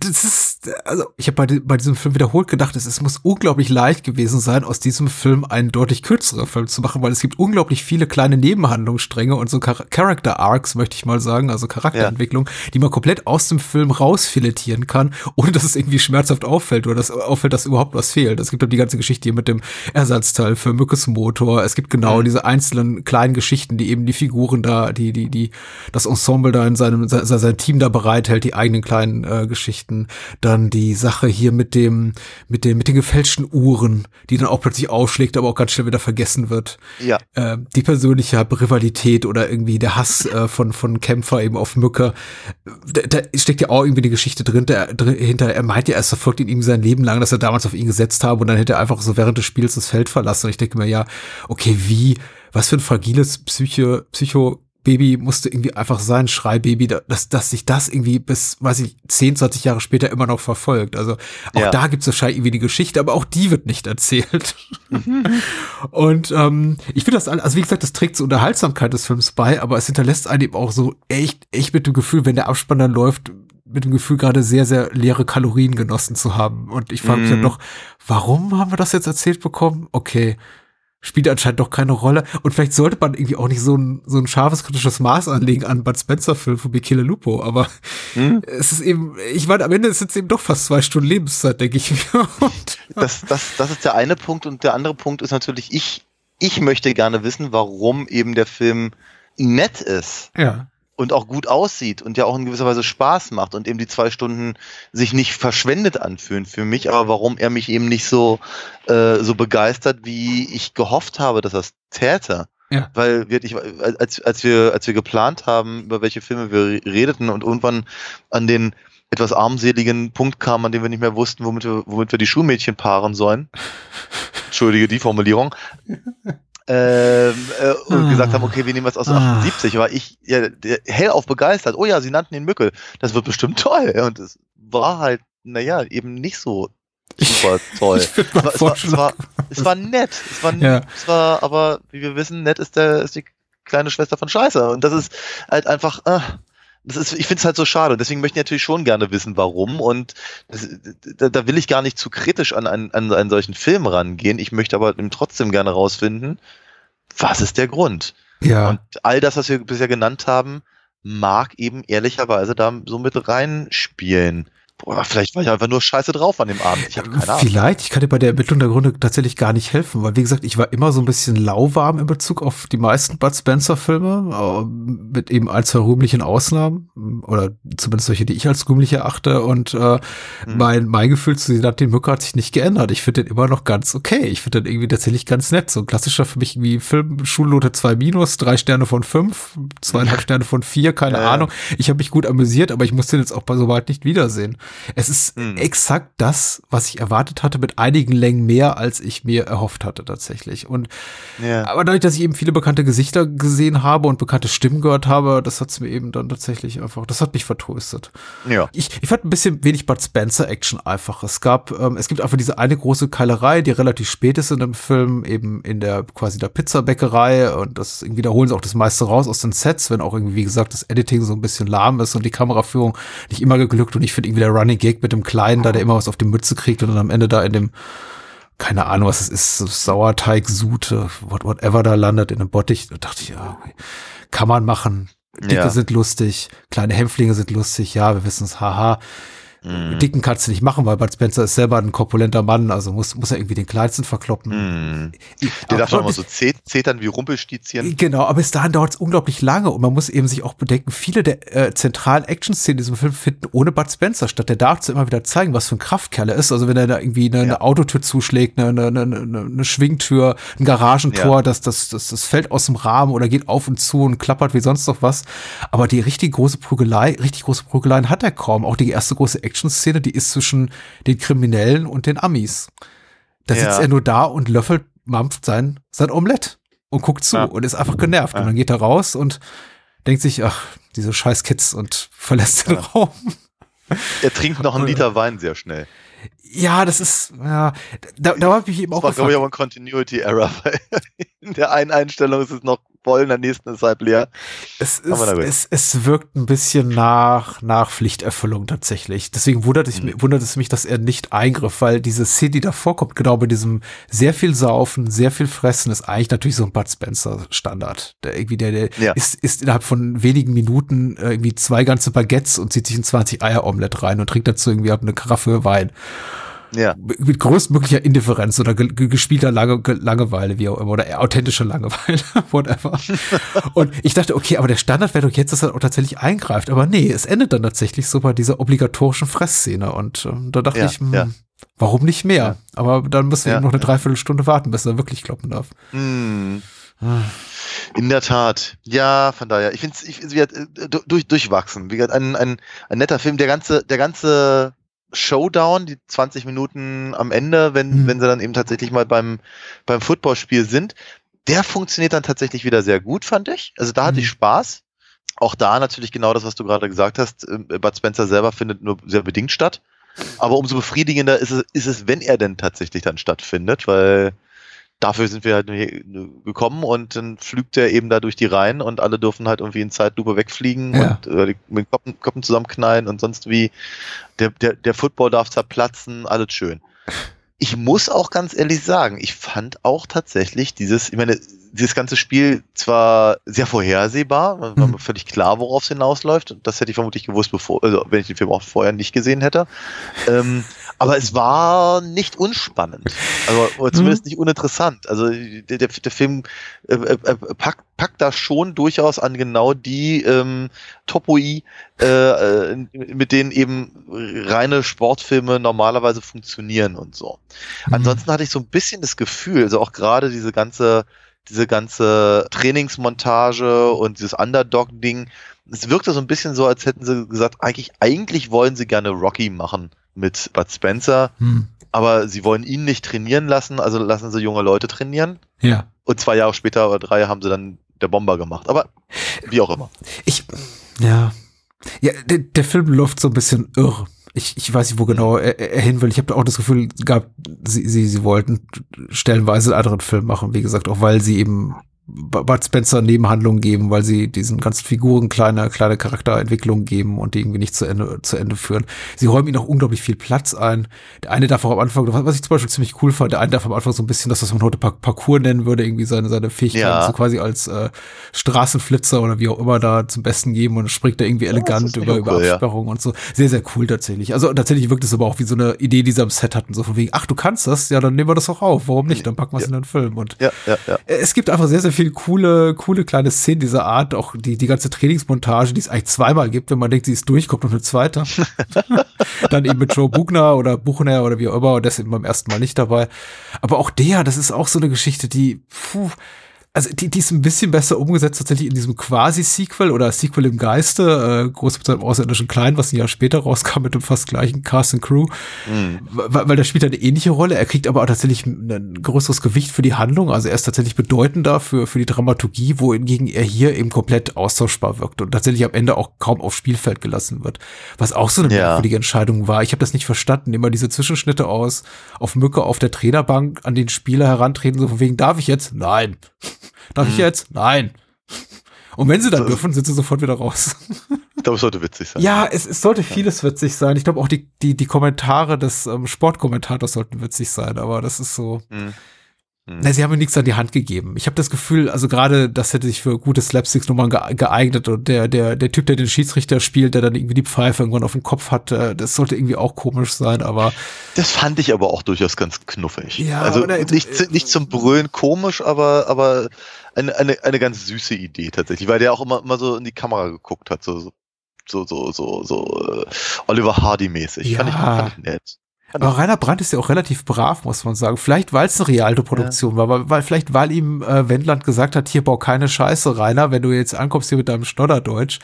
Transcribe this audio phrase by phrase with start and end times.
[0.00, 3.68] das ist, also ich habe bei, bei, diesem Film wiederholt gedacht, es, es muss unglaublich
[3.68, 7.38] leicht gewesen sein, aus diesem Film einen deutlich kürzeren Film zu machen, weil es gibt
[7.38, 12.46] unglaublich viele kleine Nebenhandlungsstränge und so Char Character Arcs, möchte ich mal sagen, also Charakterentwicklung,
[12.46, 12.70] ja.
[12.74, 16.96] die man komplett aus dem Film rausfiletieren kann, ohne dass es irgendwie schmerzhaft auffällt oder
[16.96, 18.40] dass auffällt, dass überhaupt was fehlt.
[18.40, 19.60] Es gibt halt die ganze Geschichte hier mit dem
[19.94, 21.62] Ersatzteil für Mückes Motor.
[21.62, 22.24] Es gibt genau mhm.
[22.24, 25.52] diese einzelnen kleinen Geschichten, die eben die Figuren da, die, die, die,
[25.92, 29.67] das Ensemble da in seinem, sein, sein Team da bereithält, die eigenen kleinen äh, Geschichten
[29.68, 30.06] Geschichten.
[30.40, 32.14] Dann die Sache hier mit dem,
[32.48, 35.86] mit dem, mit den gefälschten Uhren, die dann auch plötzlich aufschlägt, aber auch ganz schnell
[35.86, 36.78] wieder vergessen wird.
[36.98, 37.18] Ja.
[37.34, 42.14] Äh, die persönliche Rivalität oder irgendwie der Hass äh, von, von Kämpfer eben auf Mücke.
[42.64, 45.52] Da, da steckt ja auch irgendwie eine Geschichte drin, der, hinter.
[45.52, 48.24] Er meint ja, es verfolgt ihn sein Leben lang, dass er damals auf ihn gesetzt
[48.24, 50.46] habe und dann hätte er einfach so während des Spiels das Feld verlassen.
[50.46, 51.04] Und ich denke mir, ja,
[51.48, 52.16] okay, wie,
[52.52, 57.66] was für ein fragiles Psyche, Psycho, Baby musste irgendwie einfach sein, Schreibaby, dass, dass sich
[57.66, 60.96] das irgendwie bis, weiß ich, 10, 20 Jahre später immer noch verfolgt.
[60.96, 61.18] Also
[61.52, 61.70] auch ja.
[61.70, 64.56] da gibt es wahrscheinlich irgendwie die Geschichte, aber auch die wird nicht erzählt.
[65.90, 69.60] Und ähm, ich finde das, also wie gesagt, das trägt zur Unterhaltsamkeit des Films bei,
[69.60, 72.78] aber es hinterlässt einen eben auch so echt, echt mit dem Gefühl, wenn der Abspann
[72.78, 73.30] dann läuft,
[73.66, 76.70] mit dem Gefühl, gerade sehr, sehr leere Kalorien genossen zu haben.
[76.70, 77.32] Und ich frage mich mm.
[77.32, 77.44] dann mhm.
[77.44, 77.58] doch,
[78.06, 79.86] warum haben wir das jetzt erzählt bekommen?
[79.92, 80.38] Okay,
[81.00, 82.24] spielt anscheinend doch keine Rolle.
[82.42, 85.64] Und vielleicht sollte man irgendwie auch nicht so ein, so ein scharfes kritisches Maß anlegen
[85.64, 87.42] an Bud Spencer-Film von Michele Lupo.
[87.42, 87.68] Aber
[88.14, 88.42] hm?
[88.46, 91.60] es ist eben, ich meine, am Ende ist es eben doch fast zwei Stunden Lebenszeit,
[91.60, 92.28] denke ich mir.
[92.94, 94.46] das, das, das ist der eine Punkt.
[94.46, 96.04] Und der andere Punkt ist natürlich, ich,
[96.40, 98.90] ich möchte gerne wissen, warum eben der Film
[99.36, 100.30] nett ist.
[100.36, 100.68] Ja
[100.98, 103.86] und auch gut aussieht und ja auch in gewisser Weise Spaß macht und eben die
[103.86, 104.54] zwei Stunden
[104.92, 108.40] sich nicht verschwendet anfühlen für mich, aber warum er mich eben nicht so,
[108.88, 112.48] äh, so begeistert, wie ich gehofft habe, dass er es täte.
[112.70, 112.90] Ja.
[112.94, 117.44] Weil wirklich, als, als wir, als wir geplant haben, über welche Filme wir redeten und
[117.44, 117.86] irgendwann
[118.30, 118.74] an den
[119.10, 122.26] etwas armseligen Punkt kamen, an dem wir nicht mehr wussten, womit wir, womit wir die
[122.26, 123.48] Schulmädchen paaren sollen.
[124.46, 125.54] Entschuldige die Formulierung
[126.68, 128.10] ähm, äh, und ah.
[128.10, 129.38] gesagt haben, okay, wir nehmen was aus ah.
[129.38, 130.48] 78, war ich ja,
[130.86, 131.76] hellauf begeistert.
[131.76, 132.72] Oh ja, sie nannten ihn Mückel.
[133.00, 133.90] Das wird bestimmt toll.
[134.04, 136.68] Und es war halt, naja, eben nicht so
[137.18, 137.98] super toll.
[138.16, 139.14] es, war, es, war, es, war,
[139.48, 140.10] es war nett.
[140.10, 140.82] Es war, ja.
[140.94, 143.24] es war, aber wie wir wissen, nett ist der ist die
[143.64, 144.70] kleine Schwester von Scheiße.
[144.70, 145.12] Und das ist
[145.50, 146.04] halt einfach.
[146.04, 146.20] Äh,
[146.84, 147.92] das ist, ich finde es halt so schade.
[147.92, 149.80] Und deswegen möchte ich natürlich schon gerne wissen, warum.
[149.80, 150.14] Und
[150.48, 150.68] das,
[151.16, 154.38] da, da, will ich gar nicht zu kritisch an, an, an einen solchen Film rangehen.
[154.38, 156.38] Ich möchte aber trotzdem gerne rausfinden,
[157.16, 158.14] was ist der Grund?
[158.40, 158.70] Ja.
[158.70, 160.62] Und all das, was wir bisher genannt haben,
[161.02, 164.48] mag eben ehrlicherweise da so mit reinspielen.
[164.78, 166.86] Boah, vielleicht war ich einfach nur scheiße drauf an dem Abend.
[166.88, 167.40] Ich habe keine Ahnung.
[167.40, 170.22] Vielleicht, ich kann dir bei der Ermittlung der Gründe tatsächlich gar nicht helfen, weil wie
[170.22, 173.76] gesagt, ich war immer so ein bisschen lauwarm in Bezug auf die meisten Bud Spencer
[173.76, 176.90] Filme, äh, mit eben ein, zwei rühmlichen Ausnahmen,
[177.22, 180.00] oder zumindest solche, die ich als rühmlich erachte und äh, hm.
[180.56, 182.92] mein, mein Gefühl zu Senatin Mücke hat sich nicht geändert.
[182.92, 184.26] Ich finde den immer noch ganz okay.
[184.26, 185.70] Ich finde den irgendwie tatsächlich ganz nett.
[185.70, 190.20] So ein klassischer für mich wie Film, Schulnote 2 minus, drei Sterne von fünf, zweieinhalb
[190.20, 191.30] Sterne von vier, keine ja.
[191.30, 191.50] Ahnung.
[191.78, 194.04] Ich habe mich gut amüsiert, aber ich muss den jetzt auch bei so weit nicht
[194.04, 194.56] wiedersehen.
[194.94, 195.56] Es ist hm.
[195.56, 200.04] exakt das, was ich erwartet hatte, mit einigen Längen mehr, als ich mir erhofft hatte
[200.04, 200.68] tatsächlich.
[200.68, 200.88] Und
[201.42, 201.66] ja.
[201.66, 205.42] aber dadurch, dass ich eben viele bekannte Gesichter gesehen habe und bekannte Stimmen gehört habe,
[205.42, 208.10] das hat es mir eben dann tatsächlich einfach, das hat mich vertröstet.
[208.48, 208.68] Ja.
[208.72, 211.22] Ich, ich fand ein bisschen wenig Bud Spencer Action einfach.
[211.22, 214.60] Es gab, ähm, es gibt einfach diese eine große Keilerei, die relativ spät ist in
[214.60, 218.60] dem Film, eben in der quasi der Pizzabäckerei und das irgendwie da holen sie auch
[218.60, 221.40] das meiste raus aus den Sets, wenn auch irgendwie, wie gesagt, das Editing so ein
[221.40, 222.96] bisschen lahm ist und die Kameraführung
[223.30, 225.82] nicht immer geglückt und ich finde irgendwie der Running Gag mit dem Kleinen da, der
[225.82, 227.70] immer was auf die Mütze kriegt und dann am Ende da in dem,
[228.58, 232.88] keine Ahnung, was es ist, Sauerteig, Sute, whatever da landet in einem Bottich.
[232.88, 233.74] Da dachte ich, ja, okay.
[234.30, 235.08] kann man machen.
[235.40, 235.70] Dicke ja.
[235.70, 238.98] sind lustig, kleine Hämpflinge sind lustig, ja, wir wissen es, haha.
[239.62, 239.98] Mhm.
[239.98, 243.14] Dicken kannst du nicht machen, weil Bud Spencer ist selber ein korpulenter Mann, also muss,
[243.16, 244.52] muss er irgendwie den Kleinsten verkloppen.
[244.52, 245.12] Mhm.
[245.70, 247.96] Der darf doch mal so zetern wie Rumpelstizien.
[247.96, 250.90] Genau, aber bis dahin dauert es unglaublich lange und man muss eben sich auch bedenken,
[250.90, 254.48] viele der äh, zentralen Action-Szenen in diesem Film finden ohne Bud Spencer statt.
[254.48, 256.52] Der darf zu immer wieder zeigen, was für ein Kraftkerl er ist.
[256.52, 257.42] Also wenn er da irgendwie eine, ja.
[257.42, 261.42] eine Autotür zuschlägt, eine, eine, eine, eine Schwingtür, ein Garagentor, ja.
[261.42, 264.54] das, das, das, das fällt aus dem Rahmen oder geht auf und zu und klappert
[264.54, 265.24] wie sonst noch was.
[265.70, 268.64] Aber die richtig große Prügelei, richtig große Prügeleien hat er kaum.
[268.64, 270.70] Auch die erste große Action-Szene, die ist zwischen
[271.06, 272.68] den Kriminellen und den Amis.
[273.46, 273.64] Da ja.
[273.64, 276.58] sitzt er nur da und löffelt, mampft sein, sein Omelett
[276.90, 277.44] und guckt zu ja.
[277.44, 278.34] und ist einfach genervt.
[278.34, 278.40] Ja.
[278.40, 279.40] Und dann geht er raus und
[280.06, 283.10] denkt sich, ach, diese scheiß Kids und verlässt den Raum.
[284.22, 285.86] Er trinkt noch einen Liter Wein sehr schnell.
[286.42, 287.72] Ja, das ist, ja,
[288.18, 289.02] da, da habe ich eben auch.
[289.02, 290.78] Das war, glaube ich, aber ein Continuity Error, weil
[291.16, 291.26] in
[291.58, 294.28] der einen Einstellung ist es noch voll, in der nächsten ist halb leer.
[294.78, 299.30] Es, ist, es, es wirkt ein bisschen nach, nach Pflichterfüllung tatsächlich.
[299.30, 300.20] Deswegen wundert, ich, mhm.
[300.20, 303.46] wundert es mich, dass er nicht eingriff, weil diese Szene, die da vorkommt, genau bei
[303.46, 303.80] diesem
[304.10, 308.16] sehr viel Saufen, sehr viel Fressen, ist eigentlich natürlich so ein Bud Spencer Standard.
[308.24, 309.12] Der irgendwie, der, der ja.
[309.12, 313.42] ist, ist innerhalb von wenigen Minuten irgendwie zwei ganze Baguettes und zieht sich ein 20
[313.42, 315.92] Eier Omelette rein und trinkt dazu irgendwie eine Karaffe Wein.
[316.72, 316.94] Ja.
[316.96, 322.98] Mit größtmöglicher Indifferenz oder gespielter Lange Langeweile, wie auch immer, oder authentischer Langeweile, whatever.
[323.74, 326.70] und ich dachte, okay, aber der Standard wäre doch jetzt, dass er auch tatsächlich eingreift.
[326.70, 329.92] Aber nee, es endet dann tatsächlich so bei dieser obligatorischen Fressszene.
[329.92, 331.28] Und ähm, da dachte ja, ich, mh, ja.
[331.76, 332.36] warum nicht mehr?
[332.36, 332.56] Ja.
[332.76, 335.68] Aber dann müssen wir eben noch eine Dreiviertelstunde warten, bis er wirklich kloppen darf.
[335.92, 336.58] Mm.
[337.96, 338.76] In der Tat.
[338.82, 339.72] Ja, von daher.
[339.72, 340.48] Ich finde es ich, äh,
[341.06, 341.90] durch, durchwachsen.
[341.90, 342.56] Wie gesagt, ein, ein,
[342.88, 343.36] ein netter Film.
[343.36, 344.74] Der ganze, der ganze
[345.12, 348.06] Showdown, die 20 Minuten am Ende, wenn, mhm.
[348.06, 349.40] wenn sie dann eben tatsächlich mal beim,
[349.86, 350.94] beim Footballspiel sind,
[351.46, 353.72] der funktioniert dann tatsächlich wieder sehr gut, fand ich.
[353.78, 354.22] Also da hatte mhm.
[354.22, 354.82] ich Spaß.
[355.36, 357.48] Auch da natürlich genau das, was du gerade gesagt hast.
[357.48, 359.80] Äh, Bud Spencer selber findet nur sehr bedingt statt.
[360.38, 364.32] Aber umso befriedigender ist es, ist es, wenn er denn tatsächlich dann stattfindet, weil
[365.00, 365.66] dafür sind wir halt
[366.44, 369.80] gekommen und dann flügt er eben da durch die Reihen und alle dürfen halt irgendwie
[369.80, 371.18] in Zeitlupe wegfliegen ja.
[371.24, 373.70] und äh, mit Koppen, Koppen zusammenknallen und sonst wie.
[374.38, 376.80] Der, der, der Football darf zerplatzen, alles schön.
[377.58, 381.38] Ich muss auch ganz ehrlich sagen, ich fand auch tatsächlich dieses, ich meine,
[381.72, 384.98] dieses ganze Spiel zwar sehr vorhersehbar, war mir mhm.
[384.98, 386.56] völlig klar, worauf es hinausläuft.
[386.62, 389.40] Das hätte ich vermutlich gewusst, bevor, also wenn ich den Film auch vorher nicht gesehen
[389.40, 389.66] hätte.
[390.28, 390.64] Ähm,
[390.98, 393.12] aber es war nicht unspannend.
[393.48, 394.30] Also oder zumindest mhm.
[394.30, 395.08] nicht uninteressant.
[395.08, 396.44] Also der, der, Film
[396.88, 400.70] äh, äh, äh, packt, packt da schon durchaus an genau die ähm,
[401.06, 401.62] Topoi,
[402.00, 407.40] äh, äh, mit denen eben reine Sportfilme normalerweise funktionieren und so.
[407.86, 407.94] Mhm.
[407.94, 411.04] Ansonsten hatte ich so ein bisschen das Gefühl, also auch gerade diese ganze
[411.48, 415.28] diese ganze Trainingsmontage und dieses Underdog-Ding,
[415.70, 419.10] es wirkte so ein bisschen so, als hätten sie gesagt, eigentlich, eigentlich wollen sie gerne
[419.10, 421.68] Rocky machen mit Bud Spencer, hm.
[421.90, 425.38] aber sie wollen ihn nicht trainieren lassen, also lassen sie junge Leute trainieren.
[425.60, 425.86] Ja.
[426.04, 428.68] Und zwei Jahre später oder drei haben sie dann der Bomber gemacht.
[428.68, 428.88] Aber
[429.48, 429.90] wie auch immer.
[430.24, 430.44] Ich,
[431.00, 431.32] ja.
[432.00, 434.06] Ja, der, der Film läuft so ein bisschen irr.
[434.34, 436.10] Ich, ich weiß nicht, wo genau er, er hin will.
[436.10, 437.30] Ich habe auch das Gefühl gehabt,
[437.66, 438.66] sie, sie, sie wollten
[439.10, 441.74] stellenweise einen anderen Film machen, wie gesagt, auch weil sie eben
[442.10, 447.40] Bud Spencer Nebenhandlungen geben, weil sie diesen ganzen Figuren kleine, kleine Charakterentwicklungen geben und die
[447.40, 448.86] irgendwie nicht zu Ende, zu Ende führen.
[449.16, 450.88] Sie räumen ihnen auch unglaublich viel Platz ein.
[451.22, 453.50] Der eine darf auch am Anfang, was ich zum Beispiel ziemlich cool fand, der eine
[453.50, 456.30] darf am Anfang so ein bisschen, das, was man heute Parcours nennen würde, irgendwie seine,
[456.30, 457.06] seine Fähigkeiten ja.
[457.06, 457.90] so quasi als äh,
[458.32, 462.02] Straßenflitzer oder wie auch immer da zum Besten geben und springt da irgendwie elegant ja,
[462.02, 462.92] über, über cool, Absperrungen ja.
[462.92, 463.12] und so.
[463.34, 464.32] Sehr, sehr cool tatsächlich.
[464.32, 466.72] Also tatsächlich wirkt es aber auch wie so eine Idee, die sie am Set hatten,
[466.72, 468.88] so von wegen, ach, du kannst das, ja, dann nehmen wir das auch auf.
[468.88, 469.26] Warum nicht?
[469.26, 470.16] Dann packen wir es in den Film.
[470.16, 470.98] Und ja, ja, ja.
[471.06, 474.14] es gibt einfach sehr, sehr viele coole, coole kleine Szenen dieser Art.
[474.14, 477.28] Auch die, die ganze Trainingsmontage, die es eigentlich zweimal gibt, wenn man denkt, sie ist
[477.28, 478.22] durch, kommt noch eine zweite.
[479.50, 482.10] Dann eben mit Joe Bugner oder Buchner oder wie auch immer, und das ist eben
[482.12, 483.08] beim ersten Mal nicht dabei.
[483.60, 486.10] Aber auch der, das ist auch so eine Geschichte, die, puh,
[486.74, 490.58] also die, die ist ein bisschen besser umgesetzt tatsächlich in diesem Quasi-Sequel oder Sequel im
[490.58, 494.28] Geiste, äh, groß mit seinem außerirdischen Klein, was ein Jahr später rauskam mit dem fast
[494.28, 495.26] gleichen Cast and Crew,
[495.66, 496.00] mhm.
[496.10, 499.70] weil, weil der spielt eine ähnliche Rolle, er kriegt aber auch tatsächlich ein größeres Gewicht
[499.70, 503.74] für die Handlung, also er ist tatsächlich bedeutender für, für die Dramaturgie, wohingegen er hier
[503.74, 507.58] eben komplett austauschbar wirkt und tatsächlich am Ende auch kaum aufs Spielfeld gelassen wird,
[507.96, 508.66] was auch so eine ja.
[508.66, 509.62] merkwürdige Entscheidung war.
[509.62, 511.82] Ich habe das nicht verstanden, immer diese Zwischenschnitte aus,
[512.20, 515.74] auf Mücke auf der Trainerbank an den Spieler herantreten, so von wegen, darf ich jetzt?
[515.74, 516.16] Nein.
[516.94, 517.12] Darf hm.
[517.12, 517.50] ich jetzt?
[517.52, 517.92] Nein.
[518.96, 520.74] Und wenn sie dann dürfen, sind sie sofort wieder raus.
[521.36, 522.20] Ich glaube, es sollte witzig sein.
[522.20, 523.96] Ja, es, es sollte vieles witzig sein.
[523.96, 528.18] Ich glaube auch die, die, die Kommentare des ähm, Sportkommentators sollten witzig sein, aber das
[528.18, 528.60] ist so.
[528.70, 528.94] Mhm.
[529.68, 529.80] Mhm.
[529.82, 531.14] Na, sie haben mir nichts an die Hand gegeben.
[531.16, 535.28] Ich habe das Gefühl, also gerade das hätte sich für gute Slapsticks-Nummern geeignet und der,
[535.28, 538.22] der, der Typ, der den Schiedsrichter spielt, der dann irgendwie die Pfeife irgendwann auf dem
[538.22, 540.72] Kopf hat, äh, das sollte irgendwie auch komisch sein, aber.
[541.16, 543.18] Das fand ich aber auch durchaus ganz knuffig.
[543.18, 546.48] Ja, also nicht, äh, nicht zum Brüllen komisch, aber, aber
[546.94, 549.92] eine, eine, eine ganz süße Idee tatsächlich, weil der auch immer, immer so in die
[549.92, 551.12] Kamera geguckt hat, so,
[551.66, 553.06] so, so, so, so, äh,
[553.46, 554.48] Oliver Hardy-mäßig.
[554.48, 554.58] Ja.
[554.58, 555.58] Fand, ich, fand ich nett.
[555.92, 558.18] Aber Rainer Brandt ist ja auch relativ brav, muss man sagen.
[558.18, 559.76] Vielleicht, weil es eine Rialto-Produktion ja.
[559.78, 563.50] war, weil, weil, vielleicht, weil ihm äh, Wendland gesagt hat, hier bau keine Scheiße, Rainer,
[563.50, 565.38] wenn du jetzt ankommst hier mit deinem Schnodderdeutsch.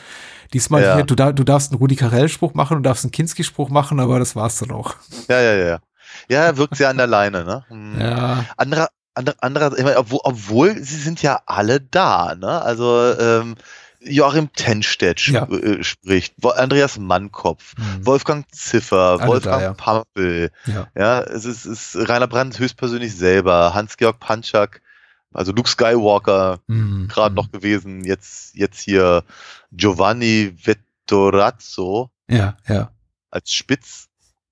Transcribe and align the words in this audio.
Diesmal 0.53 0.83
ja. 0.83 0.95
hier, 0.95 1.03
du, 1.03 1.15
du 1.15 1.43
darfst 1.43 1.71
einen 1.71 1.79
Rudi 1.79 1.95
Carell-Spruch 1.95 2.53
machen, 2.53 2.77
du 2.77 2.83
darfst 2.83 3.03
einen 3.03 3.11
Kinski-Spruch 3.11 3.69
machen, 3.69 3.99
aber 3.99 4.19
das 4.19 4.35
war's 4.35 4.59
dann 4.59 4.71
auch. 4.71 4.95
Ja, 5.27 5.41
ja, 5.41 5.53
ja. 5.55 5.79
Ja, 6.29 6.57
wirkt 6.57 6.77
sehr 6.77 6.89
an 6.89 6.97
der 6.97 7.07
Leine, 7.07 7.43
ne? 7.43 7.65
Hm. 7.67 7.99
Ja. 7.99 8.45
Anderer, 8.55 8.89
anderer, 9.15 9.35
anderer, 9.41 9.77
ich 9.77 9.83
meine, 9.83 9.97
obwohl, 9.97 10.19
obwohl 10.23 10.75
sie 10.75 10.97
sind 10.97 11.21
ja 11.21 11.41
alle 11.47 11.81
da, 11.81 12.35
ne? 12.35 12.61
Also, 12.61 13.13
ähm, 13.19 13.55
Joachim 14.05 14.51
Tenstedt 14.53 15.27
ja. 15.27 15.47
äh, 15.47 15.83
spricht, 15.83 16.33
Andreas 16.43 16.97
Mannkopf, 16.97 17.73
mhm. 17.77 18.05
Wolfgang 18.05 18.45
Ziffer, 18.51 19.17
Alle 19.19 19.27
Wolfgang 19.27 19.61
da, 19.61 19.67
ja. 19.67 19.73
Pampel, 19.73 20.51
ja. 20.65 20.87
ja, 20.95 21.21
es 21.21 21.45
ist, 21.45 21.65
ist 21.65 21.95
Rainer 21.95 22.27
Brandt 22.27 22.59
höchstpersönlich 22.59 23.15
selber, 23.15 23.73
Hans-Georg 23.73 24.19
Panchak, 24.19 24.81
also 25.33 25.51
Luke 25.51 25.69
Skywalker, 25.69 26.59
mhm. 26.67 27.07
gerade 27.07 27.31
mhm. 27.31 27.35
noch 27.35 27.51
gewesen, 27.51 28.03
jetzt, 28.03 28.55
jetzt 28.55 28.81
hier 28.81 29.23
Giovanni 29.71 30.55
Vettorazzo. 30.63 32.09
Ja, 32.29 32.57
ja. 32.67 32.91
Als 33.29 33.51
Spitz, 33.51 34.07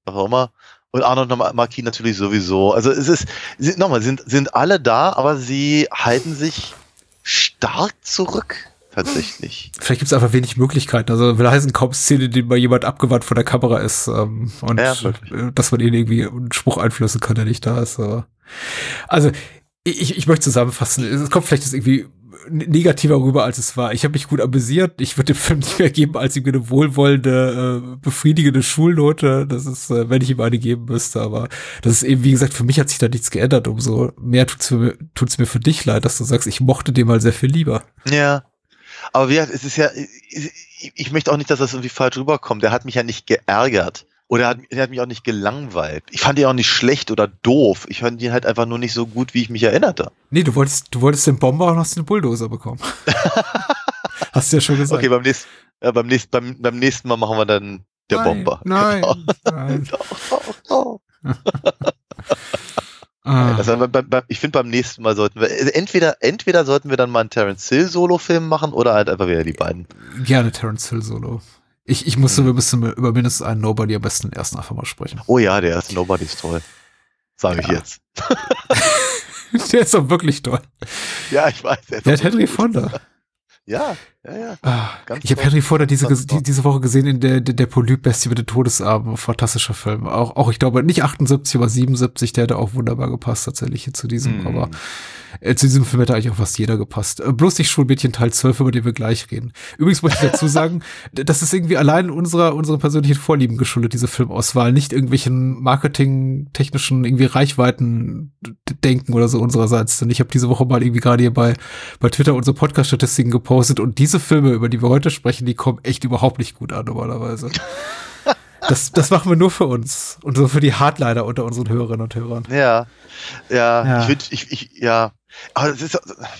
was 0.05 0.15
auch 0.15 0.25
immer. 0.25 0.51
Und 0.91 1.01
Arnold 1.01 1.55
Marquis 1.55 1.83
natürlich 1.83 2.17
sowieso. 2.17 2.73
Also 2.73 2.91
es 2.91 3.07
ist, 3.07 3.27
nochmal, 3.79 4.01
sind, 4.03 4.21
sind 4.29 4.53
alle 4.53 4.79
da, 4.79 5.13
aber 5.13 5.37
sie 5.37 5.87
halten 5.91 6.35
sich 6.35 6.75
stark 7.23 7.95
zurück 8.01 8.72
tatsächlich. 8.93 9.71
Vielleicht 9.79 9.99
gibt 9.99 10.11
es 10.11 10.13
einfach 10.13 10.33
wenig 10.33 10.57
Möglichkeiten. 10.57 11.11
Also 11.11 11.37
will 11.37 11.49
heißen 11.49 11.73
kaum 11.73 11.93
Szene, 11.93 12.25
in 12.25 12.31
denen 12.31 12.47
mal 12.47 12.57
jemand 12.57 12.85
abgewandt 12.85 13.23
vor 13.23 13.35
der 13.35 13.43
Kamera 13.43 13.79
ist 13.79 14.07
ähm, 14.07 14.51
und 14.61 14.79
ja, 14.79 14.95
dass 15.53 15.71
man 15.71 15.81
ihn 15.81 15.93
irgendwie 15.93 16.25
einen 16.25 16.51
Spruch 16.51 16.77
einflößen 16.77 17.19
kann, 17.19 17.35
der 17.35 17.45
nicht 17.45 17.65
da 17.65 17.81
ist. 17.81 17.99
Aber. 17.99 18.27
Also 19.07 19.31
ich, 19.83 20.17
ich 20.17 20.27
möchte 20.27 20.43
zusammenfassen. 20.43 21.03
Es 21.05 21.29
kommt 21.29 21.45
vielleicht 21.45 21.63
jetzt 21.63 21.73
irgendwie 21.73 22.05
negativer 22.49 23.21
rüber, 23.21 23.43
als 23.43 23.57
es 23.57 23.77
war. 23.77 23.93
Ich 23.93 24.03
habe 24.03 24.13
mich 24.13 24.27
gut 24.27 24.41
amüsiert. 24.41 24.99
Ich 24.99 25.17
würde 25.17 25.33
dem 25.33 25.39
Film 25.39 25.59
nicht 25.59 25.79
mehr 25.79 25.89
geben 25.89 26.17
als 26.17 26.35
ihm 26.35 26.45
eine 26.45 26.69
wohlwollende, 26.69 27.81
äh, 27.83 27.97
befriedigende 28.01 28.63
Schulnote. 28.63 29.45
Das 29.47 29.65
ist, 29.65 29.89
äh, 29.89 30.09
wenn 30.09 30.21
ich 30.21 30.29
ihm 30.29 30.41
eine 30.41 30.59
geben 30.59 30.85
müsste. 30.85 31.21
Aber 31.21 31.47
das 31.81 31.93
ist 31.93 32.03
eben, 32.03 32.23
wie 32.23 32.31
gesagt, 32.31 32.53
für 32.53 32.63
mich 32.63 32.79
hat 32.79 32.89
sich 32.89 32.97
da 32.97 33.07
nichts 33.07 33.31
geändert. 33.31 33.67
Umso 33.67 34.11
mehr 34.19 34.47
tut's 34.47 34.71
mir, 34.71 34.97
tut's 35.15 35.37
mir 35.37 35.45
für 35.45 35.59
dich 35.59 35.85
leid, 35.85 36.05
dass 36.05 36.17
du 36.17 36.23
sagst, 36.23 36.47
ich 36.47 36.61
mochte 36.61 36.91
den 36.91 37.07
mal 37.07 37.21
sehr 37.21 37.33
viel 37.33 37.49
lieber. 37.49 37.83
Ja, 38.09 38.43
aber 39.11 39.29
wie 39.29 39.35
gesagt, 39.35 39.53
es 39.53 39.63
ist 39.63 39.77
ja, 39.77 39.89
ich 40.95 41.11
möchte 41.11 41.31
auch 41.31 41.37
nicht, 41.37 41.49
dass 41.49 41.59
das 41.59 41.73
irgendwie 41.73 41.89
falsch 41.89 42.17
rüberkommt. 42.17 42.63
Der 42.63 42.71
hat 42.71 42.85
mich 42.85 42.95
ja 42.95 43.03
nicht 43.03 43.27
geärgert. 43.27 44.05
Oder 44.27 44.43
er 44.43 44.49
hat, 44.49 44.57
er 44.69 44.83
hat 44.83 44.89
mich 44.89 45.01
auch 45.01 45.05
nicht 45.05 45.23
gelangweilt. 45.23 46.03
Ich 46.09 46.21
fand 46.21 46.39
ihn 46.39 46.45
auch 46.45 46.53
nicht 46.53 46.69
schlecht 46.69 47.11
oder 47.11 47.27
doof. 47.27 47.85
Ich 47.89 47.99
fand 47.99 48.21
ihn 48.21 48.31
halt 48.31 48.45
einfach 48.45 48.65
nur 48.65 48.79
nicht 48.79 48.93
so 48.93 49.05
gut, 49.05 49.33
wie 49.33 49.41
ich 49.41 49.49
mich 49.49 49.63
erinnerte. 49.63 50.11
Nee, 50.31 50.43
du 50.43 50.55
wolltest, 50.55 50.87
du 50.91 51.01
wolltest 51.01 51.27
den 51.27 51.37
Bomber 51.37 51.67
und 51.71 51.77
hast 51.77 51.95
den 51.97 52.05
Bulldozer 52.05 52.49
bekommen. 52.49 52.79
hast 54.31 54.51
du 54.51 54.57
ja 54.57 54.61
schon 54.61 54.77
gesagt. 54.77 54.99
Okay, 54.99 55.09
beim 55.09 55.21
nächsten, 55.21 55.49
äh, 55.81 55.91
beim 55.91 56.07
nächsten, 56.07 56.31
beim, 56.31 56.55
beim 56.59 56.79
nächsten 56.79 57.07
Mal 57.09 57.17
machen 57.17 57.37
wir 57.37 57.45
dann 57.45 57.85
der 58.09 58.19
nein, 58.19 58.43
Bomber. 58.43 58.61
Nein, 58.63 59.01
genau. 59.01 59.17
nein. 59.45 60.99
Ah. 63.23 63.55
Also, 63.55 63.77
ich 64.27 64.39
finde, 64.39 64.59
beim 64.59 64.69
nächsten 64.69 65.01
Mal 65.01 65.15
sollten 65.15 65.39
wir, 65.39 65.49
also 65.49 65.69
entweder, 65.69 66.17
entweder 66.19 66.65
sollten 66.65 66.89
wir 66.89 66.97
dann 66.97 67.09
mal 67.09 67.21
einen 67.21 67.29
Terence 67.29 67.69
Hill 67.69 67.87
Solo-Film 67.87 68.47
machen 68.47 68.73
oder 68.73 68.93
halt 68.93 69.09
einfach 69.09 69.27
wieder 69.27 69.43
die 69.43 69.53
beiden. 69.53 69.87
Gerne 70.25 70.51
Terence 70.51 70.89
Hill 70.89 71.01
Solo. 71.01 71.41
Ich, 71.85 72.05
ich 72.05 72.17
musste, 72.17 72.39
hm. 72.39 72.47
wir 72.47 72.53
müssen 72.53 72.83
über 72.93 73.13
mindestens 73.13 73.45
einen 73.45 73.61
Nobody 73.61 73.95
am 73.95 74.01
besten 74.01 74.31
ersten 74.31 74.57
einfach 74.57 74.75
mal 74.75 74.85
sprechen. 74.85 75.21
Oh 75.27 75.37
ja, 75.37 75.61
der 75.61 75.71
erste 75.71 75.95
Nobody 75.95 76.25
ist 76.25 76.39
toll. 76.41 76.61
sage 77.35 77.61
ich 77.61 77.67
jetzt. 77.67 78.01
der 79.71 79.81
ist 79.81 79.93
doch 79.93 80.09
wirklich 80.09 80.41
toll. 80.41 80.61
Ja, 81.31 81.47
ich 81.47 81.63
weiß. 81.63 81.79
Der, 81.89 82.01
der 82.01 82.13
hat 82.13 82.23
Henry 82.23 82.47
Fonda. 82.47 82.91
Ja, 83.65 83.95
ja, 84.25 84.37
ja. 84.37 84.57
Ah, 84.61 84.89
ich 85.21 85.31
habe 85.31 85.43
Henry 85.43 85.61
Fonda 85.61 85.85
diese, 85.85 86.07
die, 86.07 86.41
diese 86.41 86.63
Woche 86.63 86.79
gesehen 86.79 87.07
in 87.07 87.19
der, 87.19 87.41
der, 87.41 87.53
der 87.53 87.65
Polyp-Bestie 87.65 88.29
mit 88.29 88.37
den 88.37 88.45
Todesarmen. 88.45 89.17
Fantastischer 89.17 89.73
Film. 89.73 90.07
Auch, 90.07 90.37
auch, 90.37 90.49
ich 90.49 90.59
glaube, 90.59 90.81
nicht 90.81 91.03
78, 91.03 91.55
aber 91.55 91.67
77, 91.67 92.31
der 92.31 92.43
hätte 92.43 92.57
auch 92.57 92.73
wunderbar 92.73 93.09
gepasst 93.09 93.45
tatsächlich 93.45 93.91
zu 93.93 94.07
diesem. 94.07 94.43
Mm. 94.43 94.47
Aber 94.47 94.69
äh, 95.41 95.55
zu 95.55 95.65
diesem 95.65 95.85
Film 95.85 96.01
hätte 96.01 96.13
eigentlich 96.13 96.31
auch 96.31 96.35
fast 96.35 96.57
jeder 96.57 96.77
gepasst. 96.77 97.19
Äh, 97.19 97.31
bloß 97.31 97.57
nicht 97.57 97.69
Schulmädchen 97.69 98.13
Teil 98.13 98.31
12, 98.31 98.59
über 98.59 98.71
den 98.71 98.85
wir 98.85 98.93
gleich 98.93 99.29
reden. 99.31 99.53
Übrigens 99.77 100.01
muss 100.01 100.13
ich 100.13 100.19
dazu 100.19 100.47
sagen, 100.47 100.81
das 101.11 101.41
ist 101.41 101.53
irgendwie 101.53 101.77
allein 101.77 102.09
unserer, 102.09 102.55
unserer 102.55 102.77
persönlichen 102.77 103.15
Vorlieben 103.15 103.57
geschuldet, 103.57 103.93
diese 103.93 104.07
Filmauswahl. 104.07 104.71
Nicht 104.71 104.93
irgendwelchen 104.93 105.61
marketingtechnischen, 105.61 107.03
irgendwie 107.05 107.25
Reichweiten 107.25 108.33
denken 108.83 109.13
oder 109.13 109.27
so 109.27 109.39
unsererseits. 109.39 109.97
Denn 109.99 110.09
ich 110.09 110.19
habe 110.19 110.29
diese 110.31 110.49
Woche 110.49 110.65
mal 110.65 110.81
irgendwie 110.81 111.01
gerade 111.01 111.23
hier 111.23 111.33
bei, 111.33 111.55
bei 111.99 112.09
Twitter 112.09 112.33
unsere 112.35 112.55
Podcast-Statistiken 112.55 113.31
gepostet 113.31 113.79
und 113.79 113.97
diese 113.97 114.12
Filme, 114.19 114.51
über 114.51 114.69
die 114.69 114.81
wir 114.81 114.89
heute 114.89 115.09
sprechen, 115.09 115.45
die 115.45 115.55
kommen 115.55 115.79
echt 115.83 116.03
überhaupt 116.03 116.39
nicht 116.39 116.55
gut 116.55 116.73
an 116.73 116.85
normalerweise. 116.85 117.51
Das, 118.69 118.91
das 118.91 119.09
machen 119.09 119.29
wir 119.29 119.35
nur 119.35 119.51
für 119.51 119.65
uns 119.65 120.17
und 120.23 120.37
so 120.37 120.47
für 120.47 120.61
die 120.61 120.73
Hardliner 120.73 121.25
unter 121.25 121.43
unseren 121.43 121.67
Hörerinnen 121.67 122.01
und 122.01 122.15
Hörern. 122.15 122.47
Ja, 122.49 122.87
ja, 123.49 123.85
ja. 123.85 124.01
ich 124.01 124.07
würde, 124.07 124.23
ich, 124.29 124.51
ich, 124.51 124.71
ja, 124.79 125.11
aber 125.53 125.69
das 125.69 125.81
ist, 125.81 125.99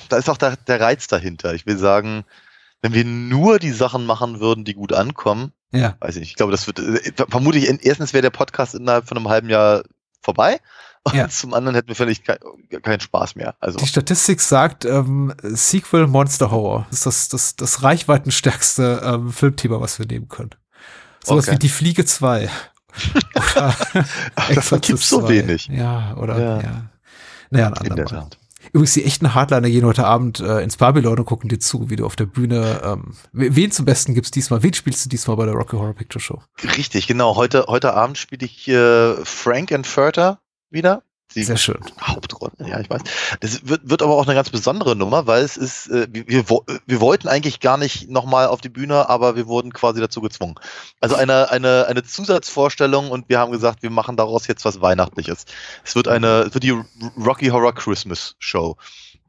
da 0.10 0.18
ist 0.18 0.30
auch 0.30 0.38
der, 0.38 0.56
der 0.56 0.80
Reiz 0.80 1.08
dahinter. 1.08 1.54
Ich 1.54 1.66
will 1.66 1.78
sagen, 1.78 2.24
wenn 2.82 2.94
wir 2.94 3.04
nur 3.04 3.60
die 3.60 3.72
Sachen 3.72 4.06
machen 4.06 4.40
würden, 4.40 4.64
die 4.64 4.74
gut 4.74 4.94
ankommen, 4.94 5.52
ja. 5.72 5.96
weiß 6.00 6.16
ich 6.16 6.22
nicht, 6.22 6.30
ich 6.30 6.36
glaube, 6.36 6.52
das 6.52 6.68
wird, 6.68 6.80
äh, 6.80 7.12
vermutlich, 7.30 7.68
erstens 7.86 8.14
wäre 8.14 8.22
der 8.22 8.30
Podcast 8.30 8.76
innerhalb 8.76 9.08
von 9.08 9.18
einem 9.18 9.30
halben 9.30 9.50
Jahr 9.50 9.84
vorbei. 10.22 10.60
Und 11.06 11.16
ja. 11.16 11.28
zum 11.28 11.54
anderen 11.54 11.76
hätten 11.76 11.90
wir 11.90 11.96
völlig 11.96 12.24
kein, 12.24 12.38
keinen 12.82 13.02
Spaß 13.02 13.36
mehr. 13.36 13.56
Also. 13.60 13.78
Die 13.78 13.88
Statistik 13.88 14.40
sagt, 14.40 14.86
ähm, 14.86 15.34
Sequel 15.42 16.08
Monster 16.08 16.50
Horror 16.50 16.88
ist 16.92 17.06
das, 17.06 17.28
das, 17.28 17.58
das 17.58 17.84
reichweitenstärkste 17.84 19.02
ähm, 19.04 19.32
Filmthema, 19.32 19.82
was 19.82 20.00
wir 20.00 20.06
nehmen 20.06 20.30
können. 20.30 20.52
Sowas 21.24 21.48
okay. 21.48 21.56
wie 21.56 21.60
Die 21.60 21.70
Fliege 21.70 22.06
2. 22.06 22.50
oder 23.46 23.76
Davon 24.56 24.82
gibt's 24.82 25.10
so 25.10 25.28
wenig. 25.28 25.68
Ja, 25.68 26.16
oder, 26.16 26.40
ja. 26.40 26.62
ja. 26.62 26.90
Naja, 27.50 27.68
ein 27.68 27.74
andermal. 27.74 28.30
Übrigens, 28.72 28.94
die 28.94 29.04
echten 29.04 29.34
Hardliner 29.34 29.70
gehen 29.70 29.86
heute 29.86 30.06
Abend 30.06 30.40
äh, 30.40 30.62
ins 30.62 30.78
Babylon 30.78 31.20
und 31.20 31.26
gucken 31.26 31.50
dir 31.50 31.60
zu, 31.60 31.90
wie 31.90 31.98
du 31.98 32.06
auf 32.06 32.16
der 32.16 32.26
Bühne, 32.26 32.82
ähm, 32.84 33.14
wen 33.34 33.72
zum 33.72 33.86
Besten 33.86 34.14
gibt's 34.14 34.32
diesmal? 34.32 34.64
Wen 34.64 34.74
spielst 34.74 35.04
du 35.04 35.10
diesmal 35.10 35.36
bei 35.36 35.46
der 35.46 35.54
Rocky 35.54 35.76
Horror 35.76 35.94
Picture 35.94 36.22
Show? 36.22 36.42
Richtig, 36.78 37.08
genau. 37.08 37.36
Heute, 37.36 37.66
heute 37.68 37.94
Abend 37.94 38.18
spiele 38.18 38.46
ich 38.46 38.68
äh, 38.70 39.16
Frank 39.26 39.74
and 39.74 39.86
Furter 39.86 40.40
wieder. 40.74 41.04
Die 41.36 41.44
Sehr 41.44 41.58
schön. 41.58 41.80
Hauptrolle, 42.00 42.54
ja, 42.60 42.80
ich 42.80 42.90
weiß. 42.90 43.02
Das 43.40 43.68
wird, 43.68 43.90
wird 43.90 44.04
aber 44.04 44.16
auch 44.16 44.28
eine 44.28 44.36
ganz 44.36 44.52
besondere 44.52 44.96
Nummer, 44.96 45.26
weil 45.26 45.42
es 45.44 45.58
ist, 45.58 45.88
äh, 45.88 46.08
wir, 46.12 46.46
wir 46.86 47.02
wollten 47.02 47.28
eigentlich 47.28 47.60
gar 47.60 47.78
nicht 47.78 48.10
nochmal 48.10 48.48
auf 48.48 48.62
die 48.62 48.70
Bühne, 48.70 49.10
aber 49.10 49.36
wir 49.36 49.48
wurden 49.48 49.74
quasi 49.74 50.00
dazu 50.00 50.22
gezwungen. 50.22 50.56
Also 51.02 51.16
eine, 51.16 51.50
eine, 51.50 51.88
eine 51.88 52.04
Zusatzvorstellung 52.04 53.10
und 53.10 53.30
wir 53.30 53.40
haben 53.40 53.52
gesagt, 53.52 53.82
wir 53.82 53.90
machen 53.90 54.16
daraus 54.16 54.46
jetzt 54.46 54.64
was 54.64 54.82
Weihnachtliches. 54.82 55.46
Es 55.84 55.96
wird 55.96 56.08
eine, 56.08 56.42
es 56.42 56.54
wird 56.54 56.64
die 56.64 56.80
Rocky 57.18 57.48
Horror 57.48 57.74
Christmas 57.74 58.36
Show. 58.38 58.78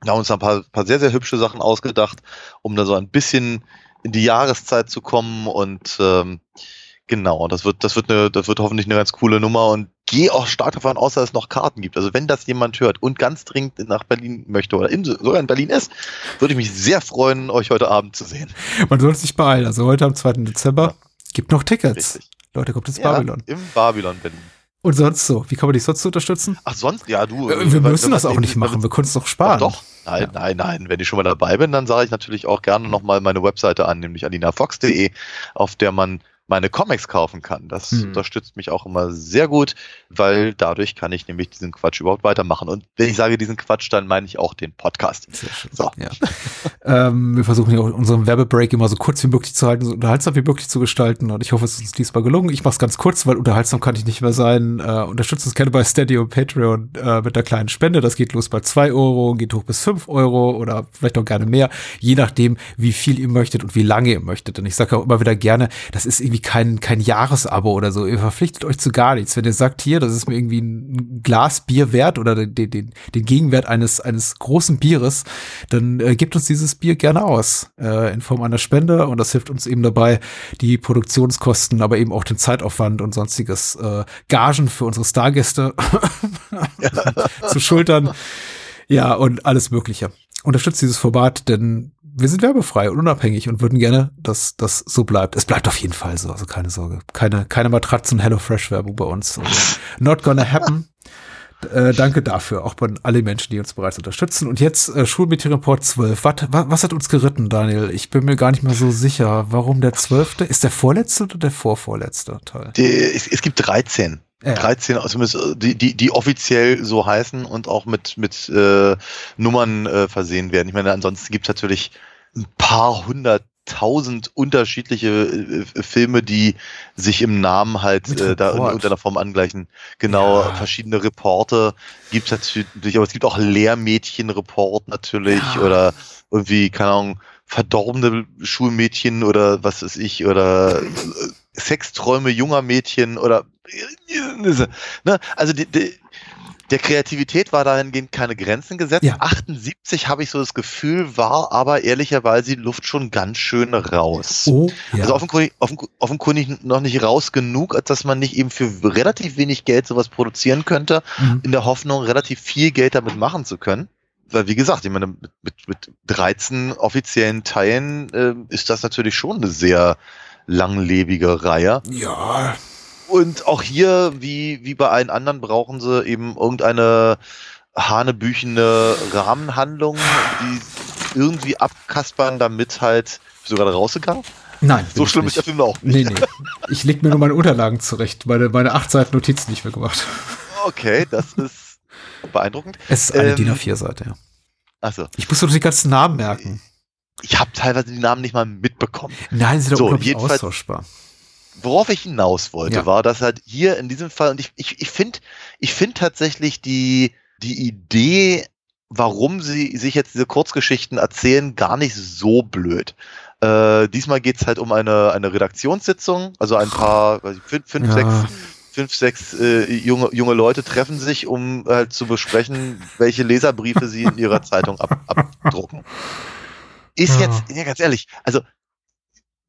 Wir 0.03 0.13
haben 0.13 0.19
uns 0.19 0.31
ein 0.31 0.39
paar, 0.39 0.63
paar 0.73 0.85
sehr, 0.85 1.01
sehr 1.01 1.13
hübsche 1.13 1.39
Sachen 1.39 1.63
ausgedacht, 1.63 2.19
um 2.61 2.77
da 2.77 2.85
so 2.85 2.95
ein 2.95 3.09
bisschen 3.09 3.65
in 4.03 4.13
die 4.13 4.25
Jahreszeit 4.25 4.91
zu 4.91 5.01
kommen 5.01 5.47
und 5.47 5.97
ähm, 6.01 6.41
Genau, 7.07 7.49
das 7.49 7.67
wird, 7.67 7.85
das 7.85 7.97
wird 7.97 8.11
eine, 8.11 8.31
das 8.31 8.49
wird 8.49 8.61
hoffentlich 8.61 8.87
eine 8.87 8.95
ganz 8.95 9.13
coole 9.13 9.39
Nummer 9.39 9.69
und 9.69 9.89
gehe 10.07 10.33
auch 10.33 10.47
stark 10.47 10.73
davon 10.73 10.97
aus, 10.97 11.15
dass 11.15 11.25
es 11.25 11.33
noch 11.33 11.49
Karten 11.49 11.81
gibt. 11.81 11.97
Also 11.97 12.13
wenn 12.13 12.27
das 12.27 12.47
jemand 12.47 12.79
hört 12.81 13.03
und 13.03 13.19
ganz 13.19 13.45
dringend 13.45 13.79
nach 13.89 14.05
Berlin 14.05 14.45
möchte 14.49 14.77
oder 14.77 14.91
in, 14.91 15.05
sogar 15.05 15.39
in 15.39 15.47
Berlin 15.47 15.71
ist, 15.71 15.91
würde 16.39 16.53
ich 16.53 16.57
mich 16.57 16.73
sehr 16.73 17.01
freuen, 17.01 17.51
euch 17.51 17.71
heute 17.71 17.89
Abend 17.89 18.15
zu 18.15 18.25
sehen. 18.25 18.51
Man 18.89 19.01
sollte 19.01 19.19
sich 19.19 19.35
beeilen. 19.35 19.67
Also 19.67 19.87
heute 19.87 20.05
am 20.05 20.15
2. 20.15 20.33
Dezember 20.35 20.89
ja. 20.89 20.95
gibt 21.33 21.53
noch 21.53 21.63
Tickets. 21.63 22.17
Richtig. 22.17 22.31
Leute, 22.55 22.73
kommt 22.73 22.87
ins 22.89 22.99
ja, 22.99 23.13
Babylon. 23.13 23.43
Im 23.47 23.59
Babylon 23.75 24.17
Berlin. 24.23 24.39
Und 24.83 24.93
sonst 24.93 25.27
so? 25.27 25.47
Wie 25.49 25.57
kann 25.57 25.69
man 25.69 25.73
dich 25.73 25.83
sonst 25.83 26.05
unterstützen? 26.05 26.59
Ach, 26.65 26.75
sonst? 26.75 27.09
Ja, 27.09 27.25
du. 27.25 27.49
Äh, 27.49 27.73
wir 27.73 27.81
müssen 27.81 28.11
das 28.11 28.27
auch 28.27 28.39
nicht 28.39 28.55
machen. 28.55 28.83
Wir 28.83 28.91
können 28.91 29.07
es 29.07 29.15
doch 29.15 29.27
sparen. 29.27 29.59
Doch, 29.59 29.73
doch. 29.73 29.83
Nein, 30.05 30.23
ja. 30.23 30.31
nein, 30.33 30.57
nein. 30.59 30.85
Wenn 30.89 31.01
ich 31.01 31.09
schon 31.09 31.17
mal 31.17 31.23
dabei 31.23 31.57
bin, 31.57 31.73
dann 31.73 31.87
sage 31.87 32.05
ich 32.05 32.11
natürlich 32.11 32.47
auch 32.47 32.61
gerne 32.61 32.87
nochmal 32.87 33.23
meine 33.23 33.43
Webseite 33.43 33.89
an, 33.89 34.01
nämlich 34.01 34.27
alinafox.de, 34.27 35.11
auf 35.55 35.75
der 35.77 35.91
man 35.91 36.21
meine 36.47 36.69
Comics 36.69 37.09
kaufen 37.09 37.41
kann. 37.41 37.69
Das 37.69 37.91
hm. 37.91 38.05
unterstützt 38.05 38.57
mich 38.57 38.71
auch 38.71 38.85
immer 38.85 39.11
sehr 39.11 39.49
gut, 39.49 39.75
weil 40.11 40.53
dadurch 40.55 40.95
kann 40.95 41.13
ich 41.13 41.27
nämlich 41.27 41.51
diesen 41.51 41.73
Quatsch 41.73 42.01
überhaupt 42.01 42.23
weitermachen. 42.23 42.69
Und 42.69 42.85
wenn 42.97 43.09
ich 43.09 43.17
sage 43.17 43.39
diesen 43.39 43.57
Quatsch, 43.57 43.91
dann 43.91 44.07
meine 44.07 44.27
ich 44.27 44.39
auch 44.39 44.53
den 44.53 44.73
Podcast. 44.73 45.29
So. 45.73 45.91
Ja. 45.97 46.11
ähm, 47.09 47.37
wir 47.37 47.45
versuchen 47.45 47.73
ja 47.73 47.81
auch 47.81 47.93
unseren 47.93 48.27
Werbebreak 48.27 48.73
immer 48.73 48.89
so 48.89 48.97
kurz 48.97 49.23
wie 49.23 49.29
möglich 49.29 49.55
zu 49.55 49.67
halten, 49.67 49.85
so 49.87 49.93
unterhaltsam 49.93 50.35
wie 50.35 50.43
möglich 50.43 50.69
zu 50.69 50.81
gestalten. 50.81 51.31
Und 51.31 51.43
ich 51.43 51.53
hoffe, 51.53 51.65
es 51.65 51.75
ist 51.75 51.81
uns 51.81 51.93
diesmal 51.93 52.23
gelungen. 52.23 52.51
Ich 52.51 52.63
mache 52.63 52.73
es 52.73 52.79
ganz 52.79 52.99
kurz, 52.99 53.27
weil 53.27 53.37
unterhaltsam 53.37 53.81
kann 53.81 53.97
ich 53.97 54.05
nicht 54.05 54.21
mehr 54.21 54.33
sein. 54.33 54.81
Äh, 54.81 55.03
unterstützt 55.03 55.47
uns 55.47 55.55
gerne 55.55 55.71
bei 55.71 55.85
Steady 55.85 56.19
und 56.19 56.29
Patreon 56.29 56.91
äh, 56.95 57.21
mit 57.23 57.37
einer 57.37 57.43
kleinen 57.43 57.69
Spende. 57.69 58.01
Das 58.01 58.17
geht 58.17 58.33
los 58.33 58.49
bei 58.49 58.61
zwei 58.61 58.93
Euro, 58.93 59.35
geht 59.35 59.55
hoch 59.55 59.65
bis 59.65 59.83
fünf 59.83 60.09
Euro 60.09 60.51
oder 60.51 60.87
vielleicht 60.93 61.19
auch 61.19 61.25
gerne 61.25 61.47
mehr, 61.47 61.71
je 62.01 62.15
nachdem, 62.15 62.57
wie 62.77 62.93
viel 62.93 63.19
ihr 63.19 63.29
möchtet 63.29 63.63
und 63.63 63.75
wie 63.75 63.83
lange 63.83 64.11
ihr 64.11 64.21
möchtet. 64.21 64.59
Und 64.59 64.67
ich 64.67 64.75
sage 64.75 64.97
auch 64.97 65.05
immer 65.05 65.21
wieder 65.21 65.37
gerne, 65.37 65.69
das 65.93 66.07
ist 66.07 66.21
irgendwie 66.21 66.34
irgendwie 66.35 66.41
kein, 66.41 66.81
kein 66.81 67.01
Jahresabo 67.01 67.73
oder 67.73 67.93
so. 67.93 68.07
Ihr 68.07 68.19
verpflichtet 68.19 68.65
euch 68.65 68.79
zu 68.79 68.91
gar 68.91 69.15
nichts. 69.15 69.37
Wenn 69.37 69.45
ihr 69.45 69.53
sagt, 69.53 69.83
hier, 69.83 70.01
das 70.01 70.13
ist 70.13 70.29
mir 70.29 70.37
irgendwie 70.37 70.61
ein 70.61 71.21
Glas 71.23 71.61
Bier 71.61 71.93
wert 71.93 72.19
oder 72.19 72.35
den, 72.35 72.71
den, 72.71 72.93
den 73.15 73.25
Gegenwert 73.25 73.67
eines, 73.67 74.01
eines 74.01 74.39
großen 74.39 74.79
Bieres, 74.79 75.25
dann 75.71 76.01
äh, 76.01 76.17
gebt 76.17 76.35
uns 76.35 76.47
dieses 76.47 76.75
Bier 76.75 76.97
gerne 76.97 77.25
aus 77.25 77.71
äh, 77.79 78.13
in 78.13 78.21
Form 78.21 78.43
einer 78.43 78.59
Spende 78.59 79.07
und 79.07 79.19
das 79.19 79.33
hilft 79.33 79.51
uns 79.51 79.67
eben 79.67 79.83
dabei, 79.83 80.21
die 80.61 80.77
Produktionskosten, 80.77 81.83
aber 81.83 81.99
eben 81.99 82.13
auch 82.13 82.25
den 82.25 82.39
Zeitaufwand 82.39 83.01
und 83.01 83.15
sonstiges 83.15 83.77
äh, 83.77 84.05
Gagen 84.29 84.69
für 84.69 84.87
unsere 84.87 85.05
Stargäste 85.05 85.75
zu 87.49 87.61
schultern. 87.61 88.13
Ja, 88.89 89.15
und 89.15 89.47
alles 89.47 89.71
Mögliche. 89.71 90.11
Unterstützt 90.43 90.83
dieses 90.83 90.99
Format, 90.99 91.49
denn 91.49 91.93
wir 92.17 92.29
sind 92.29 92.43
werbefrei 92.43 92.91
und 92.91 92.99
unabhängig 92.99 93.49
und 93.49 93.61
würden 93.61 93.79
gerne, 93.79 94.11
dass 94.17 94.57
das 94.57 94.85
so 94.87 95.05
bleibt. 95.05 95.37
Es 95.37 95.45
bleibt 95.45 95.67
auf 95.67 95.77
jeden 95.77 95.95
Fall 95.95 96.17
so, 96.17 96.31
also 96.31 96.47
keine 96.47 96.71
Sorge. 96.71 97.01
Keine, 97.13 97.45
keine 97.45 97.69
Matratzen 97.69 98.21
HelloFresh 98.21 98.71
Werbung 98.71 98.97
bei 98.97 99.05
uns. 99.05 99.41
Not 99.99 100.23
gonna 100.23 100.51
happen. 100.51 100.89
Äh, 101.73 101.93
danke 101.93 102.23
dafür, 102.23 102.65
auch 102.65 102.75
bei 102.75 102.89
alle 103.03 103.23
Menschen, 103.23 103.51
die 103.51 103.59
uns 103.59 103.73
bereits 103.73 103.97
unterstützen. 103.97 104.49
Und 104.49 104.61
jetzt 104.61 104.95
äh, 104.95 105.07
Schulmädchenreport 105.07 105.83
12. 105.83 106.25
Was, 106.25 106.35
was, 106.49 106.71
was 106.71 106.85
hat 106.85 106.93
uns 106.93 107.09
geritten, 107.09 107.49
Daniel? 107.49 107.91
Ich 107.91 108.11
bin 108.11 108.25
mir 108.25 108.37
gar 108.37 108.51
nicht 108.51 108.63
mehr 108.63 108.75
so 108.75 108.91
sicher. 108.91 109.47
Warum 109.51 109.81
der 109.81 109.93
12.? 109.93 110.43
Ist 110.43 110.63
der 110.63 110.71
vorletzte 110.71 111.25
oder 111.25 111.39
der 111.39 111.51
vorvorletzte 111.51 112.39
Teil? 112.45 112.73
Die, 112.77 112.85
es, 112.85 113.27
es 113.27 113.41
gibt 113.43 113.67
13. 113.67 114.21
Ja. 114.45 114.55
13, 114.55 114.99
zumindest 115.09 115.37
also 115.37 115.55
die, 115.55 115.75
die, 115.75 115.95
die 115.95 116.11
offiziell 116.11 116.85
so 116.85 117.07
heißen 117.07 117.45
und 117.45 117.69
auch 117.69 117.87
mit, 117.87 118.19
mit 118.19 118.49
äh, 118.51 118.97
Nummern 119.37 119.87
äh, 119.87 120.09
versehen 120.09 120.53
werden. 120.53 120.69
Ich 120.69 120.75
meine, 120.75 120.93
ansonsten 120.93 121.33
gibt 121.33 121.47
es 121.47 121.49
natürlich 121.49 121.91
ein 122.37 122.47
paar 122.59 123.07
hunderttausend 123.07 124.31
unterschiedliche 124.35 125.09
äh, 125.77 125.83
Filme, 125.83 126.23
die 126.23 126.57
sich 126.95 127.23
im 127.23 127.41
Namen 127.41 127.83
halt 127.83 128.21
äh, 128.21 128.37
da 128.37 128.51
in 128.51 128.59
irgendeiner 128.59 128.99
Form 128.99 129.17
angleichen. 129.17 129.69
Genau, 129.99 130.43
ja. 130.43 130.55
verschiedene 130.55 131.03
Reporte 131.03 131.75
gibt 132.11 132.31
es 132.31 132.33
natürlich, 132.33 132.97
aber 132.97 133.05
es 133.05 133.13
gibt 133.13 133.25
auch 133.25 133.39
Lehrmädchenreport 133.39 134.89
natürlich 134.89 135.43
ja. 135.55 135.61
oder 135.63 135.95
irgendwie, 136.31 136.69
keine 136.69 136.91
Ahnung, 136.91 137.21
verdorbene 137.55 138.27
Schulmädchen 138.43 139.23
oder 139.23 139.63
was 139.63 139.85
weiß 139.85 139.97
ich, 139.99 140.27
oder 140.27 140.83
äh, 140.83 140.87
Sexträume 141.53 142.31
junger 142.31 142.63
Mädchen 142.63 143.17
oder 143.17 143.45
ne? 145.05 145.21
also 145.37 145.53
die, 145.53 145.67
die, 145.67 145.95
der 146.73 146.81
Kreativität 146.81 147.53
war 147.53 147.63
dahingehend 147.63 148.11
keine 148.11 148.35
Grenzen 148.35 148.77
gesetzt. 148.77 149.05
Ja. 149.05 149.19
78 149.21 150.09
habe 150.09 150.25
ich 150.25 150.31
so 150.31 150.41
das 150.41 150.55
Gefühl, 150.55 151.17
war 151.17 151.53
aber 151.53 151.85
ehrlicherweise 151.85 152.57
die 152.57 152.61
Luft 152.61 152.89
schon 152.89 153.13
ganz 153.13 153.39
schön 153.39 153.73
raus. 153.73 154.49
Oh, 154.49 154.69
ja. 154.93 155.03
Also 155.03 155.15
offenkundig, 155.15 155.53
offenkundig 156.01 156.65
noch 156.65 156.81
nicht 156.81 157.05
raus 157.05 157.31
genug, 157.31 157.77
als 157.77 157.85
dass 157.85 158.03
man 158.03 158.19
nicht 158.19 158.37
eben 158.37 158.51
für 158.51 158.69
relativ 158.83 159.37
wenig 159.37 159.65
Geld 159.65 159.87
sowas 159.87 160.09
produzieren 160.09 160.65
könnte, 160.65 161.05
mhm. 161.19 161.43
in 161.45 161.53
der 161.53 161.65
Hoffnung, 161.65 162.03
relativ 162.03 162.41
viel 162.41 162.73
Geld 162.73 162.97
damit 162.97 163.17
machen 163.17 163.45
zu 163.45 163.59
können. 163.59 163.89
Weil, 164.31 164.47
wie 164.47 164.55
gesagt, 164.55 164.85
ich 164.85 164.91
meine, 164.91 165.09
mit, 165.09 165.31
mit, 165.43 165.69
mit 165.69 165.93
13 166.07 166.73
offiziellen 166.73 167.45
Teilen 167.45 168.13
äh, 168.13 168.35
ist 168.49 168.71
das 168.71 168.83
natürlich 168.83 169.15
schon 169.15 169.37
eine 169.37 169.49
sehr 169.49 169.97
langlebige 170.47 171.45
Reihe. 171.45 171.83
Ja. 171.91 172.57
Und 173.09 173.47
auch 173.47 173.63
hier, 173.63 174.13
wie, 174.19 174.61
wie 174.65 174.75
bei 174.75 174.89
allen 174.89 175.11
anderen, 175.11 175.41
brauchen 175.41 175.81
sie 175.81 176.05
eben 176.05 176.37
irgendeine 176.37 177.19
hanebüchene 177.77 178.95
Rahmenhandlung, 179.13 179.97
die 180.41 181.19
irgendwie 181.19 181.59
abkaspern, 181.59 182.39
damit 182.39 182.81
halt. 182.81 183.21
Bist 183.43 183.53
du 183.53 183.57
gerade 183.57 183.73
rausgegangen? 183.73 184.25
Nein. 184.61 184.87
So 184.95 185.07
schlimm 185.07 185.27
ist 185.27 185.37
der 185.37 185.43
Film 185.43 185.61
auch 185.61 185.81
nicht. 185.83 186.09
Nee, 186.09 186.15
nee. 186.15 186.27
Ich 186.71 186.85
leg 186.85 187.03
mir 187.03 187.11
nur 187.11 187.19
meine 187.19 187.35
Unterlagen 187.35 187.81
zurecht, 187.81 188.27
meine, 188.27 188.49
meine 188.49 188.73
acht 188.73 188.91
Seiten 188.91 189.15
Notizen 189.15 189.51
nicht 189.51 189.65
mehr 189.65 189.73
gemacht. 189.73 190.07
Okay, 190.67 191.07
das 191.11 191.35
ist 191.35 191.64
beeindruckend. 192.33 192.79
Es 192.89 193.05
ist 193.05 193.13
eine 193.13 193.31
ähm, 193.31 193.37
DIN 193.37 193.55
A4-Seite, 193.55 194.05
ja. 194.07 194.15
Achso. 194.81 195.07
Ich 195.17 195.29
muss 195.29 195.41
doch 195.41 195.51
die 195.51 195.61
ganzen 195.61 195.91
Namen 195.91 196.17
merken. 196.17 196.61
Ich 197.23 197.39
habe 197.39 197.51
teilweise 197.53 197.87
die 197.87 197.99
Namen 197.99 198.21
nicht 198.21 198.35
mal 198.35 198.45
mitbekommen. 198.45 199.15
Nein, 199.31 199.61
sie 199.61 199.69
sind 199.69 199.79
so, 199.79 199.87
unglaublich 199.87 200.17
austauschbar. 200.17 200.85
Worauf 201.63 201.89
ich 201.89 202.01
hinaus 202.01 202.53
wollte, 202.53 202.77
ja. 202.77 202.87
war, 202.87 203.03
dass 203.03 203.23
halt 203.23 203.41
hier 203.47 203.79
in 203.79 203.89
diesem 203.89 204.11
Fall, 204.11 204.31
und 204.31 204.41
ich, 204.41 204.53
ich, 204.57 204.83
ich 204.83 204.91
finde 204.91 205.21
ich 205.59 205.73
finde 205.73 205.95
tatsächlich 205.95 206.61
die, 206.61 207.15
die 207.43 207.67
Idee, 207.67 208.47
warum 208.91 209.41
sie 209.41 209.77
sich 209.77 209.95
jetzt 209.95 210.15
diese 210.15 210.27
Kurzgeschichten 210.27 210.99
erzählen, 210.99 211.55
gar 211.57 211.77
nicht 211.77 211.95
so 211.95 212.43
blöd. 212.43 212.95
Äh, 213.41 213.89
diesmal 213.89 214.21
geht's 214.21 214.47
halt 214.47 214.59
um 214.59 214.73
eine, 214.73 215.13
eine 215.13 215.33
Redaktionssitzung, 215.33 216.35
also 216.39 216.57
ein 216.57 216.71
paar, 216.71 217.23
weiß 217.23 217.37
ich, 217.37 217.43
fünf, 217.43 217.69
fünf 217.69 217.89
ja. 217.89 217.95
sechs 217.95 218.33
fünf, 218.75 218.93
sechs 218.93 219.33
äh, 219.35 219.73
junge, 219.73 220.09
junge 220.13 220.35
Leute 220.35 220.65
treffen 220.65 220.99
sich, 220.99 221.29
um 221.29 221.65
halt 221.67 221.93
zu 221.93 222.07
besprechen, 222.07 222.83
welche 222.99 223.23
Leserbriefe 223.23 223.87
sie 223.87 224.03
in 224.03 224.19
ihrer 224.19 224.43
Zeitung 224.43 224.81
ab, 224.81 225.01
abdrucken. 225.07 225.85
Ist 226.97 227.21
ja. 227.21 227.27
jetzt, 227.27 227.45
ja, 227.51 227.63
ganz 227.63 227.79
ehrlich, 227.79 228.09
also 228.25 228.41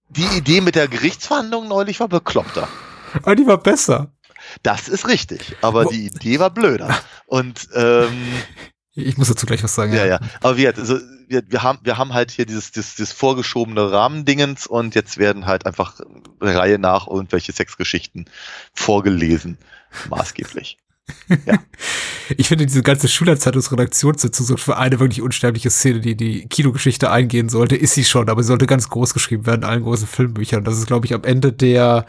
die 0.09 0.37
Idee 0.37 0.61
mit 0.61 0.75
der 0.75 0.87
Gerichtsverhandlung 0.87 1.67
neulich 1.67 1.99
war 1.99 2.07
bekloppter. 2.07 2.67
Aber 3.13 3.31
ah, 3.31 3.35
die 3.35 3.47
war 3.47 3.57
besser. 3.57 4.11
Das 4.61 4.87
ist 4.87 5.07
richtig, 5.07 5.55
aber 5.61 5.85
Wo 5.85 5.89
die 5.89 6.05
Idee 6.05 6.39
war 6.39 6.51
blöder. 6.51 6.95
Und 7.25 7.67
ähm, 7.73 8.33
ich 8.95 9.17
muss 9.17 9.27
dazu 9.27 9.45
gleich 9.45 9.63
was 9.63 9.75
sagen. 9.75 9.93
Ja, 9.93 10.05
ja. 10.05 10.05
ja. 10.05 10.19
Aber 10.41 10.57
wir, 10.57 10.75
also, 10.75 10.99
wir, 11.27 11.43
wir, 11.47 11.63
haben, 11.63 11.79
wir 11.83 11.97
haben 11.97 12.13
halt 12.13 12.31
hier 12.31 12.45
dieses, 12.45 12.71
dieses, 12.71 12.95
dieses 12.95 13.11
vorgeschobene 13.11 13.91
Rahmendingens 13.91 14.67
und 14.67 14.95
jetzt 14.95 15.17
werden 15.17 15.45
halt 15.45 15.65
einfach 15.65 15.99
Reihe 16.39 16.79
nach 16.79 17.07
irgendwelche 17.07 17.51
Sexgeschichten 17.51 18.25
vorgelesen. 18.73 19.57
Maßgeblich. 20.09 20.77
Ja. 21.45 21.59
Ich 22.37 22.47
finde 22.47 22.65
diese 22.65 22.81
ganze 22.81 23.07
Schülerzeitungsredaktionssitzung 23.07 24.47
so 24.47 24.57
für 24.57 24.77
eine 24.77 24.99
wirklich 24.99 25.21
unsterbliche 25.21 25.69
Szene, 25.69 25.99
die 25.99 26.15
die 26.17 26.47
Kinogeschichte 26.47 27.11
eingehen 27.11 27.49
sollte, 27.49 27.75
ist 27.75 27.93
sie 27.93 28.03
schon, 28.03 28.29
aber 28.29 28.41
sie 28.41 28.47
sollte 28.47 28.65
ganz 28.65 28.89
groß 28.89 29.13
geschrieben 29.13 29.45
werden 29.45 29.61
in 29.61 29.69
allen 29.69 29.83
großen 29.83 30.07
Filmbüchern. 30.07 30.63
Das 30.63 30.75
ist, 30.75 30.87
glaube 30.87 31.05
ich, 31.05 31.13
am 31.13 31.23
Ende 31.23 31.53
der 31.53 32.07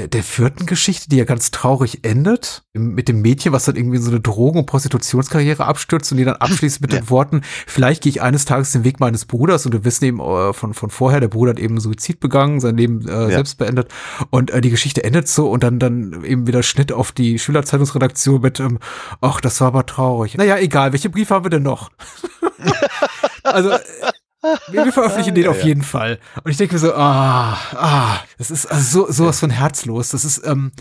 der, 0.00 0.08
der 0.08 0.22
vierten 0.22 0.66
Geschichte, 0.66 1.08
die 1.10 1.16
ja 1.16 1.24
ganz 1.24 1.50
traurig 1.50 2.04
endet, 2.04 2.62
mit 2.72 3.08
dem 3.08 3.20
Mädchen, 3.20 3.52
was 3.52 3.66
dann 3.66 3.76
irgendwie 3.76 3.98
so 3.98 4.10
eine 4.10 4.20
Drogen- 4.20 4.60
und 4.60 4.66
Prostitutionskarriere 4.66 5.64
abstürzt 5.64 6.10
und 6.10 6.18
die 6.18 6.24
dann 6.24 6.36
abschließt 6.36 6.80
mit 6.80 6.92
ja. 6.92 7.00
den 7.00 7.10
Worten, 7.10 7.42
vielleicht 7.66 8.02
gehe 8.02 8.10
ich 8.10 8.22
eines 8.22 8.46
Tages 8.46 8.72
den 8.72 8.84
Weg 8.84 8.98
meines 8.98 9.26
Bruders 9.26 9.66
und 9.66 9.72
wir 9.72 9.84
wissen 9.84 10.04
eben 10.06 10.20
äh, 10.20 10.52
von, 10.52 10.72
von 10.72 10.90
vorher, 10.90 11.20
der 11.20 11.28
Bruder 11.28 11.50
hat 11.50 11.58
eben 11.58 11.78
Suizid 11.80 12.18
begangen, 12.18 12.60
sein 12.60 12.76
Leben 12.76 13.06
äh, 13.06 13.12
ja. 13.12 13.28
selbst 13.28 13.58
beendet 13.58 13.92
und 14.30 14.50
äh, 14.50 14.60
die 14.60 14.70
Geschichte 14.70 15.04
endet 15.04 15.28
so 15.28 15.50
und 15.50 15.62
dann, 15.62 15.78
dann 15.78 16.24
eben 16.24 16.46
wieder 16.46 16.62
Schnitt 16.62 16.92
auf 16.92 17.12
die 17.12 17.38
Schülerzeitungsredaktion 17.38 18.40
mit, 18.40 18.58
ähm, 18.60 18.78
ach, 19.20 19.40
das 19.40 19.60
war 19.60 19.68
aber 19.68 19.84
traurig. 19.84 20.36
Naja, 20.36 20.56
egal, 20.56 20.92
welche 20.92 21.10
Briefe 21.10 21.34
haben 21.34 21.44
wir 21.44 21.50
denn 21.50 21.62
noch? 21.62 21.90
also, 23.42 23.70
wir, 24.42 24.84
wir 24.84 24.92
veröffentlichen 24.92 25.34
den 25.34 25.44
ja, 25.44 25.50
auf 25.50 25.62
jeden 25.62 25.82
Fall. 25.82 26.18
Und 26.42 26.50
ich 26.50 26.56
denke 26.56 26.74
mir 26.74 26.78
so, 26.78 26.94
ah, 26.94 27.58
ah, 27.74 28.20
das 28.38 28.50
ist 28.50 28.66
also 28.66 29.06
so, 29.06 29.12
sowas 29.12 29.40
von 29.40 29.50
herzlos. 29.50 30.10
Das 30.10 30.24
ist, 30.24 30.42
ähm, 30.46 30.72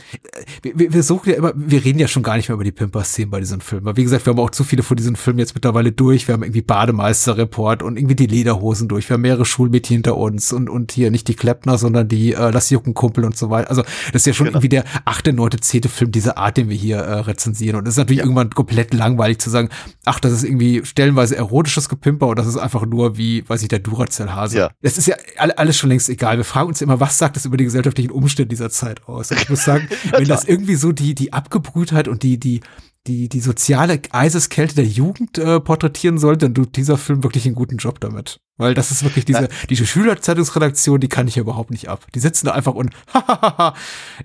wir, 0.61 0.93
wir 0.93 1.03
suchen 1.03 1.29
ja 1.29 1.35
immer, 1.35 1.51
wir 1.55 1.83
reden 1.83 1.99
ja 1.99 2.07
schon 2.07 2.23
gar 2.23 2.37
nicht 2.37 2.49
mehr 2.49 2.55
über 2.55 2.63
die 2.63 2.71
Pimper-Szenen 2.71 3.29
bei 3.29 3.39
diesen 3.39 3.61
Filmen. 3.61 3.85
Weil 3.85 3.97
wie 3.97 4.03
gesagt, 4.03 4.25
wir 4.25 4.31
haben 4.31 4.39
auch 4.39 4.49
zu 4.49 4.63
viele 4.63 4.83
von 4.83 4.95
diesen 4.95 5.15
Filmen 5.15 5.39
jetzt 5.39 5.55
mittlerweile 5.55 5.91
durch. 5.91 6.27
Wir 6.27 6.33
haben 6.33 6.43
irgendwie 6.43 6.61
Bademeister-Report 6.61 7.83
und 7.83 7.97
irgendwie 7.97 8.15
die 8.15 8.27
Lederhosen 8.27 8.87
durch. 8.87 9.09
Wir 9.09 9.15
haben 9.15 9.21
mehrere 9.21 9.45
Schulmädchen 9.45 9.95
hinter 9.95 10.17
uns 10.17 10.53
und, 10.53 10.69
und 10.69 10.91
hier 10.91 11.11
nicht 11.11 11.27
die 11.27 11.35
Kleppner, 11.35 11.77
sondern 11.77 12.07
die 12.07 12.33
äh, 12.33 12.51
Lass 12.51 12.69
Jucken 12.69 12.93
Kumpel 12.93 13.25
und 13.25 13.35
so 13.35 13.49
weiter. 13.49 13.69
Also 13.69 13.81
das 13.81 14.21
ist 14.21 14.27
ja 14.27 14.33
schon 14.33 14.45
genau. 14.45 14.57
irgendwie 14.57 14.69
der 14.69 14.85
achte, 15.05 15.33
neunte, 15.33 15.59
zehnte 15.59 15.89
Film 15.89 16.11
dieser 16.11 16.37
Art, 16.37 16.55
den 16.55 16.69
wir 16.69 16.77
hier 16.77 16.97
äh, 16.97 17.19
rezensieren. 17.21 17.77
Und 17.77 17.87
es 17.87 17.95
ist 17.95 17.97
natürlich 17.97 18.19
ja. 18.19 18.23
irgendwann 18.23 18.51
komplett 18.51 18.93
langweilig 18.93 19.39
zu 19.39 19.49
sagen, 19.49 19.69
ach, 20.05 20.19
das 20.19 20.31
ist 20.31 20.43
irgendwie 20.43 20.85
stellenweise 20.85 21.35
erotisches 21.35 21.89
Gepimper 21.89 22.27
und 22.27 22.39
das 22.39 22.47
ist 22.47 22.57
einfach 22.57 22.85
nur 22.85 23.17
wie 23.17 23.43
weiß 23.49 23.61
ich, 23.61 23.67
der 23.67 23.79
Duracell-Hase. 23.79 24.57
Ja. 24.57 24.71
Das 24.81 24.97
ist 24.97 25.07
ja 25.07 25.15
alles 25.37 25.77
schon 25.77 25.89
längst 25.89 26.09
egal. 26.09 26.37
Wir 26.37 26.43
fragen 26.43 26.69
uns 26.69 26.81
immer, 26.81 26.99
was 26.99 27.17
sagt 27.17 27.35
das 27.35 27.45
über 27.45 27.57
die 27.57 27.63
gesellschaftlichen 27.63 28.11
Umstände 28.11 28.49
dieser 28.49 28.69
Zeit 28.69 29.07
aus? 29.07 29.31
Und 29.31 29.41
ich 29.41 29.49
muss 29.49 29.63
sagen, 29.63 29.87
wenn 30.11 30.27
das 30.27 30.45
irgendwie 30.45 30.75
so 30.75 30.91
die, 30.91 31.15
die 31.15 31.33
Abgebrühtheit 31.33 32.07
und 32.07 32.23
die, 32.23 32.39
die, 32.39 32.61
die, 33.07 33.29
die 33.29 33.39
soziale 33.39 34.01
Eiseskälte 34.11 34.75
der 34.75 34.85
Jugend 34.85 35.37
äh, 35.37 35.59
porträtieren 35.59 36.17
sollte, 36.17 36.45
dann 36.45 36.55
tut 36.55 36.77
dieser 36.77 36.97
Film 36.97 37.23
wirklich 37.23 37.45
einen 37.45 37.55
guten 37.55 37.77
Job 37.77 37.99
damit. 37.99 38.39
Weil 38.59 38.73
das 38.73 38.91
ist 38.91 39.03
wirklich 39.03 39.23
diese, 39.23 39.47
diese 39.69 39.85
Schülerzeitungsredaktion, 39.85 40.99
die 40.99 41.07
kann 41.07 41.29
ich 41.29 41.35
ja 41.35 41.41
überhaupt 41.41 41.71
nicht 41.71 41.87
ab. 41.87 42.05
Die 42.13 42.19
sitzen 42.19 42.45
da 42.45 42.51
einfach 42.51 42.73
und 42.73 42.91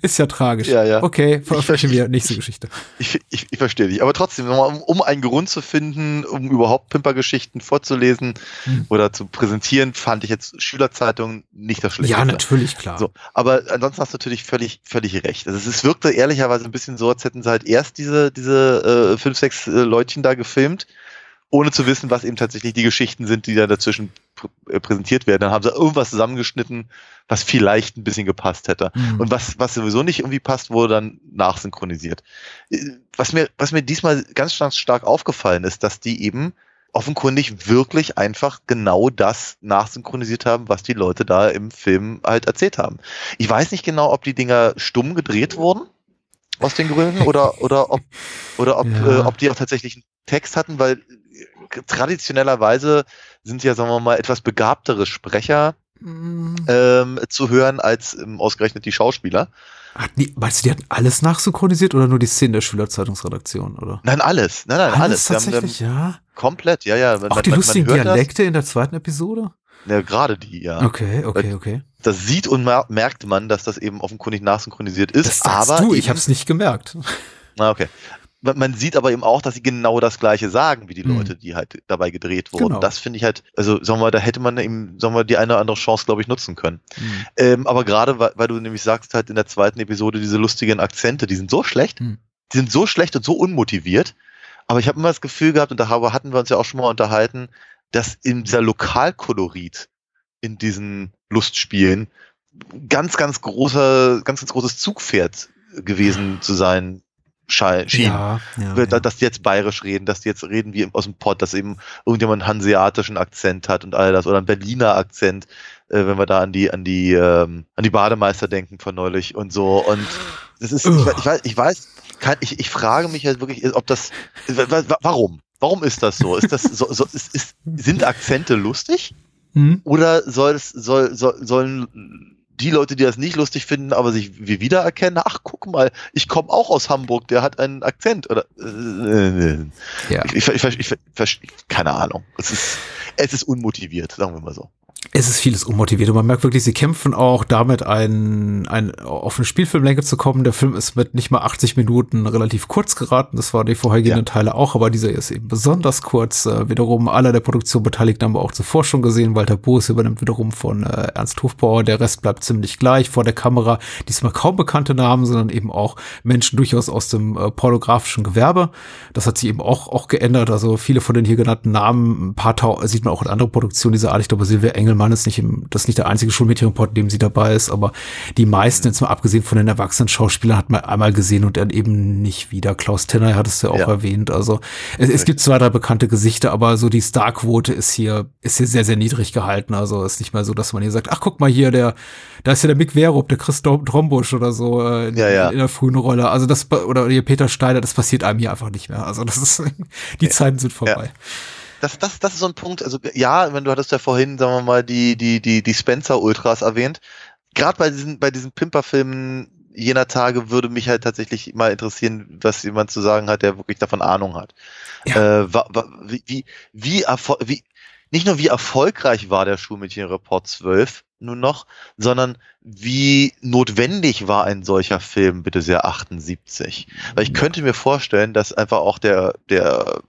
ist 0.03 0.19
ja 0.19 0.27
tragisch. 0.27 0.67
Ja, 0.67 0.83
ja. 0.83 1.05
Okay, 1.05 1.41
veröffentlichen 1.41 1.93
wir 1.93 2.09
nächste 2.09 2.35
Geschichte. 2.35 2.69
Ich, 2.99 3.21
ich, 3.31 3.47
ich 3.49 3.59
verstehe 3.59 3.87
dich. 3.87 4.03
Aber 4.03 4.13
trotzdem, 4.13 4.51
um, 4.51 4.83
um 4.83 5.03
einen 5.03 5.23
Grund 5.23 5.49
zu 5.49 5.63
finden, 5.63 6.25
um 6.25 6.51
überhaupt 6.51 6.89
Pimpergeschichten 6.91 7.61
vorzulesen 7.61 8.35
hm. 8.65 8.87
oder 8.89 9.13
zu 9.13 9.27
präsentieren, 9.27 9.95
fand 9.95 10.25
ich 10.25 10.31
jetzt 10.31 10.61
Schülerzeitung 10.61 11.45
nicht 11.53 11.85
das 11.85 11.95
Schlechteste. 11.95 12.19
Ja, 12.19 12.25
natürlich, 12.25 12.77
klar. 12.77 12.99
So, 12.99 13.13
aber 13.35 13.63
ansonsten 13.71 14.03
hast 14.03 14.15
du 14.15 14.17
natürlich 14.17 14.43
völlig, 14.43 14.81
völlig 14.83 15.15
recht. 15.23 15.47
Also 15.47 15.71
es 15.71 15.85
wirkte 15.85 16.11
ehrlicherweise 16.11 16.65
ein 16.65 16.73
bisschen 16.73 16.99
so, 16.99 17.09
als 17.09 17.23
hätten 17.23 17.45
sie 17.45 17.51
halt 17.51 17.69
erst 17.69 17.99
diese, 17.99 18.33
diese 18.33 19.13
äh, 19.15 19.17
fünf, 19.17 19.39
sechs 19.39 19.69
äh, 19.69 19.71
Leutchen 19.71 20.25
da 20.25 20.35
gefilmt 20.35 20.89
ohne 21.55 21.71
zu 21.71 21.87
wissen, 21.87 22.11
was 22.11 22.25
eben 22.25 22.35
tatsächlich 22.35 22.73
die 22.73 22.83
Geschichten 22.83 23.29
sind, 23.29 23.47
die 23.47 23.55
da 23.55 23.69
dazwischen 23.69 24.11
pr 24.35 24.49
äh, 24.69 24.81
präsentiert 24.81 25.27
werden. 25.27 25.41
Dann 25.41 25.51
haben 25.51 25.63
sie 25.63 25.71
irgendwas 25.71 26.11
zusammengeschnitten, 26.11 26.89
was 27.29 27.43
vielleicht 27.43 27.97
ein 27.97 28.05
bisschen 28.05 28.27
gepasst 28.27 28.69
hätte. 28.69 28.93
Mhm. 28.95 29.21
Und 29.21 29.31
was, 29.31 29.59
was 29.59 29.75
sowieso 29.75 30.03
nicht 30.03 30.21
irgendwie 30.21 30.41
passt, 30.41 30.71
wurde 30.71 30.95
dann 30.95 31.21
nachsynchronisiert. 31.31 32.23
Äh, 32.71 32.79
was 33.17 33.33
mir, 33.33 33.49
was 33.59 33.73
mir 33.73 33.83
diesmal 33.83 34.25
ganz, 34.35 34.59
ganz 34.59 34.77
stark 34.77 35.05
aufgefallen 35.05 35.65
ist, 35.65 35.83
dass 35.83 36.01
die 36.01 36.23
eben 36.23 36.53
offenkundig 36.95 37.69
wirklich 37.69 38.19
einfach 38.19 38.61
genau 38.67 39.11
das 39.11 39.57
nachsynchronisiert 39.61 40.47
haben, 40.47 40.69
was 40.69 40.83
die 40.83 40.93
Leute 40.93 41.25
da 41.25 41.49
im 41.49 41.71
Film 41.71 42.21
halt 42.25 42.47
erzählt 42.47 42.79
haben. 42.79 42.99
Ich 43.37 43.51
weiß 43.51 43.73
nicht 43.73 43.85
genau, 43.85 44.13
ob 44.13 44.23
die 44.23 44.35
Dinger 44.35 44.75
stumm 44.77 45.15
gedreht 45.15 45.57
wurden 45.57 45.89
aus 46.61 46.75
den 46.75 46.89
Gründen 46.89 47.23
oder 47.23 47.61
oder 47.61 47.91
ob 47.91 48.01
oder 48.59 48.79
ob, 48.79 48.87
ja. 48.91 49.19
äh, 49.19 49.21
ob 49.23 49.39
die 49.39 49.51
auch 49.51 49.57
tatsächlich 49.57 49.97
einen 49.97 50.05
Text 50.27 50.57
hatten, 50.57 50.79
weil 50.79 51.03
traditionellerweise 51.87 53.05
sind 53.43 53.63
ja, 53.65 53.75
sagen 53.75 53.91
wir 53.91 54.01
mal, 54.01 54.19
etwas 54.19 54.41
begabtere 54.41 55.07
Sprecher 55.07 55.75
mm. 56.01 56.57
ähm, 56.69 57.21
zu 57.29 57.49
hören 57.49 57.81
als 57.81 58.15
ähm, 58.15 58.41
ausgerechnet 58.41 58.85
die 58.85 58.93
Schauspieler. 58.93 59.49
Ach, 59.95 60.09
nee, 60.17 60.33
meinst 60.37 60.61
du, 60.61 60.63
die 60.65 60.71
hatten 60.73 60.85
alles 60.89 61.23
nachsynchronisiert 61.23 61.95
oder 61.95 62.09
nur 62.09 62.19
die 62.19 62.27
Szenen 62.27 62.53
der 62.53 62.63
Schülerzeitungsredaktion, 62.63 63.79
oder? 63.79 64.01
Nein, 64.03 64.21
alles. 64.21 64.67
Nein, 64.67 64.79
nein, 64.79 64.93
alles. 64.93 65.31
alles. 65.31 65.45
Tatsächlich, 65.45 65.83
haben, 65.83 65.95
ja. 65.95 66.19
Komplett, 66.35 66.85
ja, 66.85 66.97
ja. 66.97 67.15
Auch 67.15 67.21
man, 67.21 67.43
die 67.43 67.51
man, 67.51 67.59
lustigen 67.61 67.87
man 67.87 68.03
Dialekte 68.03 68.43
das. 68.43 68.47
in 68.49 68.53
der 68.55 68.65
zweiten 68.65 68.97
Episode? 68.97 69.53
Ja, 69.87 70.01
gerade 70.01 70.37
die, 70.37 70.63
ja. 70.63 70.83
Okay, 70.83 71.25
okay, 71.25 71.55
okay. 71.55 71.83
Das 72.03 72.27
sieht 72.27 72.49
und 72.49 72.65
merkt 72.65 73.27
man, 73.27 73.49
dass 73.49 73.63
das 73.63 73.79
eben 73.79 74.01
offenkundig 74.01 74.43
nachsynchronisiert 74.43 75.13
ist. 75.13 75.27
Das 75.27 75.39
sagst 75.39 75.71
aber 75.71 75.81
du, 75.83 75.95
ich 75.95 76.09
habe 76.09 76.19
es 76.19 76.27
nicht 76.27 76.47
gemerkt. 76.47 76.97
Na, 77.57 77.71
okay 77.71 77.89
man 78.45 78.75
sieht 78.75 78.97
aber 78.97 79.11
eben 79.11 79.25
auch, 79.25 79.41
dass 79.41 79.55
sie 79.55 79.63
genau 79.63 80.01
das 80.01 80.19
Gleiche 80.19 80.51
sagen, 80.51 80.89
wie 80.89 80.95
die 80.95 81.05
mhm. 81.05 81.17
Leute, 81.17 81.37
die 81.37 81.55
halt 81.55 81.83
dabei 81.87 82.11
gedreht 82.11 82.53
wurden. 82.53 82.69
Genau. 82.69 82.81
Das 82.81 82.99
finde 82.99 83.17
ich 83.17 83.25
halt, 83.25 83.43
also 83.57 83.83
sagen 83.83 84.01
wir, 84.01 84.11
da 84.11 84.19
hätte 84.19 84.41
man 84.41 84.59
eben, 84.59 85.01
sagen 85.01 85.15
wir, 85.15 85.25
die 85.25 85.39
eine 85.39 85.55
oder 85.55 85.61
andere 85.61 85.77
Chance, 85.77 86.05
glaube 86.05 86.21
ich, 86.21 86.29
nutzen 86.29 86.55
können. 86.55 86.81
Mhm. 86.97 87.27
Ähm, 87.39 87.67
aber 87.67 87.85
gerade, 87.85 88.19
weil, 88.19 88.33
weil, 88.35 88.49
du 88.49 88.61
nämlich 88.61 88.83
sagst, 88.83 89.15
halt 89.15 89.31
in 89.31 89.37
der 89.37 89.47
zweiten 89.47 89.81
Episode 89.81 90.21
diese 90.21 90.37
lustigen 90.37 90.79
Akzente, 90.79 91.27
die 91.27 91.37
sind 91.37 91.51
so 91.51 91.63
schlecht, 91.63 92.01
mhm. 92.01 92.19
die 92.53 92.59
sind 92.59 92.71
so 92.71 92.87
schlecht 92.87 93.17
und 93.17 93.25
so 93.25 93.33
unmotiviert. 93.33 94.15
Aber 94.67 94.79
ich 94.79 94.89
habe 94.89 94.99
immer 94.99 95.09
das 95.09 95.21
Gefühl 95.23 95.53
gehabt, 95.53 95.73
und 95.73 95.81
darüber 95.81 96.13
hatten 96.13 96.33
wir 96.33 96.41
uns 96.41 96.51
ja 96.51 96.59
auch 96.59 96.65
schon 96.65 96.81
mal 96.81 96.89
unterhalten, 96.89 97.49
dass 97.93 98.19
in 98.23 98.45
dieser 98.45 98.61
Lokalkolorit 98.61 99.89
in 100.41 100.59
diesen 100.59 101.13
Lustspielen 101.31 102.09
ganz, 102.89 103.17
ganz 103.17 103.41
großer, 103.41 104.21
ganz, 104.23 104.41
ganz 104.41 104.53
großes 104.53 104.79
Zugpferd 104.79 105.49
gewesen 105.77 106.39
zu 106.41 106.55
sein 106.55 107.04
schien. 107.47 107.87
Ja, 107.91 108.41
ja, 108.59 108.87
dass 108.87 109.17
die 109.17 109.25
jetzt 109.25 109.43
bayerisch 109.43 109.85
reden, 109.85 110.07
dass 110.07 110.21
die 110.21 110.29
jetzt 110.29 110.45
reden 110.45 110.73
wie 110.73 110.89
aus 110.93 111.05
dem 111.05 111.15
Pott, 111.15 111.43
dass 111.43 111.55
eben 111.55 111.77
irgendjemand 112.07 112.43
einen 112.43 112.49
hanseatischen 112.49 113.17
Akzent 113.17 113.69
hat 113.69 113.85
und 113.85 113.95
all 113.95 114.13
das 114.13 114.27
oder 114.27 114.39
einen 114.39 114.47
Berliner 114.47 114.97
Akzent, 114.97 115.47
äh, 115.89 116.07
wenn 116.07 116.19
wir 116.19 116.27
da 116.27 116.41
an 116.41 116.53
die 116.53 116.73
an 116.73 116.85
die 116.85 117.13
ähm, 117.13 117.67
an 117.77 117.85
die 117.85 117.91
Bademeister 117.91 118.49
denken 118.49 118.79
von 118.79 118.95
neulich 118.95 119.35
und 119.35 119.53
so 119.53 119.85
und 119.85 120.07
das 120.61 120.73
ist 120.73 120.87
ich, 120.87 120.93
ich 120.93 121.27
weiß 121.27 121.41
ich 121.45 121.57
weiß 121.57 121.89
kann, 122.21 122.37
ich, 122.41 122.59
ich 122.59 122.71
frage 122.71 123.09
mich 123.09 123.27
halt 123.27 123.41
wirklich, 123.41 123.75
ob 123.75 123.87
das 123.87 124.11
warum 125.03 125.41
warum 125.65 125.83
ist 125.83 126.03
das 126.03 126.19
so? 126.19 126.37
Ist 126.37 126.53
das 126.53 126.63
so, 126.63 126.93
so 126.93 127.07
ist, 127.11 127.35
ist, 127.35 127.57
sind 127.65 128.05
Akzente 128.05 128.55
lustig? 128.55 129.15
Hm? 129.55 129.81
Oder 129.85 130.23
soll 130.31 130.55
es 130.55 130.69
soll, 130.69 131.15
soll 131.15 131.37
sollen 131.41 132.37
die 132.61 132.71
Leute, 132.71 132.97
die 132.97 133.05
das 133.05 133.17
nicht 133.17 133.37
lustig 133.37 133.65
finden, 133.67 133.93
aber 133.93 134.13
sich 134.13 134.47
wie 134.47 134.61
wiedererkennen, 134.61 135.23
ach 135.25 135.39
guck 135.65 135.73
mal, 135.73 135.91
ich 136.13 136.29
komme 136.29 136.51
auch 136.51 136.71
aus 136.71 136.89
Hamburg, 136.91 137.29
der 137.29 137.43
hat 137.43 137.59
einen 137.59 137.83
Akzent 137.83 138.31
oder 138.31 138.45
äh, 138.61 139.57
ja. 140.13 140.25
ich, 140.33 140.49
ich, 140.49 140.65
ich, 140.65 140.97
ich, 141.19 141.41
keine 141.69 141.93
Ahnung. 141.93 142.25
Es 142.39 142.51
ist, 142.51 142.79
es 143.17 143.33
ist 143.33 143.43
unmotiviert, 143.45 144.13
sagen 144.13 144.35
wir 144.35 144.41
mal 144.41 144.55
so. 144.55 144.69
Es 145.13 145.29
ist 145.29 145.41
vieles 145.41 145.65
unmotiviert 145.65 146.09
und 146.09 146.17
man 146.17 146.27
merkt 146.27 146.43
wirklich, 146.43 146.65
sie 146.65 146.73
kämpfen 146.73 147.15
auch 147.15 147.45
damit, 147.45 147.85
ein, 147.85 148.67
ein, 148.67 148.95
auf 149.01 149.39
eine 149.39 149.45
Spielfilmlänge 149.45 150.03
zu 150.03 150.17
kommen. 150.17 150.43
Der 150.43 150.53
Film 150.53 150.75
ist 150.75 150.97
mit 150.97 151.15
nicht 151.15 151.31
mal 151.31 151.41
80 151.43 151.77
Minuten 151.77 152.27
relativ 152.27 152.67
kurz 152.69 152.97
geraten. 152.97 153.37
Das 153.37 153.55
war 153.55 153.65
die 153.65 153.75
vorhergehenden 153.75 154.25
ja. 154.27 154.33
Teile 154.33 154.55
auch, 154.55 154.75
aber 154.75 154.91
dieser 154.91 155.11
ist 155.11 155.31
eben 155.31 155.47
besonders 155.47 156.03
kurz. 156.03 156.47
Äh, 156.47 156.69
wiederum 156.69 157.09
aller 157.09 157.33
der 157.33 157.41
Produktion 157.41 157.83
beteiligt 157.83 158.23
haben 158.23 158.35
wir 158.35 158.41
auch 158.41 158.53
zuvor 158.53 158.83
schon 158.83 159.03
gesehen. 159.03 159.37
Walter 159.37 159.57
Boos 159.57 159.89
übernimmt 159.89 160.21
wiederum 160.21 160.51
von 160.51 160.83
äh, 160.83 161.13
Ernst 161.15 161.41
Hofbauer. 161.43 161.85
Der 161.85 162.01
Rest 162.01 162.23
bleibt 162.23 162.43
ziemlich 162.43 162.79
gleich 162.79 163.09
vor 163.09 163.23
der 163.23 163.35
Kamera. 163.35 163.79
Diesmal 164.09 164.33
kaum 164.33 164.57
bekannte 164.57 164.95
Namen, 164.95 165.27
sondern 165.27 165.49
eben 165.49 165.71
auch 165.71 165.97
Menschen 166.25 166.57
durchaus 166.57 166.89
aus 166.89 167.09
dem 167.09 167.37
äh, 167.37 167.51
pornografischen 167.53 168.25
Gewerbe. 168.25 168.71
Das 169.13 169.27
hat 169.27 169.39
sich 169.39 169.49
eben 169.49 169.61
auch, 169.61 169.89
auch 169.89 170.09
geändert. 170.09 170.51
Also 170.51 170.77
viele 170.77 171.01
von 171.01 171.15
den 171.15 171.25
hier 171.25 171.37
genannten 171.37 171.71
Namen, 171.71 172.31
ein 172.31 172.35
paar 172.35 172.57
Tau 172.57 172.85
sieht 172.85 173.05
man 173.05 173.15
auch 173.15 173.23
in 173.23 173.29
anderen 173.29 173.53
Produktionen 173.53 173.93
dieser 173.93 174.13
Art. 174.13 174.21
Ich 174.21 174.29
glaube, 174.29 174.45
Silvia 174.45 174.71
Engelmann 174.71 174.94
Mann 174.97 175.13
ist 175.13 175.27
nicht 175.27 175.39
im, 175.39 175.67
das 175.71 175.83
ist 175.83 175.89
nicht 175.89 175.99
der 175.99 176.07
einzige 176.07 176.31
Schulmädchenreport, 176.31 176.91
in 176.91 176.95
dem 176.95 177.11
sie 177.11 177.19
dabei 177.19 177.55
ist, 177.55 177.71
aber 177.71 177.93
die 178.37 178.47
meisten, 178.47 178.87
jetzt 178.87 179.01
mal 179.01 179.09
abgesehen 179.09 179.43
von 179.43 179.59
den 179.59 179.69
erwachsenen 179.69 180.09
Schauspielern, 180.09 180.57
hat 180.59 180.71
man 180.71 180.81
einmal 180.83 181.13
gesehen 181.13 181.45
und 181.45 181.57
dann 181.57 181.71
eben 181.71 182.23
nicht 182.23 182.53
wieder. 182.53 182.75
Klaus 182.75 183.07
Tenner 183.07 183.35
hat 183.35 183.47
es 183.47 183.63
ja 183.63 183.71
auch 183.71 183.79
ja. 183.79 183.87
erwähnt. 183.87 184.31
Also 184.31 184.61
es, 184.99 185.09
es, 185.11 185.25
gibt 185.25 185.41
zwei, 185.41 185.59
drei 185.59 185.71
bekannte 185.71 186.09
Gesichter, 186.09 186.53
aber 186.53 186.77
so 186.77 186.89
die 186.89 187.03
Starquote 187.03 187.73
ist 187.73 187.93
hier, 187.93 188.27
ist 188.41 188.59
hier 188.59 188.67
sehr, 188.67 188.85
sehr 188.85 188.97
niedrig 188.97 189.33
gehalten. 189.33 189.75
Also 189.75 190.05
ist 190.05 190.21
nicht 190.21 190.35
mehr 190.35 190.45
so, 190.45 190.55
dass 190.55 190.73
man 190.73 190.83
hier 190.83 190.93
sagt, 190.93 191.11
ach 191.11 191.21
guck 191.21 191.41
mal 191.41 191.51
hier, 191.51 191.71
der, 191.71 191.95
da 192.43 192.53
ist 192.53 192.63
ja 192.63 192.69
der 192.69 192.77
Mick 192.77 192.93
Verup, 192.93 193.29
der 193.29 193.39
Chris 193.39 193.63
Trombusch 193.63 194.35
oder 194.35 194.53
so 194.53 194.87
äh, 194.87 195.09
in, 195.09 195.17
ja, 195.17 195.29
ja. 195.29 195.49
in 195.51 195.59
der 195.59 195.69
frühen 195.69 195.97
Rolle. 195.97 196.29
Also 196.29 196.47
das, 196.47 196.71
oder 196.71 197.09
hier 197.09 197.23
Peter 197.23 197.49
Steiner, 197.49 197.81
das 197.81 197.95
passiert 197.95 198.25
einem 198.25 198.39
hier 198.39 198.51
einfach 198.51 198.71
nicht 198.71 198.89
mehr. 198.89 199.07
Also 199.07 199.25
das 199.25 199.39
ist, 199.39 199.63
die 200.21 200.29
Zeiten 200.29 200.59
sind 200.59 200.73
vorbei 200.73 201.11
das, 201.81 201.99
das, 201.99 202.19
das 202.19 202.35
ist 202.35 202.41
so 202.41 202.47
ein 202.47 202.55
Punkt, 202.55 202.83
also 202.83 202.99
ja, 203.15 203.53
wenn 203.53 203.65
du 203.65 203.71
hattest 203.71 203.93
ja 203.93 203.99
vorhin, 203.99 204.39
sagen 204.39 204.53
wir 204.53 204.63
mal, 204.63 204.85
die, 204.85 205.17
die, 205.17 205.41
die, 205.41 205.63
die 205.63 205.75
Spencer-Ultras 205.75 206.63
erwähnt. 206.63 207.01
Gerade 207.55 207.79
bei 207.79 207.91
diesen, 207.91 208.19
bei 208.19 208.31
diesen 208.31 208.53
Pimper-Filmen 208.53 209.51
jener 209.75 210.07
Tage 210.07 210.51
würde 210.51 210.69
mich 210.69 210.89
halt 210.89 211.03
tatsächlich 211.03 211.55
mal 211.55 211.73
interessieren, 211.73 212.39
was 212.41 212.63
jemand 212.63 212.91
zu 212.91 213.01
sagen 213.01 213.29
hat, 213.29 213.43
der 213.43 213.57
wirklich 213.57 213.79
davon 213.79 214.03
Ahnung 214.03 214.35
hat. 214.35 214.55
Ja. 215.05 215.41
Äh, 215.41 215.55
wa, 215.55 215.67
wa, 215.71 215.85
wie, 216.03 216.23
wie, 216.27 216.45
wie, 216.73 217.05
wie, 217.45 217.65
nicht 218.11 218.27
nur 218.27 218.39
wie 218.39 218.47
erfolgreich 218.47 219.31
war 219.31 219.45
der 219.45 219.57
Schulmädchenreport 219.57 220.47
12 220.47 221.05
nun 221.19 221.41
noch, 221.41 221.67
sondern 221.97 222.39
wie 222.61 223.33
notwendig 223.41 224.29
war 224.29 224.45
ein 224.45 224.63
solcher 224.63 225.01
Film, 225.01 225.43
bitte 225.43 225.63
sehr 225.63 225.85
78. 225.85 226.87
Weil 227.15 227.25
ich 227.25 227.35
könnte 227.35 227.63
mir 227.63 227.75
vorstellen, 227.75 228.33
dass 228.33 228.53
einfach 228.53 228.79
auch 228.79 228.99
der, 228.99 229.35
der 229.49 230.03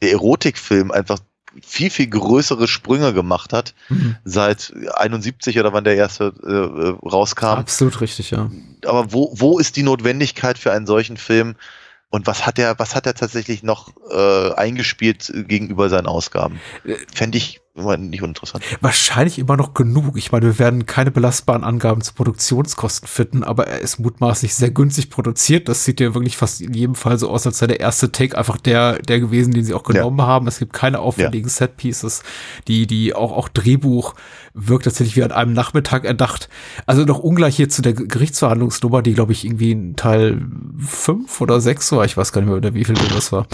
der 0.00 0.12
Erotikfilm 0.12 0.90
einfach 0.90 1.18
viel, 1.60 1.90
viel 1.90 2.06
größere 2.06 2.66
Sprünge 2.66 3.12
gemacht 3.12 3.52
hat, 3.52 3.74
mhm. 3.88 4.16
seit 4.24 4.72
71 4.94 5.58
oder 5.58 5.72
wann 5.72 5.84
der 5.84 5.96
erste 5.96 6.32
äh, 6.44 6.50
äh, 6.50 7.08
rauskam. 7.08 7.58
Absolut 7.58 8.00
richtig, 8.00 8.30
ja. 8.30 8.50
Aber 8.86 9.12
wo, 9.12 9.32
wo 9.36 9.58
ist 9.58 9.76
die 9.76 9.82
Notwendigkeit 9.82 10.58
für 10.58 10.72
einen 10.72 10.86
solchen 10.86 11.16
Film? 11.16 11.56
Und 12.08 12.26
was 12.26 12.46
hat 12.46 12.58
er, 12.58 12.78
was 12.78 12.94
hat 12.94 13.06
er 13.06 13.14
tatsächlich 13.14 13.62
noch 13.62 13.92
äh, 14.10 14.52
eingespielt 14.54 15.32
gegenüber 15.46 15.88
seinen 15.88 16.06
Ausgaben? 16.06 16.60
Äh, 16.84 16.96
Fände 17.12 17.38
ich 17.38 17.61
immer 17.74 17.96
nicht 17.96 18.22
uninteressant. 18.22 18.62
Wahrscheinlich 18.82 19.38
immer 19.38 19.56
noch 19.56 19.72
genug. 19.72 20.18
Ich 20.18 20.30
meine, 20.30 20.44
wir 20.44 20.58
werden 20.58 20.84
keine 20.84 21.10
belastbaren 21.10 21.64
Angaben 21.64 22.02
zu 22.02 22.12
Produktionskosten 22.12 23.08
finden, 23.08 23.44
aber 23.44 23.66
er 23.66 23.80
ist 23.80 23.98
mutmaßlich 23.98 24.54
sehr 24.54 24.70
günstig 24.70 25.08
produziert. 25.08 25.68
Das 25.68 25.84
sieht 25.84 25.98
ja 26.00 26.14
wirklich 26.14 26.36
fast 26.36 26.60
in 26.60 26.74
jedem 26.74 26.94
Fall 26.94 27.18
so 27.18 27.30
aus, 27.30 27.46
als 27.46 27.58
sei 27.58 27.66
der 27.66 27.80
erste 27.80 28.12
Take 28.12 28.36
einfach 28.36 28.58
der, 28.58 28.98
der 28.98 29.20
gewesen, 29.20 29.54
den 29.54 29.64
sie 29.64 29.72
auch 29.72 29.84
genommen 29.84 30.18
ja. 30.18 30.26
haben. 30.26 30.46
Es 30.46 30.58
gibt 30.58 30.74
keine 30.74 30.98
aufwendigen 30.98 31.48
ja. 31.48 31.52
Setpieces, 31.52 32.22
die, 32.68 32.86
die 32.86 33.14
auch, 33.14 33.32
auch 33.32 33.48
Drehbuch 33.48 34.14
wirkt 34.52 34.84
tatsächlich 34.84 35.16
wie 35.16 35.22
an 35.22 35.32
einem 35.32 35.54
Nachmittag 35.54 36.04
erdacht. 36.04 36.50
Also 36.84 37.04
noch 37.04 37.20
ungleich 37.20 37.56
hier 37.56 37.70
zu 37.70 37.80
der 37.80 37.94
Gerichtsverhandlungsnummer, 37.94 39.00
die 39.00 39.14
glaube 39.14 39.32
ich 39.32 39.46
irgendwie 39.46 39.72
in 39.72 39.96
Teil 39.96 40.42
fünf 40.78 41.40
oder 41.40 41.60
sechs 41.62 41.90
war. 41.92 42.04
Ich 42.04 42.18
weiß 42.18 42.32
gar 42.32 42.42
nicht 42.42 42.48
mehr, 42.48 42.58
oder 42.58 42.74
wie 42.74 42.84
viel 42.84 42.94
das 42.94 43.32
war. 43.32 43.46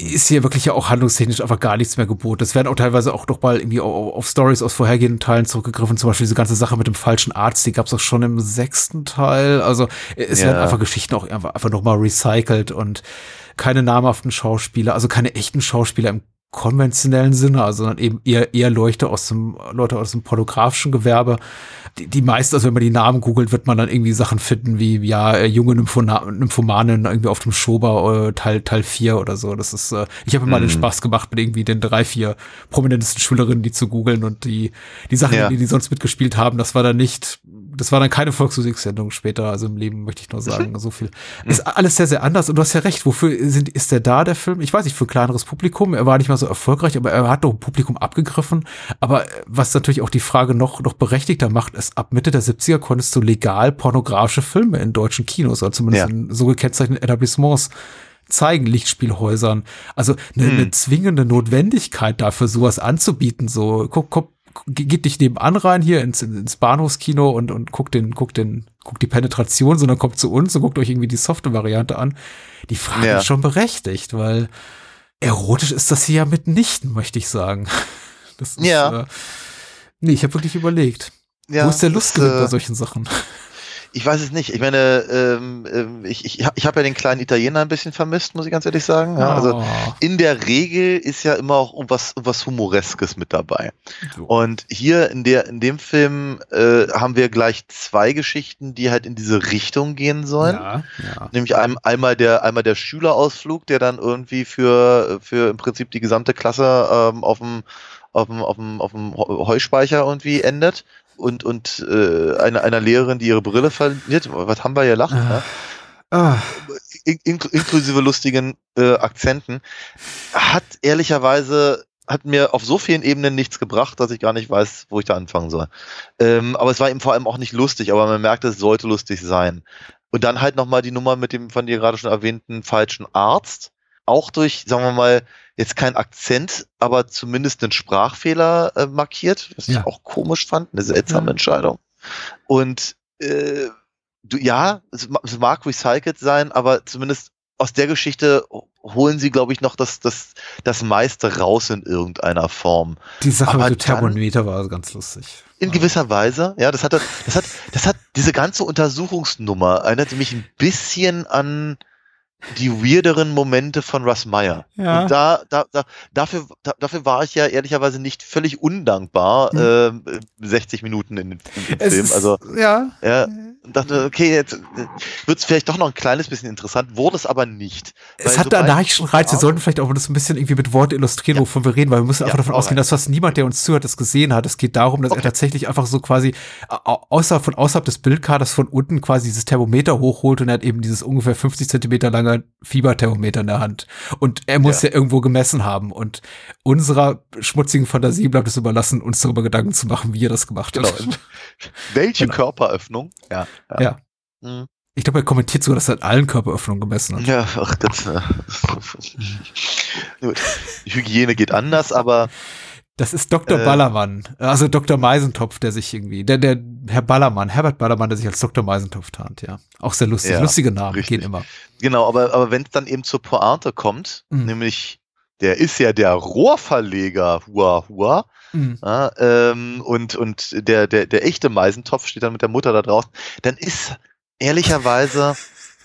Ist 0.00 0.28
hier 0.28 0.42
wirklich 0.42 0.64
ja 0.64 0.72
auch 0.72 0.88
handlungstechnisch 0.88 1.40
einfach 1.40 1.60
gar 1.60 1.76
nichts 1.76 1.96
mehr 1.96 2.06
geboten. 2.06 2.42
Es 2.42 2.54
werden 2.54 2.68
auch 2.68 2.74
teilweise 2.74 3.12
auch 3.12 3.26
doch 3.26 3.42
mal 3.42 3.58
irgendwie 3.58 3.80
auf, 3.80 4.26
Stories 4.26 4.62
aus 4.62 4.72
vorhergehenden 4.72 5.20
Teilen 5.20 5.46
zurückgegriffen. 5.46 5.96
Zum 5.96 6.10
Beispiel 6.10 6.24
diese 6.24 6.34
ganze 6.34 6.54
Sache 6.54 6.76
mit 6.76 6.86
dem 6.86 6.94
falschen 6.94 7.32
Arzt, 7.32 7.66
die 7.66 7.72
gab 7.72 7.86
es 7.86 7.94
auch 7.94 8.00
schon 8.00 8.22
im 8.22 8.40
sechsten 8.40 9.04
Teil. 9.04 9.60
Also 9.62 9.88
es 10.16 10.40
ja. 10.40 10.46
werden 10.46 10.58
einfach 10.58 10.78
Geschichten 10.78 11.14
auch 11.14 11.28
einfach, 11.28 11.54
einfach 11.54 11.70
nochmal 11.70 11.98
recycelt 11.98 12.72
und 12.72 13.02
keine 13.56 13.82
namhaften 13.82 14.30
Schauspieler, 14.30 14.94
also 14.94 15.06
keine 15.06 15.34
echten 15.34 15.60
Schauspieler 15.60 16.10
im 16.10 16.22
konventionellen 16.50 17.32
Sinne, 17.32 17.62
also 17.62 17.84
sondern 17.84 17.98
eben 17.98 18.20
eher, 18.24 18.52
eher 18.54 18.70
Leute 18.70 19.08
aus 19.08 19.28
dem, 19.28 19.56
Leute 19.72 19.98
aus 19.98 20.10
dem 20.10 20.22
pornografischen 20.22 20.90
Gewerbe. 20.90 21.38
Die, 21.98 22.08
die 22.08 22.22
meisten, 22.22 22.56
also 22.56 22.66
wenn 22.66 22.74
man 22.74 22.82
die 22.82 22.90
Namen 22.90 23.20
googelt, 23.20 23.52
wird 23.52 23.68
man 23.68 23.78
dann 23.78 23.88
irgendwie 23.88 24.12
Sachen 24.12 24.40
finden 24.40 24.80
wie, 24.80 24.98
ja, 24.98 25.34
äh, 25.34 25.46
junge 25.46 25.76
Nymphona 25.76 26.28
Nymphomanen 26.28 27.04
irgendwie 27.04 27.28
auf 27.28 27.38
dem 27.38 27.52
Schober 27.52 28.28
äh, 28.28 28.32
Teil, 28.32 28.62
Teil 28.62 28.82
4 28.82 29.18
oder 29.18 29.36
so. 29.36 29.54
Das 29.54 29.72
ist, 29.72 29.92
äh, 29.92 30.06
ich 30.26 30.34
habe 30.34 30.44
immer 30.44 30.58
mm. 30.58 30.62
den 30.62 30.70
mhm. 30.70 30.74
Spaß 30.74 31.02
gemacht, 31.02 31.30
mit 31.30 31.38
irgendwie 31.38 31.62
den 31.62 31.80
drei, 31.80 32.04
vier 32.04 32.36
prominentesten 32.70 33.20
Schülerinnen, 33.20 33.62
die 33.62 33.72
zu 33.72 33.86
googeln 33.86 34.24
und 34.24 34.44
die, 34.44 34.72
die 35.10 35.16
Sachen, 35.16 35.36
ja. 35.36 35.48
die 35.48 35.56
die 35.56 35.66
sonst 35.66 35.90
mitgespielt 35.90 36.36
haben, 36.36 36.58
das 36.58 36.74
war 36.74 36.82
dann 36.82 36.96
nicht 36.96 37.40
das 37.80 37.92
war 37.92 38.00
dann 38.00 38.10
keine 38.10 38.30
Volksmusiksendung 38.32 39.10
später, 39.10 39.50
also 39.50 39.66
im 39.66 39.76
Leben 39.76 40.04
möchte 40.04 40.22
ich 40.22 40.30
nur 40.30 40.42
sagen, 40.42 40.78
so 40.78 40.90
viel. 40.90 41.10
Ist 41.46 41.60
alles 41.66 41.96
sehr, 41.96 42.06
sehr 42.06 42.22
anders 42.22 42.48
und 42.50 42.56
du 42.56 42.62
hast 42.62 42.74
ja 42.74 42.80
recht, 42.80 43.06
wofür 43.06 43.36
sind, 43.48 43.70
ist 43.70 43.90
der 43.90 44.00
da, 44.00 44.22
der 44.22 44.34
Film? 44.34 44.60
Ich 44.60 44.72
weiß 44.72 44.84
nicht, 44.84 44.94
für 44.94 45.04
ein 45.04 45.08
kleineres 45.08 45.44
Publikum, 45.44 45.94
er 45.94 46.04
war 46.04 46.18
nicht 46.18 46.28
mal 46.28 46.36
so 46.36 46.46
erfolgreich, 46.46 46.96
aber 46.96 47.10
er 47.10 47.28
hat 47.28 47.44
doch 47.44 47.50
ein 47.50 47.58
Publikum 47.58 47.96
abgegriffen. 47.96 48.66
Aber 49.00 49.24
was 49.46 49.72
natürlich 49.72 50.02
auch 50.02 50.10
die 50.10 50.20
Frage 50.20 50.54
noch, 50.54 50.80
noch 50.82 50.92
berechtigter 50.92 51.48
macht, 51.48 51.74
ist, 51.74 51.96
ab 51.96 52.12
Mitte 52.12 52.30
der 52.30 52.42
70er 52.42 52.78
konntest 52.78 53.16
du 53.16 53.22
legal 53.22 53.72
pornografische 53.72 54.42
Filme 54.42 54.78
in 54.78 54.92
deutschen 54.92 55.24
Kinos, 55.24 55.62
oder 55.62 55.72
zumindest 55.72 56.08
ja. 56.08 56.14
in 56.14 56.32
so 56.32 56.46
gekennzeichneten 56.46 57.02
Etablissements 57.02 57.70
zeigen, 58.28 58.66
Lichtspielhäusern. 58.66 59.64
Also 59.96 60.14
eine, 60.36 60.46
hm. 60.46 60.56
eine 60.56 60.70
zwingende 60.70 61.24
Notwendigkeit 61.24 62.20
dafür, 62.20 62.48
sowas 62.48 62.78
anzubieten, 62.78 63.48
so, 63.48 63.88
guck, 63.90 64.10
guck, 64.10 64.32
geht 64.66 65.04
nicht 65.04 65.20
nebenan 65.20 65.56
rein 65.56 65.82
hier 65.82 66.00
ins, 66.02 66.22
ins 66.22 66.56
Bahnhofskino 66.56 67.30
und, 67.30 67.50
und 67.50 67.72
guckt 67.72 67.94
den, 67.94 68.12
guckt 68.12 68.36
den, 68.36 68.66
guckt 68.84 69.02
die 69.02 69.06
Penetration, 69.06 69.78
sondern 69.78 69.98
kommt 69.98 70.18
zu 70.18 70.32
uns 70.32 70.54
und 70.54 70.62
guckt 70.62 70.78
euch 70.78 70.90
irgendwie 70.90 71.08
die 71.08 71.16
softe 71.16 71.52
Variante 71.52 71.98
an. 71.98 72.16
Die 72.68 72.76
Frage 72.76 73.06
ja. 73.06 73.18
ist 73.18 73.26
schon 73.26 73.40
berechtigt, 73.40 74.14
weil 74.14 74.48
erotisch 75.20 75.72
ist 75.72 75.90
das 75.90 76.04
hier 76.04 76.16
ja 76.16 76.24
mitnichten, 76.24 76.92
möchte 76.92 77.18
ich 77.18 77.28
sagen. 77.28 77.66
Das 78.38 78.56
ist, 78.56 78.64
ja. 78.64 79.00
Äh, 79.02 79.04
nee, 80.00 80.12
ich 80.12 80.22
habe 80.22 80.32
wirklich 80.32 80.54
überlegt. 80.54 81.12
Ja, 81.50 81.66
Wo 81.66 81.68
ist 81.68 81.82
der 81.82 81.90
Lustgewinn 81.90 82.38
äh, 82.38 82.40
bei 82.40 82.46
solchen 82.46 82.74
Sachen? 82.74 83.06
Ich 83.92 84.06
weiß 84.06 84.20
es 84.20 84.30
nicht. 84.30 84.54
Ich 84.54 84.60
meine, 84.60 85.04
ähm, 85.10 85.66
ähm 85.72 86.04
ich, 86.04 86.24
ich, 86.24 86.46
ich 86.54 86.66
habe 86.66 86.80
ja 86.80 86.82
den 86.82 86.94
kleinen 86.94 87.20
Italiener 87.20 87.60
ein 87.60 87.68
bisschen 87.68 87.92
vermisst, 87.92 88.34
muss 88.34 88.46
ich 88.46 88.52
ganz 88.52 88.66
ehrlich 88.66 88.84
sagen. 88.84 89.18
Ja, 89.18 89.34
also 89.34 89.56
oh. 89.56 89.64
in 90.00 90.18
der 90.18 90.46
Regel 90.46 90.98
ist 90.98 91.22
ja 91.24 91.34
immer 91.34 91.56
auch 91.56 91.74
was, 91.88 92.14
was 92.16 92.46
Humoreskes 92.46 93.16
mit 93.16 93.32
dabei. 93.32 93.72
So. 94.16 94.24
Und 94.24 94.66
hier 94.70 95.10
in 95.10 95.24
der 95.24 95.46
in 95.46 95.60
dem 95.60 95.78
Film 95.78 96.40
äh, 96.50 96.88
haben 96.88 97.16
wir 97.16 97.28
gleich 97.28 97.66
zwei 97.68 98.12
Geschichten, 98.12 98.74
die 98.74 98.90
halt 98.90 99.06
in 99.06 99.14
diese 99.14 99.50
Richtung 99.50 99.96
gehen 99.96 100.26
sollen. 100.26 100.56
Ja, 100.56 100.82
ja. 101.16 101.28
Nämlich 101.32 101.56
ein, 101.56 101.76
einmal 101.78 102.16
der 102.16 102.44
einmal 102.44 102.62
der 102.62 102.74
Schülerausflug, 102.74 103.66
der 103.66 103.78
dann 103.78 103.98
irgendwie 103.98 104.44
für 104.44 105.18
für 105.20 105.50
im 105.50 105.56
Prinzip 105.56 105.90
die 105.90 106.00
gesamte 106.00 106.34
Klasse 106.34 106.88
ähm, 106.90 107.24
auf 107.24 107.38
dem 107.38 107.62
auf 108.12 108.26
dem, 108.26 108.42
auf 108.42 108.56
dem, 108.56 108.80
auf 108.80 108.92
dem 108.92 109.14
Heuspeicher 109.16 110.00
irgendwie 110.00 110.42
endet 110.42 110.84
und, 111.20 111.44
und 111.44 111.84
äh, 111.88 112.36
einer, 112.38 112.64
einer 112.64 112.80
Lehrerin, 112.80 113.18
die 113.18 113.26
ihre 113.26 113.42
Brille 113.42 113.70
verliert. 113.70 114.28
Was 114.30 114.64
haben 114.64 114.74
wir 114.74 114.84
hier 114.84 114.96
lachen? 114.96 115.18
Ne? 115.28 115.42
Ah. 116.10 116.38
In, 117.04 117.18
inklusive 117.24 118.00
lustigen 118.00 118.56
äh, 118.76 118.94
Akzenten. 118.94 119.60
Hat 120.32 120.64
ehrlicherweise 120.82 121.84
hat 122.08 122.24
mir 122.24 122.54
auf 122.54 122.64
so 122.64 122.76
vielen 122.76 123.02
Ebenen 123.02 123.36
nichts 123.36 123.60
gebracht, 123.60 124.00
dass 124.00 124.10
ich 124.10 124.18
gar 124.18 124.32
nicht 124.32 124.50
weiß, 124.50 124.86
wo 124.88 124.98
ich 124.98 125.06
da 125.06 125.14
anfangen 125.14 125.48
soll. 125.48 125.68
Ähm, 126.18 126.56
aber 126.56 126.72
es 126.72 126.80
war 126.80 126.90
eben 126.90 126.98
vor 126.98 127.12
allem 127.12 127.28
auch 127.28 127.38
nicht 127.38 127.52
lustig, 127.52 127.92
aber 127.92 128.06
man 128.06 128.20
merkt, 128.20 128.44
es 128.44 128.58
sollte 128.58 128.88
lustig 128.88 129.20
sein. 129.20 129.62
Und 130.10 130.24
dann 130.24 130.40
halt 130.40 130.56
nochmal 130.56 130.82
die 130.82 130.90
Nummer 130.90 131.14
mit 131.14 131.32
dem 131.32 131.50
von 131.50 131.66
dir 131.66 131.78
gerade 131.78 131.98
schon 131.98 132.10
erwähnten 132.10 132.64
falschen 132.64 133.06
Arzt. 133.12 133.70
Auch 134.06 134.30
durch, 134.30 134.64
sagen 134.66 134.84
wir 134.84 134.92
mal, 134.92 135.22
jetzt 135.56 135.76
kein 135.76 135.96
Akzent, 135.96 136.66
aber 136.78 137.06
zumindest 137.06 137.62
einen 137.62 137.72
Sprachfehler 137.72 138.72
äh, 138.76 138.86
markiert, 138.86 139.50
was 139.56 139.66
ja. 139.66 139.80
ich 139.80 139.86
auch 139.86 140.02
komisch 140.02 140.46
fand, 140.46 140.72
eine 140.72 140.82
seltsame 140.82 141.26
ja. 141.26 141.30
Entscheidung. 141.32 141.78
Und 142.46 142.96
äh, 143.18 143.68
du, 144.22 144.38
ja, 144.38 144.80
es, 144.90 145.08
es, 145.22 145.38
mag 145.38 145.66
recycelt 145.66 146.18
sein, 146.18 146.52
aber 146.52 146.86
zumindest 146.86 147.32
aus 147.58 147.74
der 147.74 147.86
Geschichte 147.86 148.44
holen 148.82 149.18
sie, 149.18 149.30
glaube 149.30 149.52
ich, 149.52 149.60
noch 149.60 149.76
das, 149.76 150.00
das, 150.00 150.32
das 150.64 150.82
meiste 150.82 151.38
raus 151.38 151.68
in 151.68 151.82
irgendeiner 151.82 152.48
Form. 152.48 152.96
Die 153.22 153.30
Sache 153.30 153.54
aber 153.54 153.68
mit 153.68 153.74
dem 153.74 153.78
Thermometer 153.84 154.46
war 154.46 154.66
ganz 154.68 154.94
lustig. 154.94 155.44
In 155.58 155.70
gewisser 155.70 156.08
Weise, 156.08 156.54
ja, 156.58 156.70
das 156.70 156.84
hatte, 156.84 157.02
das 157.26 157.36
hat, 157.36 157.44
das 157.72 157.86
hat, 157.86 157.96
diese 158.16 158.32
ganze 158.32 158.64
Untersuchungsnummer 158.64 159.82
erinnerte 159.84 160.16
mich 160.16 160.32
ein 160.32 160.46
bisschen 160.56 161.26
an 161.26 161.76
die 162.58 162.70
weirderen 162.70 163.30
Momente 163.30 163.82
von 163.82 164.04
Russ 164.04 164.26
Meyer. 164.26 164.66
Ja. 164.76 165.02
Und 165.02 165.10
da, 165.10 165.42
da, 165.48 165.64
da, 165.72 165.82
dafür, 166.12 166.46
da, 166.62 166.72
dafür 166.78 167.04
war 167.04 167.24
ich 167.24 167.34
ja 167.34 167.46
ehrlicherweise 167.46 168.00
nicht 168.00 168.22
völlig 168.22 168.62
undankbar, 168.62 169.50
hm. 169.52 170.04
äh, 170.40 170.46
60 170.46 170.82
Minuten 170.82 171.16
in, 171.16 171.32
in, 171.32 171.38
dem 171.68 171.90
Film. 171.90 172.08
Also, 172.12 172.38
ja. 172.56 172.90
ja 173.02 173.26
dachte, 173.72 174.04
okay, 174.04 174.34
jetzt 174.34 174.58
wird 175.26 175.38
es 175.38 175.44
vielleicht 175.44 175.68
doch 175.68 175.76
noch 175.76 175.88
ein 175.88 175.94
kleines 175.94 176.28
bisschen 176.28 176.48
interessant, 176.48 176.96
wurde 176.96 177.16
es 177.16 177.26
aber 177.26 177.46
nicht. 177.46 177.94
Es 178.18 178.38
hat 178.38 178.52
da 178.52 178.60
anarchischen 178.60 179.06
Reiz, 179.06 179.30
wir 179.32 179.38
sollten 179.38 179.58
vielleicht 179.58 179.80
auch 179.80 179.92
das 179.92 180.08
ein 180.08 180.14
bisschen 180.14 180.36
irgendwie 180.36 180.54
mit 180.54 180.72
Worten 180.72 180.94
illustrieren, 180.94 181.36
ja. 181.36 181.42
wovon 181.42 181.64
wir 181.64 181.76
reden, 181.76 181.90
weil 181.90 182.00
wir 182.00 182.06
müssen 182.06 182.24
einfach 182.24 182.38
davon 182.38 182.54
ausgehen, 182.54 182.76
dass 182.76 182.88
fast 182.88 183.08
niemand, 183.10 183.36
der 183.36 183.44
uns 183.44 183.62
zuhört, 183.62 183.84
das 183.84 183.96
gesehen 183.96 184.32
hat. 184.32 184.46
Es 184.46 184.56
geht 184.56 184.76
darum, 184.76 185.02
dass 185.02 185.12
okay. 185.12 185.20
er 185.20 185.24
tatsächlich 185.24 185.68
einfach 185.68 185.86
so 185.86 186.00
quasi 186.00 186.34
außerhalb 186.68 187.44
von 187.44 187.54
außerhalb 187.54 187.84
des 187.84 187.98
Bildkaders 187.98 188.52
von 188.52 188.66
unten 188.66 189.00
quasi 189.00 189.28
dieses 189.28 189.44
Thermometer 189.44 189.98
hochholt 189.98 190.40
und 190.40 190.48
er 190.48 190.54
hat 190.54 190.64
eben 190.64 190.80
dieses 190.80 191.02
ungefähr 191.02 191.34
50 191.34 191.68
Zentimeter 191.68 192.10
lange 192.10 192.29
Fieberthermometer 192.62 193.40
in 193.40 193.46
der 193.46 193.60
Hand. 193.60 193.86
Und 194.18 194.42
er 194.46 194.58
muss 194.58 194.82
ja, 194.82 194.88
ja 194.88 194.94
irgendwo 194.94 195.20
gemessen 195.20 195.64
haben. 195.64 195.92
Und 195.92 196.22
unserer 196.62 197.24
schmutzigen 197.40 197.86
Fantasie 197.86 198.28
bleibt 198.28 198.48
es 198.48 198.56
überlassen, 198.56 199.00
uns 199.00 199.20
darüber 199.20 199.42
Gedanken 199.42 199.72
zu 199.72 199.86
machen, 199.86 200.14
wie 200.14 200.24
er 200.24 200.28
das 200.28 200.46
gemacht 200.46 200.78
hat. 200.78 200.96
Genau. 200.98 201.14
Welche 201.94 202.24
genau. 202.24 202.36
Körperöffnung? 202.36 203.10
Ja. 203.30 203.46
Ja. 203.70 203.80
ja. 203.80 203.96
Mhm. 204.40 204.66
Ich 204.94 205.04
glaube, 205.04 205.20
er 205.20 205.24
kommentiert 205.24 205.62
sogar, 205.62 205.76
dass 205.76 205.88
er 205.88 205.96
in 205.96 206.02
allen 206.02 206.26
Körperöffnungen 206.26 206.80
gemessen 206.80 207.16
hat. 207.16 207.26
Ja, 207.26 207.46
ach, 207.56 207.74
das, 207.76 208.06
äh, 208.06 208.20
Hygiene 210.84 211.34
geht 211.34 211.52
anders, 211.52 211.92
aber. 211.92 212.28
Das 213.00 213.14
ist 213.14 213.32
Dr. 213.32 213.58
Äh, 213.58 213.64
Ballermann, 213.64 214.24
also 214.36 214.68
Dr. 214.68 214.98
Meisentopf, 214.98 215.58
der 215.58 215.72
sich 215.72 215.94
irgendwie, 215.94 216.22
der, 216.22 216.36
der 216.36 216.58
Herr 216.86 217.00
Ballermann, 217.00 217.48
Herbert 217.48 217.78
Ballermann, 217.78 218.10
der 218.10 218.18
sich 218.18 218.26
als 218.26 218.40
Dr. 218.40 218.62
Meisentopf 218.62 219.10
tarnt, 219.10 219.40
ja. 219.40 219.58
Auch 219.78 219.94
sehr 219.94 220.06
lustig. 220.06 220.32
Ja, 220.32 220.42
Lustige 220.42 220.70
Namen 220.70 220.96
richtig. 220.96 221.20
gehen 221.20 221.24
immer. 221.24 221.42
Genau, 221.80 222.06
aber, 222.06 222.34
aber 222.34 222.50
wenn 222.50 222.60
es 222.60 222.68
dann 222.68 222.86
eben 222.86 223.02
zur 223.02 223.22
Pointe 223.22 223.72
kommt, 223.72 224.26
mhm. 224.28 224.44
nämlich 224.44 225.00
der 225.40 225.56
ist 225.56 225.78
ja 225.78 225.94
der 225.94 226.12
Rohrverleger, 226.12 227.40
hua, 227.46 227.88
hua. 227.88 228.26
Mhm. 228.52 228.76
Ja, 228.82 229.10
ähm, 229.16 229.80
und 229.80 230.16
und 230.16 230.68
der, 230.68 230.86
der, 230.86 231.06
der 231.06 231.24
echte 231.24 231.48
Meisentopf 231.48 232.06
steht 232.06 232.22
dann 232.22 232.32
mit 232.32 232.42
der 232.42 232.50
Mutter 232.50 232.74
da 232.74 232.82
draußen. 232.82 233.10
Dann 233.40 233.56
ist 233.56 233.96
ehrlicherweise, 234.38 235.38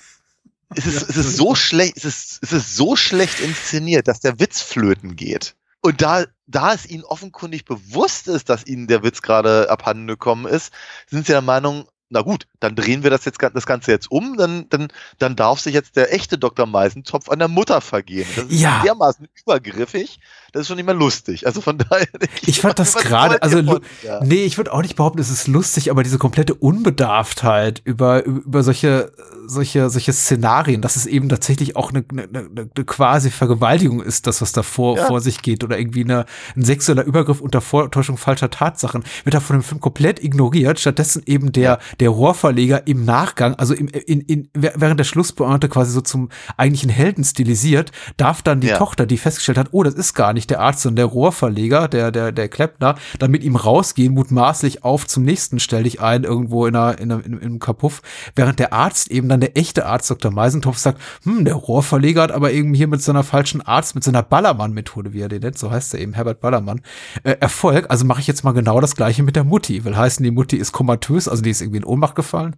es 0.75 0.85
ist, 0.85 1.09
es 1.09 1.15
ist 1.15 1.37
so 1.37 1.55
schlecht, 1.55 1.95
es 1.95 2.03
ist, 2.03 2.43
es 2.43 2.51
ist 2.51 2.75
so 2.75 2.97
schlecht 2.97 3.39
inszeniert, 3.39 4.09
dass 4.09 4.19
der 4.19 4.37
Witz 4.41 4.61
flöten 4.61 5.15
geht. 5.15 5.55
Und 5.85 6.01
da, 6.01 6.25
da 6.47 6.73
es 6.73 6.87
ihnen 6.87 7.03
offenkundig 7.03 7.63
bewusst 7.63 8.27
ist, 8.27 8.49
dass 8.49 8.65
ihnen 8.65 8.87
der 8.87 9.03
Witz 9.03 9.21
gerade 9.21 9.69
abhanden 9.69 10.07
gekommen 10.07 10.47
ist, 10.47 10.73
sind 11.05 11.27
sie 11.27 11.31
der 11.31 11.43
Meinung, 11.43 11.87
na 12.09 12.21
gut, 12.21 12.47
dann 12.59 12.75
drehen 12.75 13.03
wir 13.03 13.09
das 13.09 13.25
jetzt 13.25 13.39
das 13.41 13.65
Ganze 13.65 13.91
jetzt 13.91 14.11
um, 14.11 14.37
dann, 14.37 14.67
dann, 14.69 14.89
dann 15.17 15.35
darf 15.35 15.59
sich 15.59 15.73
jetzt 15.73 15.95
der 15.95 16.13
echte 16.13 16.37
Dr. 16.37 16.67
Meisentopf 16.67 17.29
an 17.29 17.39
der 17.39 17.47
Mutter 17.47 17.81
vergehen. 17.81 18.27
Das 18.35 18.45
ist 18.45 18.59
ja. 18.59 18.81
dermaßen 18.83 19.27
übergriffig, 19.41 20.19
das 20.51 20.61
ist 20.61 20.67
schon 20.67 20.77
nicht 20.77 20.85
mehr 20.85 20.95
lustig. 20.95 21.45
Also 21.47 21.61
von 21.61 21.77
daher. 21.77 22.07
Ich, 22.41 22.49
ich 22.49 22.61
fand 22.61 22.79
das 22.79 22.95
gerade, 22.95 23.41
also 23.41 23.59
ja. 24.03 24.23
nee, 24.23 24.43
ich 24.43 24.57
würde 24.57 24.73
auch 24.73 24.81
nicht 24.81 24.95
behaupten, 24.95 25.19
es 25.19 25.29
ist 25.29 25.47
lustig, 25.47 25.89
aber 25.89 26.03
diese 26.03 26.17
komplette 26.17 26.53
Unbedarftheit 26.53 27.81
über, 27.83 28.23
über 28.25 28.63
solche, 28.63 29.11
solche, 29.45 29.89
solche 29.89 30.13
Szenarien, 30.13 30.81
dass 30.81 30.95
es 30.95 31.05
eben 31.05 31.29
tatsächlich 31.29 31.75
auch 31.75 31.91
eine, 31.91 32.03
eine, 32.09 32.27
eine 32.49 32.85
quasi 32.85 33.31
Vergewaltigung 33.31 34.01
ist, 34.01 34.27
das, 34.27 34.41
was 34.41 34.51
da 34.51 34.63
vor, 34.63 34.97
ja. 34.97 35.07
vor 35.07 35.21
sich 35.21 35.41
geht, 35.41 35.63
oder 35.63 35.77
irgendwie 35.77 36.03
eine, 36.03 36.25
ein 36.55 36.63
sexueller 36.63 37.03
Übergriff 37.03 37.41
unter 37.41 37.61
Vortäuschung 37.61 38.17
falscher 38.17 38.49
Tatsachen, 38.49 39.03
wird 39.23 39.33
da 39.33 39.39
von 39.39 39.57
dem 39.57 39.63
Film 39.63 39.81
komplett 39.81 40.23
ignoriert. 40.23 40.79
Stattdessen 40.79 41.23
eben 41.25 41.51
der. 41.51 41.79
Der 41.99 42.09
Rohrverleger 42.09 42.87
im 42.87 43.03
Nachgang, 43.03 43.55
also 43.55 43.73
im, 43.73 43.87
in, 43.87 44.21
in, 44.21 44.49
während 44.53 44.99
der 44.99 45.05
Schlussbeamte 45.05 45.67
quasi 45.67 45.91
so 45.91 46.01
zum 46.01 46.29
eigentlichen 46.55 46.89
Helden 46.89 47.23
stilisiert, 47.23 47.91
darf 48.17 48.41
dann 48.41 48.61
die 48.61 48.69
Tochter, 48.69 49.05
die 49.05 49.17
festgestellt 49.17 49.57
hat, 49.57 49.69
oh, 49.71 49.83
das 49.83 49.95
ist 49.95 50.13
gar 50.13 50.33
nicht 50.33 50.45
nicht 50.45 50.51
der 50.51 50.59
Arzt, 50.59 50.81
sondern 50.81 50.97
der 50.97 51.05
Rohrverleger, 51.05 51.87
der, 51.87 52.11
der, 52.11 52.31
der 52.31 52.47
Kleppner, 52.47 52.95
dann 53.17 53.31
mit 53.31 53.43
ihm 53.43 53.55
rausgehen, 53.55 54.13
mutmaßlich 54.13 54.83
auf 54.83 55.07
zum 55.07 55.23
nächsten 55.23 55.59
stell 55.59 55.83
dich 55.83 56.01
ein, 56.01 56.23
irgendwo 56.23 56.67
in 56.67 56.75
einer, 56.75 56.99
in 56.99 57.11
einem, 57.11 57.23
in 57.23 57.41
einem 57.41 57.59
Kapuff, 57.59 58.01
während 58.35 58.59
der 58.59 58.71
Arzt 58.71 59.09
eben 59.09 59.27
dann 59.27 59.39
der 59.39 59.57
echte 59.57 59.87
Arzt, 59.87 60.11
Dr. 60.11 60.31
Meisentopf, 60.31 60.77
sagt, 60.77 61.01
hm, 61.23 61.45
der 61.45 61.55
Rohrverleger 61.55 62.21
hat 62.21 62.31
aber 62.31 62.51
eben 62.51 62.73
hier 62.75 62.87
mit 62.87 63.01
seiner 63.01 63.23
falschen 63.23 63.61
Arzt, 63.61 63.95
mit 63.95 64.03
seiner 64.03 64.21
Ballermann-Methode, 64.21 65.13
wie 65.13 65.21
er 65.21 65.29
den 65.29 65.41
nennt, 65.41 65.57
so 65.57 65.71
heißt 65.71 65.95
er 65.95 65.99
eben, 65.99 66.13
Herbert 66.13 66.41
Ballermann, 66.41 66.81
äh, 67.23 67.35
Erfolg, 67.39 67.87
also 67.89 68.05
mache 68.05 68.21
ich 68.21 68.27
jetzt 68.27 68.43
mal 68.43 68.51
genau 68.51 68.79
das 68.79 68.95
gleiche 68.95 69.23
mit 69.23 69.35
der 69.35 69.43
Mutti, 69.43 69.83
will 69.83 69.97
heißen, 69.97 70.23
die 70.23 70.31
Mutti 70.31 70.57
ist 70.57 70.71
komatös, 70.71 71.27
also 71.27 71.41
die 71.41 71.49
ist 71.49 71.61
irgendwie 71.61 71.79
in 71.85 71.91
Ohnmacht 71.91 72.15
gefallen. 72.15 72.55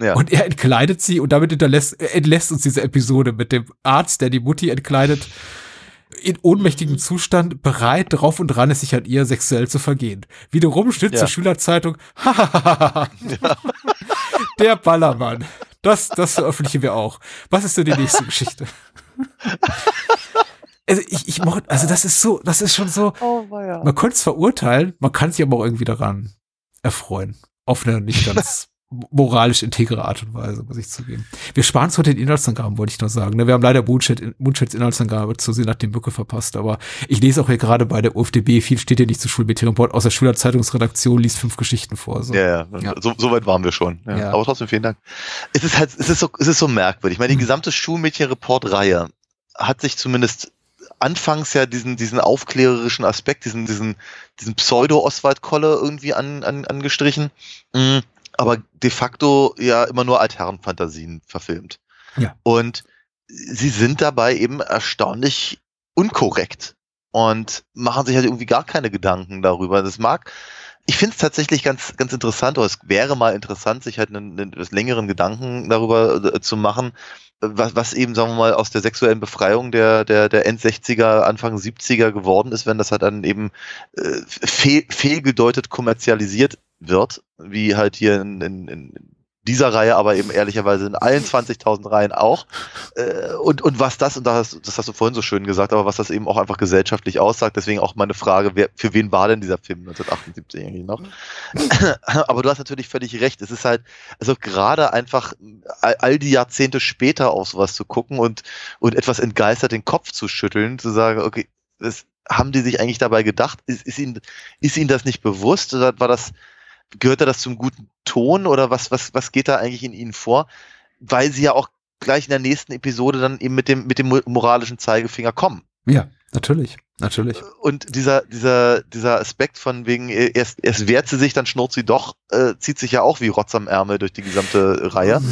Ja. 0.00 0.14
Und 0.14 0.32
er 0.32 0.46
entkleidet 0.46 1.02
sie 1.02 1.20
und 1.20 1.32
damit 1.32 1.50
hinterlässt, 1.50 2.00
entlässt 2.00 2.52
uns 2.52 2.62
diese 2.62 2.82
Episode 2.82 3.32
mit 3.32 3.52
dem 3.52 3.66
Arzt, 3.82 4.20
der 4.20 4.30
die 4.30 4.40
Mutti 4.40 4.70
entkleidet 4.70 5.28
in 6.22 6.38
ohnmächtigem 6.42 6.98
Zustand 6.98 7.62
bereit, 7.62 8.06
drauf 8.10 8.40
und 8.40 8.48
dran 8.48 8.70
ist, 8.70 8.80
sich 8.80 8.94
an 8.94 9.04
ihr 9.04 9.24
sexuell 9.26 9.68
zu 9.68 9.78
vergehen. 9.78 10.26
Wiederum 10.50 10.92
steht 10.92 11.12
ja. 11.12 11.18
zur 11.18 11.28
Schülerzeitung, 11.28 11.96
ja. 12.24 13.08
der 14.58 14.76
Ballermann. 14.76 15.44
Das, 15.82 16.08
das 16.08 16.34
veröffentlichen 16.34 16.82
wir 16.82 16.94
auch. 16.94 17.20
Was 17.48 17.64
ist 17.64 17.76
denn 17.78 17.86
die 17.86 17.94
nächste 17.94 18.24
Geschichte? 18.24 18.66
Also 20.88 21.02
ich, 21.06 21.28
ich 21.28 21.44
mochte, 21.44 21.70
also 21.70 21.86
das 21.86 22.04
ist 22.04 22.20
so, 22.20 22.40
das 22.42 22.60
ist 22.60 22.74
schon 22.74 22.88
so, 22.88 23.12
oh, 23.20 23.44
man 23.44 23.94
könnte 23.94 24.16
es 24.16 24.24
verurteilen, 24.24 24.94
man 24.98 25.12
kann 25.12 25.30
sich 25.30 25.46
aber 25.46 25.58
auch 25.58 25.64
irgendwie 25.64 25.84
daran 25.84 26.32
erfreuen. 26.82 27.36
Auf 27.70 27.86
eine 27.86 28.00
nicht 28.00 28.26
ganz 28.26 28.66
moralisch 29.12 29.62
integre 29.62 30.04
Art 30.04 30.24
und 30.24 30.34
Weise, 30.34 30.64
muss 30.64 30.76
ich 30.76 30.88
zugeben. 30.88 31.24
Wir 31.54 31.62
sparen 31.62 31.84
uns 31.84 31.98
heute 31.98 32.12
den 32.12 32.20
Inhaltsangaben, 32.20 32.76
wollte 32.78 32.92
ich 32.92 33.00
noch 33.00 33.08
sagen. 33.08 33.36
Ne? 33.36 33.46
Wir 33.46 33.54
haben 33.54 33.62
leider 33.62 33.84
Moonsheds 33.84 34.74
Inhaltsangabe 34.74 35.36
zu 35.36 35.52
sehen 35.52 35.66
nach 35.66 35.76
dem 35.76 35.92
Bücke 35.92 36.10
verpasst, 36.10 36.56
aber 36.56 36.80
ich 37.06 37.20
lese 37.20 37.40
auch 37.40 37.46
hier 37.46 37.58
gerade 37.58 37.86
bei 37.86 38.02
der 38.02 38.16
UFDB, 38.16 38.60
viel 38.60 38.78
steht 38.78 38.98
ja 38.98 39.06
nicht 39.06 39.20
zu 39.20 39.28
Schulmädchenreport, 39.28 39.94
aus 39.94 40.02
der 40.02 40.10
Schülerzeitungsredaktion 40.10 41.20
liest 41.20 41.38
fünf 41.38 41.56
Geschichten 41.56 41.96
vor. 41.96 42.24
So. 42.24 42.34
Ja, 42.34 42.66
ja, 42.72 42.78
ja. 42.80 42.94
So, 43.00 43.14
so 43.16 43.30
weit 43.30 43.46
waren 43.46 43.62
wir 43.62 43.70
schon. 43.70 44.00
Ja. 44.04 44.18
ja. 44.18 44.32
Aber 44.32 44.42
trotzdem 44.42 44.66
vielen 44.66 44.82
Dank. 44.82 44.98
Es 45.52 45.62
ist 45.62 45.78
halt, 45.78 45.90
es 45.96 46.08
ist 46.08 46.18
so, 46.18 46.28
es 46.40 46.48
ist 46.48 46.58
so 46.58 46.66
merkwürdig. 46.66 47.14
Ich 47.14 47.20
meine, 47.20 47.28
die 47.28 47.34
hm. 47.34 47.40
gesamte 47.40 47.70
Schulmädchenreport-Reihe 47.70 49.08
hat 49.56 49.80
sich 49.80 49.96
zumindest 49.96 50.50
anfangs 51.00 51.52
ja 51.54 51.66
diesen, 51.66 51.96
diesen 51.96 52.20
aufklärerischen 52.20 53.04
Aspekt, 53.04 53.44
diesen, 53.44 53.66
diesen, 53.66 53.96
diesen 54.38 54.54
Pseudo-Oswald-Kolle 54.54 55.74
irgendwie 55.74 56.14
an, 56.14 56.44
an, 56.44 56.64
angestrichen. 56.66 57.30
Mhm 57.74 58.02
aber 58.40 58.56
de 58.82 58.90
facto 58.90 59.54
ja 59.58 59.84
immer 59.84 60.04
nur 60.04 60.20
Altherrenfantasien 60.20 61.20
verfilmt. 61.26 61.78
Ja. 62.16 62.34
Und 62.42 62.84
sie 63.28 63.68
sind 63.68 64.00
dabei 64.00 64.34
eben 64.34 64.60
erstaunlich 64.60 65.60
unkorrekt 65.94 66.74
und 67.10 67.64
machen 67.74 68.06
sich 68.06 68.16
halt 68.16 68.24
irgendwie 68.24 68.46
gar 68.46 68.64
keine 68.64 68.90
Gedanken 68.90 69.42
darüber. 69.42 69.82
Das 69.82 69.98
mag, 69.98 70.32
ich 70.86 70.96
finde 70.96 71.12
es 71.12 71.20
tatsächlich 71.20 71.62
ganz, 71.62 71.96
ganz 71.98 72.14
interessant, 72.14 72.56
oder 72.56 72.66
es 72.66 72.78
wäre 72.84 73.14
mal 73.16 73.34
interessant, 73.34 73.84
sich 73.84 73.98
halt 73.98 74.08
einen, 74.08 74.40
einen 74.40 74.66
längeren 74.70 75.06
Gedanken 75.06 75.68
darüber 75.68 76.34
äh, 76.34 76.40
zu 76.40 76.56
machen, 76.56 76.92
was, 77.40 77.74
was 77.74 77.92
eben, 77.94 78.14
sagen 78.14 78.32
wir 78.32 78.36
mal, 78.36 78.54
aus 78.54 78.70
der 78.70 78.82
sexuellen 78.82 79.20
Befreiung 79.20 79.72
der, 79.72 80.04
der, 80.04 80.28
der 80.28 80.46
End-60er, 80.46 81.22
Anfang 81.22 81.56
70er 81.56 82.12
geworden 82.12 82.52
ist, 82.52 82.66
wenn 82.66 82.78
das 82.78 82.92
halt 82.92 83.02
dann 83.02 83.24
eben 83.24 83.50
äh, 83.96 84.20
fehl, 84.26 84.84
fehlgedeutet 84.90 85.70
kommerzialisiert 85.70 86.58
wird, 86.80 87.22
wie 87.38 87.76
halt 87.76 87.96
hier 87.96 88.20
in, 88.20 88.40
in, 88.40 88.68
in 88.68 88.94
dieser 89.50 89.74
Reihe, 89.74 89.96
aber 89.96 90.14
eben 90.14 90.30
ehrlicherweise 90.30 90.86
in 90.86 90.94
allen 90.94 91.24
20.000 91.24 91.90
Reihen 91.90 92.12
auch. 92.12 92.46
Äh, 92.94 93.34
und, 93.34 93.62
und 93.62 93.80
was 93.80 93.98
das, 93.98 94.16
und 94.16 94.24
das, 94.24 94.60
das 94.62 94.78
hast 94.78 94.88
du 94.88 94.92
vorhin 94.92 95.14
so 95.14 95.22
schön 95.22 95.44
gesagt, 95.44 95.72
aber 95.72 95.84
was 95.84 95.96
das 95.96 96.10
eben 96.10 96.28
auch 96.28 96.36
einfach 96.36 96.56
gesellschaftlich 96.56 97.18
aussagt, 97.18 97.56
deswegen 97.56 97.80
auch 97.80 97.96
meine 97.96 98.14
Frage, 98.14 98.52
wer, 98.54 98.68
für 98.76 98.94
wen 98.94 99.10
war 99.10 99.26
denn 99.26 99.40
dieser 99.40 99.58
Film 99.58 99.80
1978 99.80 100.64
eigentlich 100.64 100.84
noch? 100.84 101.02
aber 102.28 102.42
du 102.42 102.48
hast 102.48 102.58
natürlich 102.58 102.86
völlig 102.88 103.20
recht, 103.20 103.42
es 103.42 103.50
ist 103.50 103.64
halt, 103.64 103.82
also 104.20 104.36
gerade 104.40 104.92
einfach 104.92 105.32
all, 105.80 106.20
die 106.20 106.30
Jahrzehnte 106.30 106.78
später 106.78 107.32
auf 107.32 107.48
sowas 107.48 107.74
zu 107.74 107.84
gucken 107.84 108.20
und, 108.20 108.42
und 108.78 108.94
etwas 108.94 109.18
entgeistert 109.18 109.72
den 109.72 109.84
Kopf 109.84 110.12
zu 110.12 110.28
schütteln, 110.28 110.78
zu 110.78 110.90
sagen, 110.90 111.22
okay, 111.22 111.48
das, 111.80 112.06
haben 112.30 112.52
die 112.52 112.60
sich 112.60 112.78
eigentlich 112.78 112.98
dabei 112.98 113.24
gedacht? 113.24 113.58
Ist, 113.66 113.84
ist, 113.84 113.98
ihnen, 113.98 114.20
ist 114.60 114.76
ihnen 114.76 114.86
das 114.86 115.04
nicht 115.04 115.20
bewusst 115.20 115.74
oder 115.74 115.98
war 115.98 116.06
das, 116.06 116.30
gehört 116.98 117.20
da 117.20 117.26
das 117.26 117.40
zum 117.40 117.56
guten 117.56 117.88
Ton 118.04 118.46
oder 118.46 118.70
was, 118.70 118.90
was, 118.90 119.14
was 119.14 119.32
geht 119.32 119.48
da 119.48 119.56
eigentlich 119.56 119.84
in 119.84 119.92
ihnen 119.92 120.12
vor? 120.12 120.48
Weil 120.98 121.30
sie 121.30 121.42
ja 121.42 121.52
auch 121.52 121.70
gleich 122.00 122.24
in 122.24 122.30
der 122.30 122.38
nächsten 122.38 122.72
Episode 122.72 123.20
dann 123.20 123.38
eben 123.38 123.54
mit 123.54 123.68
dem, 123.68 123.86
mit 123.86 123.98
dem 123.98 124.08
moralischen 124.26 124.78
Zeigefinger 124.78 125.32
kommen. 125.32 125.62
Ja, 125.86 126.08
natürlich. 126.32 126.76
Natürlich. 127.00 127.38
Und 127.60 127.96
dieser, 127.96 128.22
dieser, 128.26 128.82
dieser 128.82 129.20
Aspekt 129.20 129.56
von 129.56 129.86
wegen, 129.86 130.10
erst, 130.10 130.58
erst 130.62 130.86
wehrt 130.86 131.08
sie 131.08 131.16
sich, 131.16 131.32
dann 131.32 131.46
schnurrt 131.46 131.72
sie 131.72 131.82
doch, 131.82 132.14
äh, 132.30 132.54
zieht 132.58 132.78
sich 132.78 132.92
ja 132.92 133.00
auch 133.00 133.20
wie 133.22 133.28
Rotz 133.28 133.54
am 133.54 133.68
Ärmel 133.68 133.98
durch 133.98 134.12
die 134.12 134.20
gesamte 134.20 134.94
Reihe. 134.94 135.22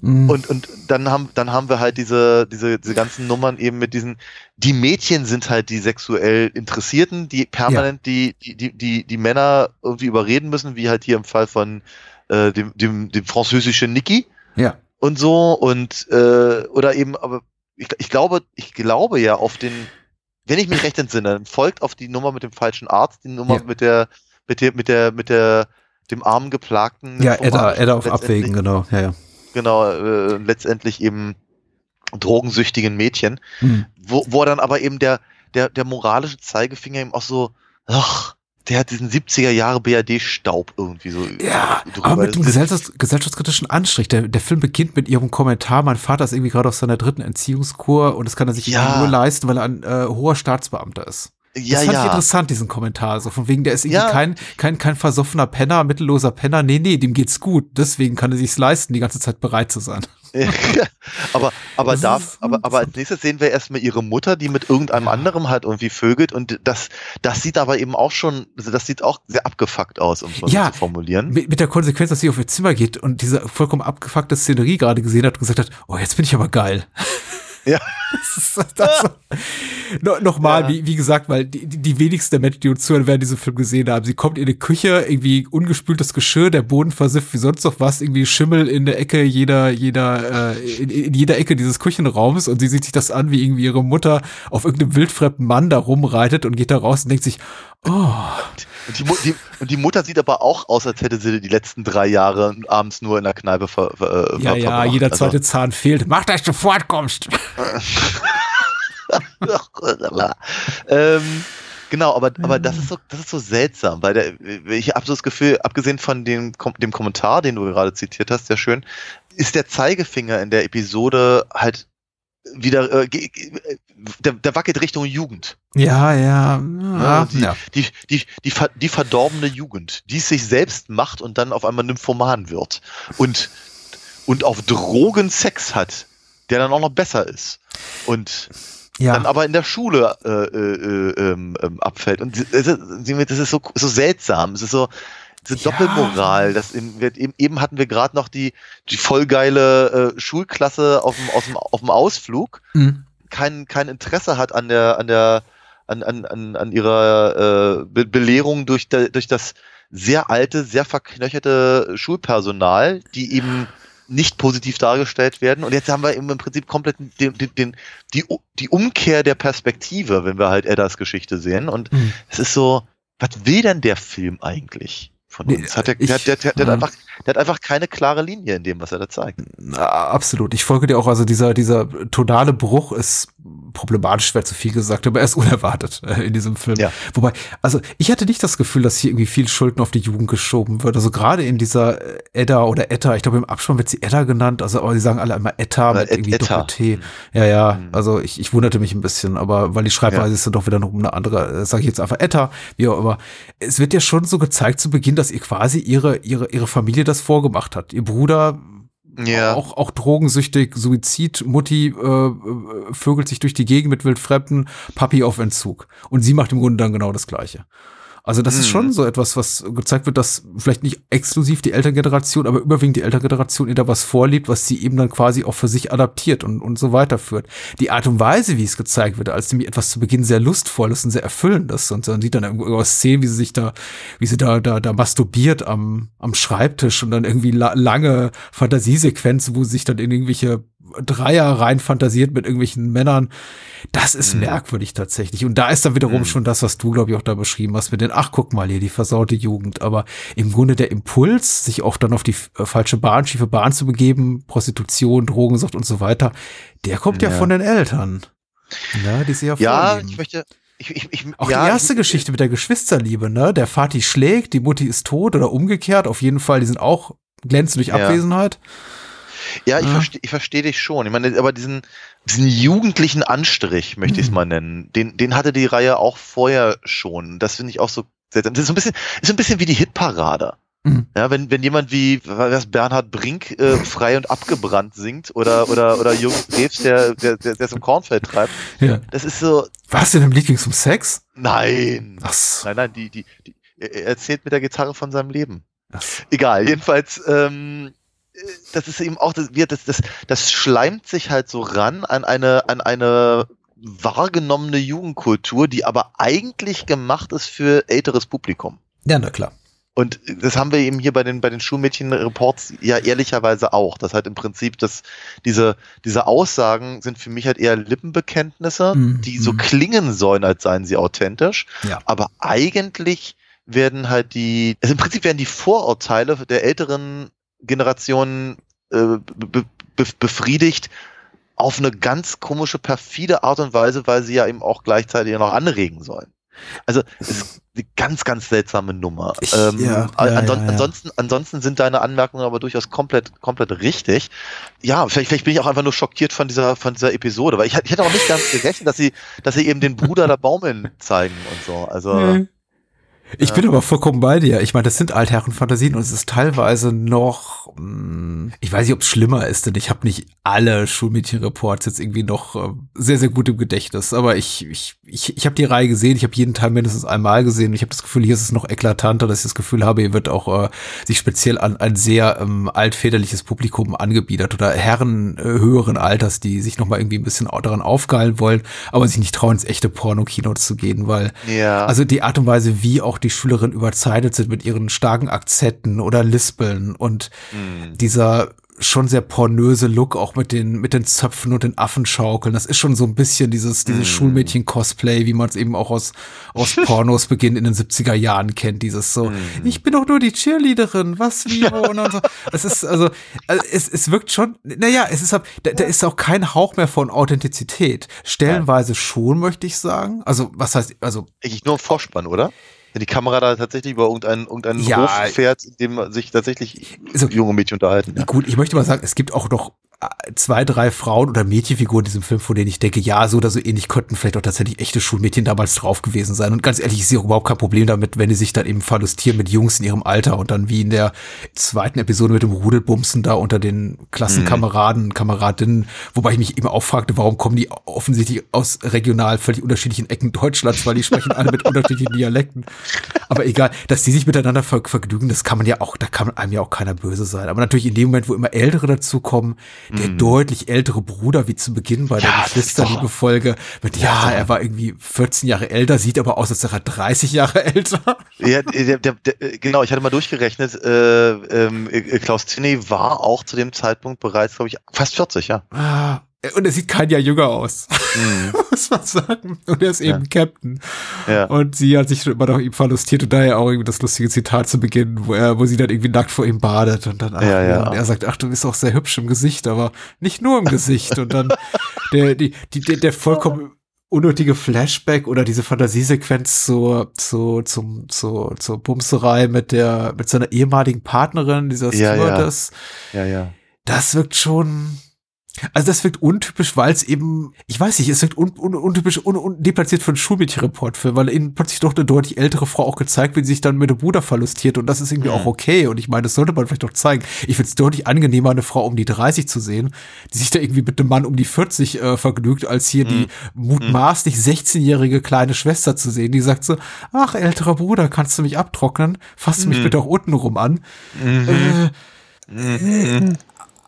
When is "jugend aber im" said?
249.34-250.52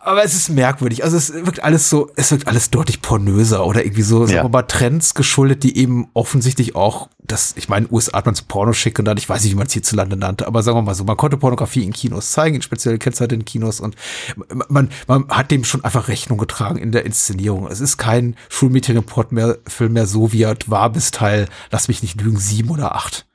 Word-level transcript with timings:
aber 0.05 0.23
es 0.23 0.35
ist 0.35 0.51
merkwürdig. 0.51 1.03
Also 1.05 1.17
es 1.17 1.33
wirkt 1.33 1.63
alles 1.63 1.89
so, 1.91 2.11
es 2.17 2.31
wirkt 2.31 2.47
alles 2.47 2.71
deutlich 2.71 3.01
pornöser 3.01 3.67
oder 3.67 3.85
irgendwie 3.85 4.03
so, 4.03 4.23
ja. 4.23 4.27
sagen 4.27 4.45
wir 4.45 4.49
mal, 4.51 4.63
Trends 4.63 5.15
geschuldet, 5.15 5.63
die 5.63 5.77
eben 5.77 6.09
offensichtlich 6.15 6.77
auch, 6.77 7.09
das, 7.23 7.55
ich 7.57 7.69
meine, 7.69 7.89
USA 7.91 8.19
hat 8.19 8.27
man 8.27 8.35
zu 8.35 8.45
Porno 8.45 8.73
schicken 8.73 9.05
dann, 9.05 9.17
ich 9.17 9.29
weiß 9.29 9.43
nicht, 9.43 9.53
wie 9.53 9.57
man 9.57 9.67
es 9.67 9.73
hierzulande 9.73 10.17
nannte, 10.17 10.47
aber 10.47 10.63
sagen 10.63 10.77
wir 10.77 10.83
mal 10.83 10.95
so, 10.95 11.05
man 11.05 11.17
konnte 11.17 11.37
Pornografie 11.37 11.85
in 11.85 11.93
Kinos 11.93 12.33
zeigen, 12.33 12.57
in 12.57 12.63
spezielle 12.63 12.99
Kennzeichen 12.99 13.35
in 13.35 13.45
Kinos 13.45 13.81
und 13.81 13.97
man, 14.69 14.91
man 15.07 15.29
hat 15.29 15.51
dem 15.51 15.65
schon 15.65 15.85
einfach 15.85 16.09
Rechnung 16.09 16.39
getragen 16.39 16.79
in 16.79 16.93
der 16.93 17.07
Inszenierung. 17.07 17.67
Es 17.67 17.81
ist 17.81 17.97
kein 17.97 18.37
Schulmädchenreport 18.51 19.33
mehr, 19.33 19.59
Film 19.67 19.95
mehr 19.95 20.07
so, 20.07 20.33
wie 20.33 20.43
er 20.43 20.57
war 20.67 20.91
bis 20.91 21.11
Teil, 21.11 21.49
lass 21.71 21.89
mich 21.89 22.03
nicht 22.03 22.21
lügen, 22.21 22.39
sieben 22.39 22.71
oder 22.71 22.95
acht. 22.95 23.27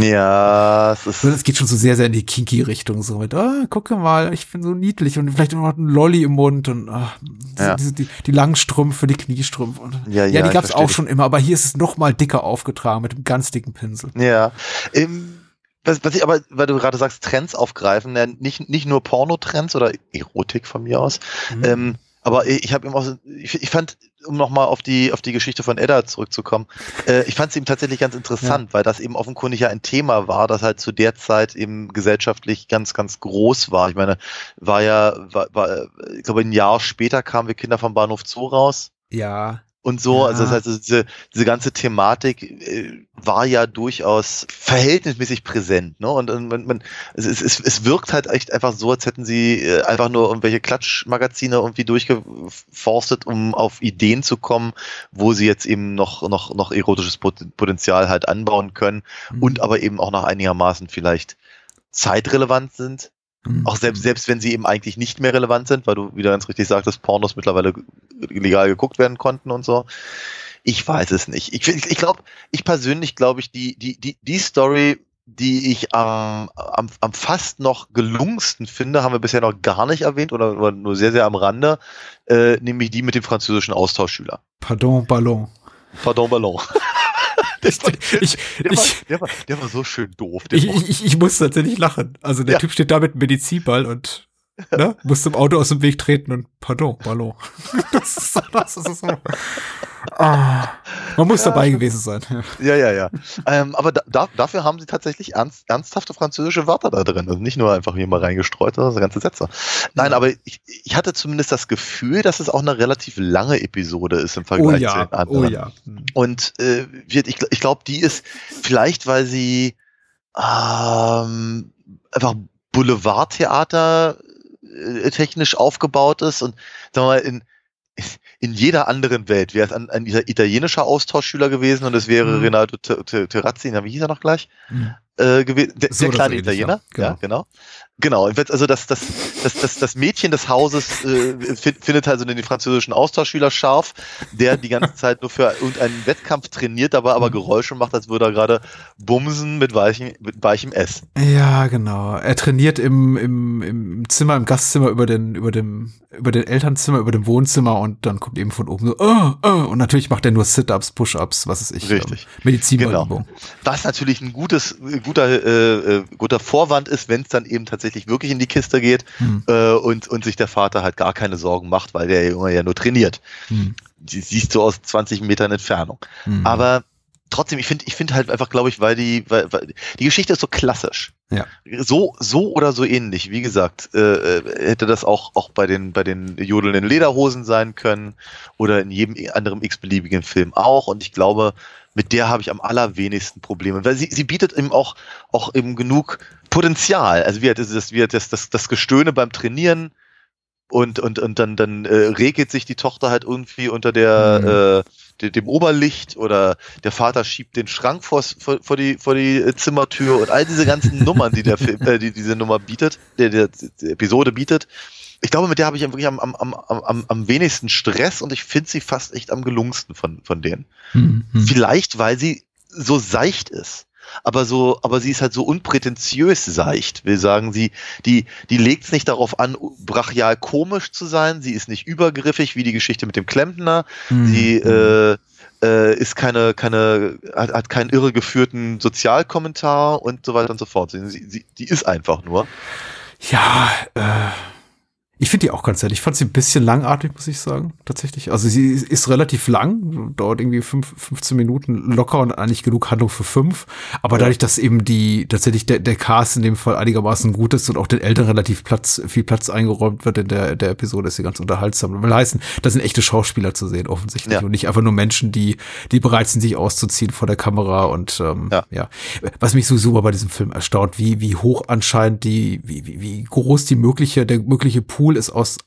Ja, 0.00 0.92
es 0.92 1.06
ist. 1.06 1.24
Es 1.24 1.44
geht 1.44 1.56
schon 1.56 1.66
so 1.66 1.76
sehr, 1.76 1.96
sehr 1.96 2.06
in 2.06 2.12
die 2.12 2.26
kinky 2.26 2.62
Richtung, 2.62 3.02
so 3.02 3.18
mit, 3.18 3.34
ah, 3.34 3.66
gucke 3.70 3.96
mal, 3.96 4.32
ich 4.32 4.50
bin 4.50 4.62
so 4.62 4.70
niedlich 4.74 5.18
und 5.18 5.30
vielleicht 5.30 5.52
noch 5.52 5.76
ein 5.76 5.86
Lolli 5.86 6.22
im 6.22 6.32
Mund 6.32 6.68
und 6.68 6.88
ah, 6.88 7.12
ja. 7.58 7.76
diese, 7.76 7.92
die, 7.92 8.08
die 8.26 8.32
langen 8.32 8.56
Strümpfe, 8.56 9.06
die 9.06 9.14
Kniestrümpfe. 9.14 9.80
Und, 9.80 10.00
ja, 10.08 10.26
ja, 10.26 10.40
ja, 10.40 10.42
die 10.42 10.52
gab's 10.52 10.72
auch 10.72 10.90
schon 10.90 11.06
immer, 11.06 11.24
aber 11.24 11.38
hier 11.38 11.54
ist 11.54 11.64
es 11.64 11.76
noch 11.76 11.96
mal 11.96 12.14
dicker 12.14 12.44
aufgetragen 12.44 13.02
mit 13.02 13.12
einem 13.14 13.24
ganz 13.24 13.50
dicken 13.50 13.72
Pinsel. 13.72 14.10
Ja. 14.16 14.52
Ähm, 14.92 15.38
was, 15.84 16.02
was 16.02 16.14
ich 16.14 16.22
aber, 16.22 16.40
weil 16.50 16.66
du 16.66 16.76
gerade 16.76 16.98
sagst, 16.98 17.22
Trends 17.22 17.54
aufgreifen, 17.54 18.16
ja, 18.16 18.26
nicht, 18.26 18.68
nicht 18.68 18.86
nur 18.86 19.02
Pornotrends 19.02 19.76
oder 19.76 19.92
Erotik 20.12 20.66
von 20.66 20.82
mir 20.82 21.00
aus, 21.00 21.20
mhm. 21.54 21.64
ähm, 21.64 21.94
aber 22.26 22.44
ich 22.48 22.74
habe 22.74 22.88
ihm 22.88 22.94
auch, 22.94 23.06
ich, 23.24 23.62
ich 23.62 23.70
fand, 23.70 23.96
um 24.26 24.36
nochmal 24.36 24.66
auf 24.66 24.82
die, 24.82 25.12
auf 25.12 25.22
die 25.22 25.30
Geschichte 25.30 25.62
von 25.62 25.78
Edda 25.78 26.04
zurückzukommen, 26.04 26.66
äh, 27.06 27.22
ich 27.28 27.36
fand 27.36 27.50
es 27.50 27.56
eben 27.56 27.66
tatsächlich 27.66 28.00
ganz 28.00 28.16
interessant, 28.16 28.70
ja. 28.70 28.74
weil 28.74 28.82
das 28.82 28.98
eben 28.98 29.14
offenkundig 29.14 29.60
ja 29.60 29.68
ein 29.68 29.80
Thema 29.80 30.26
war, 30.26 30.48
das 30.48 30.62
halt 30.62 30.80
zu 30.80 30.90
der 30.90 31.14
Zeit 31.14 31.54
eben 31.54 31.92
gesellschaftlich 31.92 32.66
ganz, 32.66 32.94
ganz 32.94 33.20
groß 33.20 33.70
war. 33.70 33.90
Ich 33.90 33.94
meine, 33.94 34.18
war 34.56 34.82
ja, 34.82 35.14
war, 35.32 35.46
war, 35.52 35.86
ich 36.16 36.24
glaube, 36.24 36.40
ein 36.40 36.50
Jahr 36.50 36.80
später 36.80 37.22
kamen 37.22 37.46
wir 37.46 37.54
Kinder 37.54 37.78
vom 37.78 37.94
Bahnhof 37.94 38.22
Zoo 38.26 38.48
raus. 38.48 38.90
Ja 39.08 39.62
und 39.86 40.00
so. 40.00 40.22
Ja. 40.22 40.26
Also 40.26 40.42
das 40.42 40.50
heißt, 40.52 40.66
diese, 40.66 41.06
diese 41.32 41.44
ganze 41.44 41.70
Thematik 41.70 42.42
äh, 42.42 43.06
war 43.12 43.46
ja 43.46 43.68
durchaus 43.68 44.44
verhältnismäßig 44.50 45.44
präsent. 45.44 46.00
Ne? 46.00 46.10
Und, 46.10 46.28
und 46.28 46.48
man, 46.48 46.66
man, 46.66 46.82
es, 47.14 47.24
es, 47.24 47.60
es 47.60 47.84
wirkt 47.84 48.12
halt 48.12 48.26
echt 48.26 48.52
einfach 48.52 48.72
so, 48.72 48.90
als 48.90 49.06
hätten 49.06 49.24
sie 49.24 49.62
äh, 49.62 49.82
einfach 49.82 50.08
nur 50.08 50.26
irgendwelche 50.26 50.58
Klatschmagazine 50.58 51.54
irgendwie 51.54 51.84
durchgeforstet, 51.84 53.28
um 53.28 53.54
auf 53.54 53.80
Ideen 53.80 54.24
zu 54.24 54.36
kommen, 54.36 54.72
wo 55.12 55.34
sie 55.34 55.46
jetzt 55.46 55.66
eben 55.66 55.94
noch, 55.94 56.28
noch, 56.28 56.52
noch 56.52 56.72
erotisches 56.72 57.16
Potenzial 57.16 58.08
halt 58.08 58.28
anbauen 58.28 58.74
können 58.74 59.04
mhm. 59.30 59.42
und 59.44 59.60
aber 59.60 59.78
eben 59.78 60.00
auch 60.00 60.10
noch 60.10 60.24
einigermaßen 60.24 60.88
vielleicht 60.88 61.36
zeitrelevant 61.92 62.72
sind. 62.72 63.12
Mhm. 63.46 63.66
Auch 63.66 63.76
selbst, 63.76 64.02
selbst 64.02 64.28
wenn 64.28 64.40
sie 64.40 64.52
eben 64.52 64.66
eigentlich 64.66 64.96
nicht 64.96 65.20
mehr 65.20 65.32
relevant 65.32 65.68
sind, 65.68 65.86
weil 65.86 65.94
du 65.94 66.14
wieder 66.14 66.30
ganz 66.30 66.48
richtig 66.48 66.68
sagtest, 66.68 67.02
Pornos 67.02 67.36
mittlerweile 67.36 67.72
legal 68.28 68.68
geguckt 68.68 68.98
werden 68.98 69.18
konnten 69.18 69.50
und 69.50 69.64
so. 69.64 69.86
Ich 70.62 70.86
weiß 70.86 71.12
es 71.12 71.28
nicht. 71.28 71.54
Ich, 71.54 71.68
ich, 71.68 71.86
ich 71.86 71.96
glaube, 71.96 72.22
ich 72.50 72.64
persönlich 72.64 73.14
glaube 73.14 73.40
ich, 73.40 73.50
die, 73.52 73.78
die, 73.78 74.00
die, 74.00 74.16
die 74.20 74.38
Story, 74.38 74.98
die 75.26 75.70
ich 75.70 75.94
am, 75.94 76.50
am, 76.54 76.88
am 77.00 77.12
fast 77.12 77.60
noch 77.60 77.88
gelungensten 77.92 78.66
finde, 78.66 79.02
haben 79.02 79.12
wir 79.12 79.18
bisher 79.18 79.40
noch 79.40 79.60
gar 79.62 79.86
nicht 79.86 80.02
erwähnt 80.02 80.32
oder, 80.32 80.56
oder 80.56 80.72
nur 80.72 80.96
sehr, 80.96 81.12
sehr 81.12 81.24
am 81.24 81.34
Rande, 81.34 81.78
äh, 82.26 82.56
nämlich 82.56 82.90
die 82.90 83.02
mit 83.02 83.14
dem 83.14 83.22
französischen 83.22 83.74
Austauschschüler. 83.74 84.40
Pardon, 84.60 85.06
Ballon. 85.06 85.48
Pardon, 86.02 86.30
Ballon. 86.30 86.60
Ich, 87.62 87.78
ich, 88.20 88.36
der, 88.58 88.70
war, 88.70 88.84
der, 89.08 89.20
war, 89.20 89.28
der 89.48 89.60
war 89.60 89.68
so 89.68 89.84
schön 89.84 90.10
doof. 90.16 90.44
Ich, 90.52 90.66
ich, 90.66 91.04
ich, 91.04 91.18
muss 91.18 91.38
tatsächlich 91.38 91.78
lachen. 91.78 92.18
Also 92.22 92.44
der 92.44 92.54
ja. 92.54 92.58
Typ 92.58 92.72
steht 92.72 92.90
da 92.90 93.00
mit 93.00 93.12
einem 93.12 93.20
Medizinball 93.20 93.86
und 93.86 94.28
ne, 94.70 94.96
muss 95.02 95.22
zum 95.22 95.34
Auto 95.34 95.58
aus 95.58 95.68
dem 95.68 95.82
Weg 95.82 95.98
treten 95.98 96.32
und 96.32 96.46
pardon, 96.60 96.96
Ballon. 96.98 97.34
das 97.92 98.16
ist 98.16 98.32
so, 98.32 98.40
das 98.52 98.76
ist 98.76 99.00
so. 99.00 99.08
Ah, 100.12 100.68
man 101.16 101.28
muss 101.28 101.44
ja. 101.44 101.50
dabei 101.50 101.70
gewesen 101.70 101.98
sein. 101.98 102.20
Ja, 102.60 102.76
ja, 102.76 102.92
ja. 102.92 103.10
Ähm, 103.46 103.74
aber 103.74 103.92
da, 103.92 104.28
dafür 104.36 104.62
haben 104.64 104.78
sie 104.78 104.86
tatsächlich 104.86 105.34
ernst, 105.34 105.64
ernsthafte 105.68 106.14
französische 106.14 106.66
Wörter 106.66 106.90
da 106.90 107.02
drin. 107.04 107.28
Also 107.28 107.40
nicht 107.40 107.56
nur 107.56 107.72
einfach 107.72 107.96
hier 107.96 108.06
mal 108.06 108.20
reingestreut, 108.20 108.76
sondern 108.76 108.94
ganze 108.96 109.20
Sätze. 109.20 109.48
Nein, 109.94 110.12
aber 110.12 110.28
ich, 110.44 110.60
ich 110.84 110.94
hatte 110.94 111.12
zumindest 111.12 111.52
das 111.52 111.68
Gefühl, 111.68 112.22
dass 112.22 112.40
es 112.40 112.48
auch 112.48 112.60
eine 112.60 112.78
relativ 112.78 113.14
lange 113.16 113.60
Episode 113.60 114.16
ist 114.16 114.36
im 114.36 114.44
Vergleich 114.44 114.80
oh 114.80 114.84
ja, 114.84 114.90
zu 114.90 114.98
den 114.98 115.12
anderen. 115.12 115.44
Oh 115.44 115.48
ja. 115.48 115.72
Hm. 115.84 116.06
Und 116.14 116.52
äh, 116.60 116.86
ich, 117.08 117.42
ich 117.50 117.60
glaube, 117.60 117.82
die 117.86 118.00
ist 118.00 118.24
vielleicht, 118.62 119.06
weil 119.06 119.26
sie 119.26 119.76
ähm, 120.36 121.72
einfach 122.12 122.34
Boulevardtheater 122.72 124.18
äh, 124.76 125.10
technisch 125.10 125.56
aufgebaut 125.56 126.22
ist 126.22 126.42
und 126.42 126.54
sagen 126.92 127.06
wir 127.06 127.14
mal, 127.14 127.18
in, 127.18 127.44
in 128.40 128.52
jeder 128.52 128.88
anderen 128.88 129.28
Welt 129.28 129.54
wäre 129.54 129.66
es 129.66 129.72
ein, 129.72 129.88
ein 129.90 130.06
italienischer 130.06 130.84
Austauschschüler 130.84 131.48
gewesen 131.48 131.84
und 131.84 131.94
es 131.94 132.08
wäre 132.08 132.26
mhm. 132.26 132.42
Renato 132.42 132.76
Terrazzi, 132.76 133.72
wie 133.72 133.90
hieß 133.90 134.02
er 134.02 134.08
noch 134.08 134.20
gleich? 134.20 134.48
Mhm. 134.68 134.94
Äh, 135.18 135.44
gewesen, 135.44 135.72
der, 135.76 135.88
so 135.92 136.04
der 136.04 136.14
kleine 136.14 136.36
Italiener, 136.36 136.74
ja, 136.74 136.80
genau. 136.90 137.08
ja, 137.08 137.18
genau. 137.20 137.46
Genau, 137.98 138.26
also 138.26 138.66
das, 138.66 138.86
das, 138.86 139.00
das, 139.42 139.54
das, 139.54 139.78
das 139.78 139.94
Mädchen 139.94 140.30
des 140.30 140.50
Hauses 140.50 141.02
äh, 141.02 141.56
findet 141.56 142.06
also 142.06 142.26
den 142.26 142.42
französischen 142.42 142.92
Austauschschüler 142.92 143.50
scharf, 143.50 143.94
der 144.32 144.58
die 144.58 144.68
ganze 144.68 144.94
Zeit 144.96 145.22
nur 145.22 145.30
für 145.30 145.54
irgendeinen 145.62 146.04
Wettkampf 146.04 146.48
trainiert, 146.48 146.92
dabei 146.92 147.14
aber 147.14 147.30
Geräusche 147.30 147.74
macht, 147.74 147.94
als 147.94 148.10
würde 148.10 148.26
er 148.26 148.32
gerade 148.32 148.60
bumsen 148.98 149.56
mit 149.56 149.72
weichem, 149.72 150.12
mit 150.20 150.42
weichem 150.42 150.72
S. 150.72 151.04
Ja, 151.16 151.68
genau. 151.68 152.16
Er 152.16 152.36
trainiert 152.36 152.78
im, 152.78 153.16
im, 153.16 153.62
im 153.62 154.08
Zimmer, 154.10 154.36
im 154.36 154.44
Gastzimmer 154.44 154.88
über 154.88 155.06
den, 155.06 155.34
über 155.34 155.50
dem, 155.50 155.94
über 156.18 156.32
den 156.32 156.46
Elternzimmer, 156.46 156.98
über 156.98 157.12
dem 157.12 157.26
Wohnzimmer 157.26 157.80
und 157.80 158.04
dann 158.04 158.20
kommt 158.20 158.36
eben 158.36 158.50
von 158.50 158.68
oben 158.68 158.88
so, 158.88 158.96
oh, 158.98 159.32
oh, 159.42 159.68
und 159.70 159.78
natürlich 159.78 160.10
macht 160.10 160.26
er 160.26 160.32
nur 160.32 160.44
Sit-Ups, 160.44 160.92
Push-Ups, 160.92 161.46
was 161.46 161.62
ist 161.62 161.72
ich. 161.72 161.88
Richtig. 161.88 162.24
Ähm, 162.24 162.40
Medizinbehandlung. 162.44 163.24
Genau. 163.24 163.38
Was 163.64 163.84
natürlich 163.84 164.20
ein 164.20 164.34
gutes, 164.34 164.76
guter, 165.06 165.28
äh, 165.28 165.96
äh 165.96 166.04
guter 166.18 166.38
Vorwand 166.38 166.88
ist, 166.88 167.08
wenn 167.08 167.22
es 167.22 167.28
dann 167.28 167.46
eben 167.46 167.64
tatsächlich 167.64 167.86
tatsächlich 167.86 168.08
wirklich 168.08 168.32
in 168.32 168.38
die 168.38 168.46
Kiste 168.46 168.80
geht 168.80 169.04
hm. 169.18 169.42
äh, 169.46 169.72
und, 169.72 170.08
und 170.08 170.24
sich 170.24 170.36
der 170.36 170.48
Vater 170.48 170.82
halt 170.82 170.96
gar 170.96 171.12
keine 171.12 171.36
Sorgen 171.36 171.68
macht, 171.68 171.94
weil 171.94 172.08
der 172.08 172.28
Junge 172.28 172.52
ja 172.52 172.62
nur 172.62 172.74
trainiert. 172.74 173.20
Hm. 173.48 173.74
Die 173.98 174.20
siehst 174.20 174.54
du 174.54 174.62
aus 174.62 174.82
20 174.82 175.20
Metern 175.22 175.52
Entfernung. 175.52 175.98
Hm. 176.24 176.46
Aber 176.46 176.84
trotzdem, 177.30 177.58
ich 177.58 177.66
finde 177.66 177.84
ich 177.86 177.94
finde 177.94 178.14
halt 178.14 178.30
einfach, 178.30 178.48
glaube 178.48 178.68
ich, 178.68 178.80
weil 178.80 178.96
die, 178.96 179.24
weil, 179.28 179.52
weil 179.52 179.74
die 179.98 180.04
Geschichte 180.04 180.32
ist 180.32 180.40
so 180.40 180.46
klassisch. 180.46 181.12
Ja. 181.30 181.46
So, 181.78 182.14
so 182.20 182.52
oder 182.52 182.72
so 182.72 182.84
ähnlich. 182.84 183.30
Wie 183.30 183.42
gesagt, 183.42 183.90
äh, 183.94 184.38
äh, 184.38 184.68
hätte 184.68 184.86
das 184.86 185.04
auch, 185.04 185.32
auch 185.34 185.50
bei 185.50 185.66
den, 185.66 185.92
bei 185.92 186.04
den 186.04 186.36
jodelnden 186.38 186.86
Lederhosen 186.86 187.44
sein 187.44 187.74
können 187.74 188.14
oder 188.58 188.80
in 188.80 188.90
jedem 188.90 189.16
anderen 189.34 189.62
x-beliebigen 189.62 190.22
Film 190.22 190.54
auch. 190.54 190.86
Und 190.86 191.02
ich 191.02 191.12
glaube, 191.12 191.52
mit 191.94 192.12
der 192.12 192.28
habe 192.28 192.42
ich 192.42 192.50
am 192.50 192.60
allerwenigsten 192.60 193.40
Probleme, 193.40 193.84
weil 193.84 193.96
sie, 193.96 194.08
sie 194.10 194.24
bietet 194.24 194.52
eben 194.52 194.70
auch, 194.70 194.94
auch 195.32 195.54
eben 195.54 195.74
genug 195.74 196.18
Potenzial. 196.50 197.24
Also 197.24 197.42
wie 197.42 197.52
das, 197.52 197.72
das, 197.72 197.90
wie 197.90 198.06
das, 198.06 198.28
das, 198.28 198.50
das 198.50 198.68
Gestöhne 198.68 199.12
beim 199.12 199.32
Trainieren 199.32 199.90
und, 200.70 200.98
und, 201.00 201.18
und 201.18 201.38
dann, 201.38 201.56
dann 201.56 201.84
äh, 201.86 201.94
regelt 201.94 202.50
sich 202.50 202.64
die 202.64 202.74
Tochter 202.76 203.10
halt 203.10 203.24
irgendwie 203.24 203.68
unter 203.68 203.92
der, 203.92 204.40
mhm. 204.42 204.48
äh, 204.88 204.90
dem 205.20 205.48
Oberlicht 205.48 206.16
oder 206.16 206.56
der 206.84 206.92
Vater 206.92 207.24
schiebt 207.24 207.56
den 207.56 207.66
Schrank 207.66 208.04
vor, 208.04 208.22
vor, 208.22 208.76
die, 208.76 208.96
vor 208.98 209.14
die 209.14 209.44
Zimmertür 209.56 210.20
und 210.20 210.30
all 210.30 210.44
diese 210.44 210.66
ganzen 210.66 211.04
Nummern, 211.04 211.32
die 211.32 211.42
der 211.42 211.58
Film, 211.58 211.80
äh, 211.82 211.98
die 211.98 212.12
diese 212.12 212.36
Nummer 212.36 212.58
bietet, 212.58 212.98
der, 213.18 213.30
der, 213.30 213.48
die 213.48 213.90
Episode 213.90 214.32
bietet. 214.32 214.68
Ich 215.22 215.30
glaube, 215.30 215.48
mit 215.48 215.58
der 215.58 215.66
habe 215.66 215.76
ich 215.76 215.82
wirklich 215.82 216.06
am, 216.06 216.20
am, 216.20 216.34
am, 216.34 216.54
am, 216.54 217.04
am 217.08 217.28
wenigsten 217.28 217.68
Stress 217.68 218.20
und 218.20 218.32
ich 218.32 218.44
finde 218.44 218.68
sie 218.68 218.80
fast 218.80 219.14
echt 219.14 219.30
am 219.30 219.42
gelungensten 219.42 219.94
von, 219.94 220.20
von 220.22 220.42
denen. 220.42 220.66
Mhm. 220.92 221.24
Vielleicht, 221.46 221.98
weil 221.98 222.18
sie 222.18 222.44
so 222.68 222.98
seicht 222.98 223.48
ist. 223.48 223.86
Aber 224.24 224.44
so, 224.44 224.78
aber 224.82 225.00
sie 225.00 225.10
ist 225.10 225.22
halt 225.22 225.32
so 225.32 225.42
unprätentiös 225.42 226.44
seicht. 226.44 227.04
Wir 227.04 227.18
sagen, 227.18 227.52
sie, 227.52 227.72
die, 228.04 228.26
die 228.50 228.58
legt 228.58 228.84
es 228.84 228.92
nicht 228.92 229.08
darauf 229.08 229.38
an, 229.38 229.56
brachial 229.78 230.36
komisch 230.36 230.92
zu 230.92 231.06
sein. 231.06 231.42
Sie 231.42 231.52
ist 231.52 231.68
nicht 231.68 231.86
übergriffig 231.86 232.56
wie 232.56 232.62
die 232.62 232.72
Geschichte 232.72 233.06
mit 233.06 233.16
dem 233.16 233.26
Klempner. 233.26 233.84
Mhm. 234.10 234.26
Sie 234.26 234.56
äh, 234.56 235.16
äh, 235.62 235.94
ist 235.96 236.16
keine, 236.16 236.54
keine, 236.54 237.18
hat, 237.34 237.52
hat 237.52 237.68
keinen 237.68 237.90
irregeführten 237.90 238.80
Sozialkommentar 238.80 240.02
und 240.02 240.24
so 240.26 240.34
weiter 240.34 240.50
und 240.50 240.58
so 240.58 240.66
fort. 240.66 240.90
Sie, 240.90 241.08
sie, 241.08 241.44
die 241.58 241.64
ist 241.66 241.86
einfach 241.86 242.24
nur. 242.24 242.46
Ja, 243.30 243.70
äh 243.94 244.02
ich 245.18 245.30
finde 245.30 245.46
die 245.46 245.50
auch 245.50 245.62
ganz 245.62 245.82
nett. 245.82 245.92
Ich 245.92 246.02
fand 246.02 246.14
sie 246.14 246.26
ein 246.26 246.30
bisschen 246.30 246.62
langatmig, 246.62 247.14
muss 247.14 247.26
ich 247.26 247.40
sagen, 247.40 247.72
tatsächlich. 247.86 248.32
Also 248.32 248.50
sie 248.50 248.72
ist 248.72 249.08
relativ 249.08 249.48
lang, 249.48 250.14
dauert 250.14 250.42
irgendwie 250.42 250.60
fünf, 250.60 250.92
15 250.94 251.34
Minuten 251.38 251.92
locker 251.92 252.20
und 252.20 252.32
eigentlich 252.32 252.62
genug 252.62 252.90
Handlung 252.90 253.08
für 253.08 253.24
fünf. 253.24 253.64
Aber 254.02 254.16
ja. 254.16 254.20
dadurch, 254.20 254.36
dass 254.36 254.58
eben 254.58 254.84
die 254.84 255.26
tatsächlich 255.26 255.64
der, 255.64 255.78
der 255.78 255.96
Cast 255.96 256.36
in 256.36 256.42
dem 256.42 256.54
Fall 256.54 256.76
einigermaßen 256.76 257.32
gut 257.32 257.54
ist 257.54 257.70
und 257.70 257.78
auch 257.78 257.86
den 257.86 258.02
Eltern 258.02 258.26
relativ 258.26 258.62
Platz, 258.62 259.00
viel 259.06 259.24
Platz 259.24 259.48
eingeräumt 259.48 260.04
wird 260.04 260.18
in 260.18 260.28
der, 260.28 260.54
der 260.54 260.70
Episode, 260.70 261.08
ist 261.08 261.16
sie 261.16 261.22
ganz 261.22 261.40
unterhaltsam. 261.40 262.02
Will 262.02 262.12
heißen, 262.12 262.42
da 262.60 262.68
sind 262.68 262.82
echte 262.82 263.00
Schauspieler 263.00 263.54
zu 263.54 263.68
sehen, 263.68 263.86
offensichtlich. 263.86 264.34
Ja. 264.34 264.40
Und 264.42 264.50
nicht 264.50 264.68
einfach 264.68 264.82
nur 264.82 264.92
Menschen, 264.92 265.32
die, 265.32 265.56
die 265.92 266.00
bereit 266.00 266.28
sind, 266.28 266.42
sich 266.42 266.56
auszuziehen 266.56 267.10
vor 267.10 267.26
der 267.26 267.36
Kamera. 267.36 267.84
Und 267.84 268.20
ähm, 268.20 268.50
ja. 268.52 268.66
ja. 268.70 268.90
Was 269.40 269.54
mich 269.54 269.66
so 269.66 269.78
super 269.78 270.02
bei 270.02 270.10
diesem 270.10 270.28
Film 270.28 270.52
erstaunt, 270.52 270.98
wie, 270.98 271.22
wie 271.22 271.36
hoch 271.36 271.62
anscheinend 271.68 272.24
die, 272.24 272.60
wie, 272.64 272.86
wie, 272.86 273.00
wie 273.00 273.24
groß 273.24 273.64
die 273.64 273.76
mögliche, 273.76 274.26
der 274.26 274.40
mögliche 274.40 274.82
Pool 274.82 275.05
Pool 275.06 275.16
ist 275.16 275.30
aus 275.30 275.58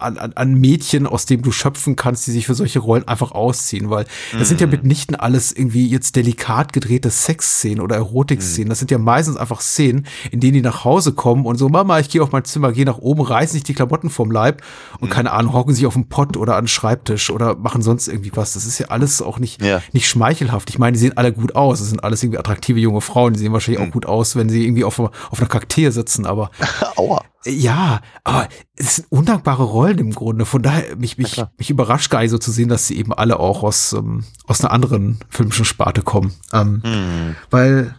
an, 0.00 0.18
an, 0.18 0.32
an 0.34 0.54
Mädchen, 0.54 1.06
aus 1.06 1.26
dem 1.26 1.42
du 1.42 1.52
schöpfen 1.52 1.96
kannst, 1.96 2.26
die 2.26 2.30
sich 2.30 2.46
für 2.46 2.54
solche 2.54 2.78
Rollen 2.78 3.06
einfach 3.06 3.32
ausziehen, 3.32 3.90
weil 3.90 4.06
das 4.38 4.48
sind 4.48 4.60
ja 4.60 4.66
mhm. 4.66 4.72
mitnichten 4.72 5.14
alles 5.14 5.52
irgendwie 5.52 5.86
jetzt 5.86 6.16
delikat 6.16 6.72
gedrehte 6.72 7.10
Sexszenen 7.10 7.80
oder 7.80 7.96
Erotikszenen. 7.96 8.66
Mhm. 8.66 8.70
Das 8.70 8.78
sind 8.78 8.90
ja 8.90 8.98
meistens 8.98 9.36
einfach 9.36 9.60
Szenen, 9.60 10.06
in 10.30 10.40
denen 10.40 10.54
die 10.54 10.62
nach 10.62 10.84
Hause 10.84 11.12
kommen 11.12 11.44
und 11.44 11.58
so, 11.58 11.68
Mama, 11.68 11.98
ich 11.98 12.08
gehe 12.08 12.22
auf 12.22 12.32
mein 12.32 12.44
Zimmer, 12.44 12.72
gehe 12.72 12.84
nach 12.84 12.98
oben, 12.98 13.20
reißen 13.20 13.52
sich 13.52 13.62
die 13.62 13.74
Klamotten 13.74 14.10
vom 14.10 14.30
Leib 14.30 14.62
und 15.00 15.10
mhm. 15.10 15.12
keine 15.12 15.32
Ahnung, 15.32 15.52
hocken 15.52 15.74
sich 15.74 15.86
auf 15.86 15.94
den 15.94 16.08
Pott 16.08 16.36
oder 16.36 16.56
an 16.56 16.64
den 16.64 16.68
Schreibtisch 16.68 17.30
oder 17.30 17.56
machen 17.56 17.82
sonst 17.82 18.08
irgendwie 18.08 18.32
was. 18.34 18.54
Das 18.54 18.64
ist 18.64 18.78
ja 18.78 18.86
alles 18.86 19.20
auch 19.20 19.38
nicht, 19.38 19.62
ja. 19.62 19.82
nicht 19.92 20.08
schmeichelhaft. 20.08 20.70
Ich 20.70 20.78
meine, 20.78 20.92
die 20.92 20.98
sehen 20.98 21.16
alle 21.16 21.32
gut 21.32 21.54
aus. 21.56 21.80
Das 21.80 21.88
sind 21.88 22.02
alles 22.02 22.22
irgendwie 22.22 22.38
attraktive 22.38 22.80
junge 22.80 23.00
Frauen, 23.00 23.34
die 23.34 23.40
sehen 23.40 23.52
wahrscheinlich 23.52 23.80
mhm. 23.80 23.88
auch 23.88 23.92
gut 23.92 24.06
aus, 24.06 24.36
wenn 24.36 24.48
sie 24.48 24.64
irgendwie 24.64 24.84
auf, 24.84 24.98
auf 24.98 25.38
einer 25.38 25.48
Kakteen 25.48 25.92
sitzen, 25.92 26.26
aber. 26.26 26.50
Aua. 26.96 27.22
Ja, 27.46 28.00
aber 28.22 28.48
es 28.76 28.96
sind 28.96 29.06
undankbare 29.10 29.62
Rollen 29.62 29.98
im 29.98 30.14
Grunde. 30.14 30.44
Von 30.44 30.62
daher, 30.62 30.96
mich, 30.96 31.16
mich, 31.16 31.36
ja, 31.36 31.50
mich 31.56 31.70
überrascht 31.70 32.10
gar 32.10 32.20
nicht 32.20 32.30
so 32.30 32.38
zu 32.38 32.50
sehen, 32.50 32.68
dass 32.68 32.86
sie 32.86 32.98
eben 32.98 33.14
alle 33.14 33.40
auch 33.40 33.62
aus, 33.62 33.94
ähm, 33.94 34.24
aus 34.46 34.60
einer 34.60 34.72
anderen 34.72 35.18
filmischen 35.30 35.64
Sparte 35.64 36.02
kommen. 36.02 36.34
Ähm, 36.52 36.82
hm. 36.84 37.36
Weil, 37.48 37.94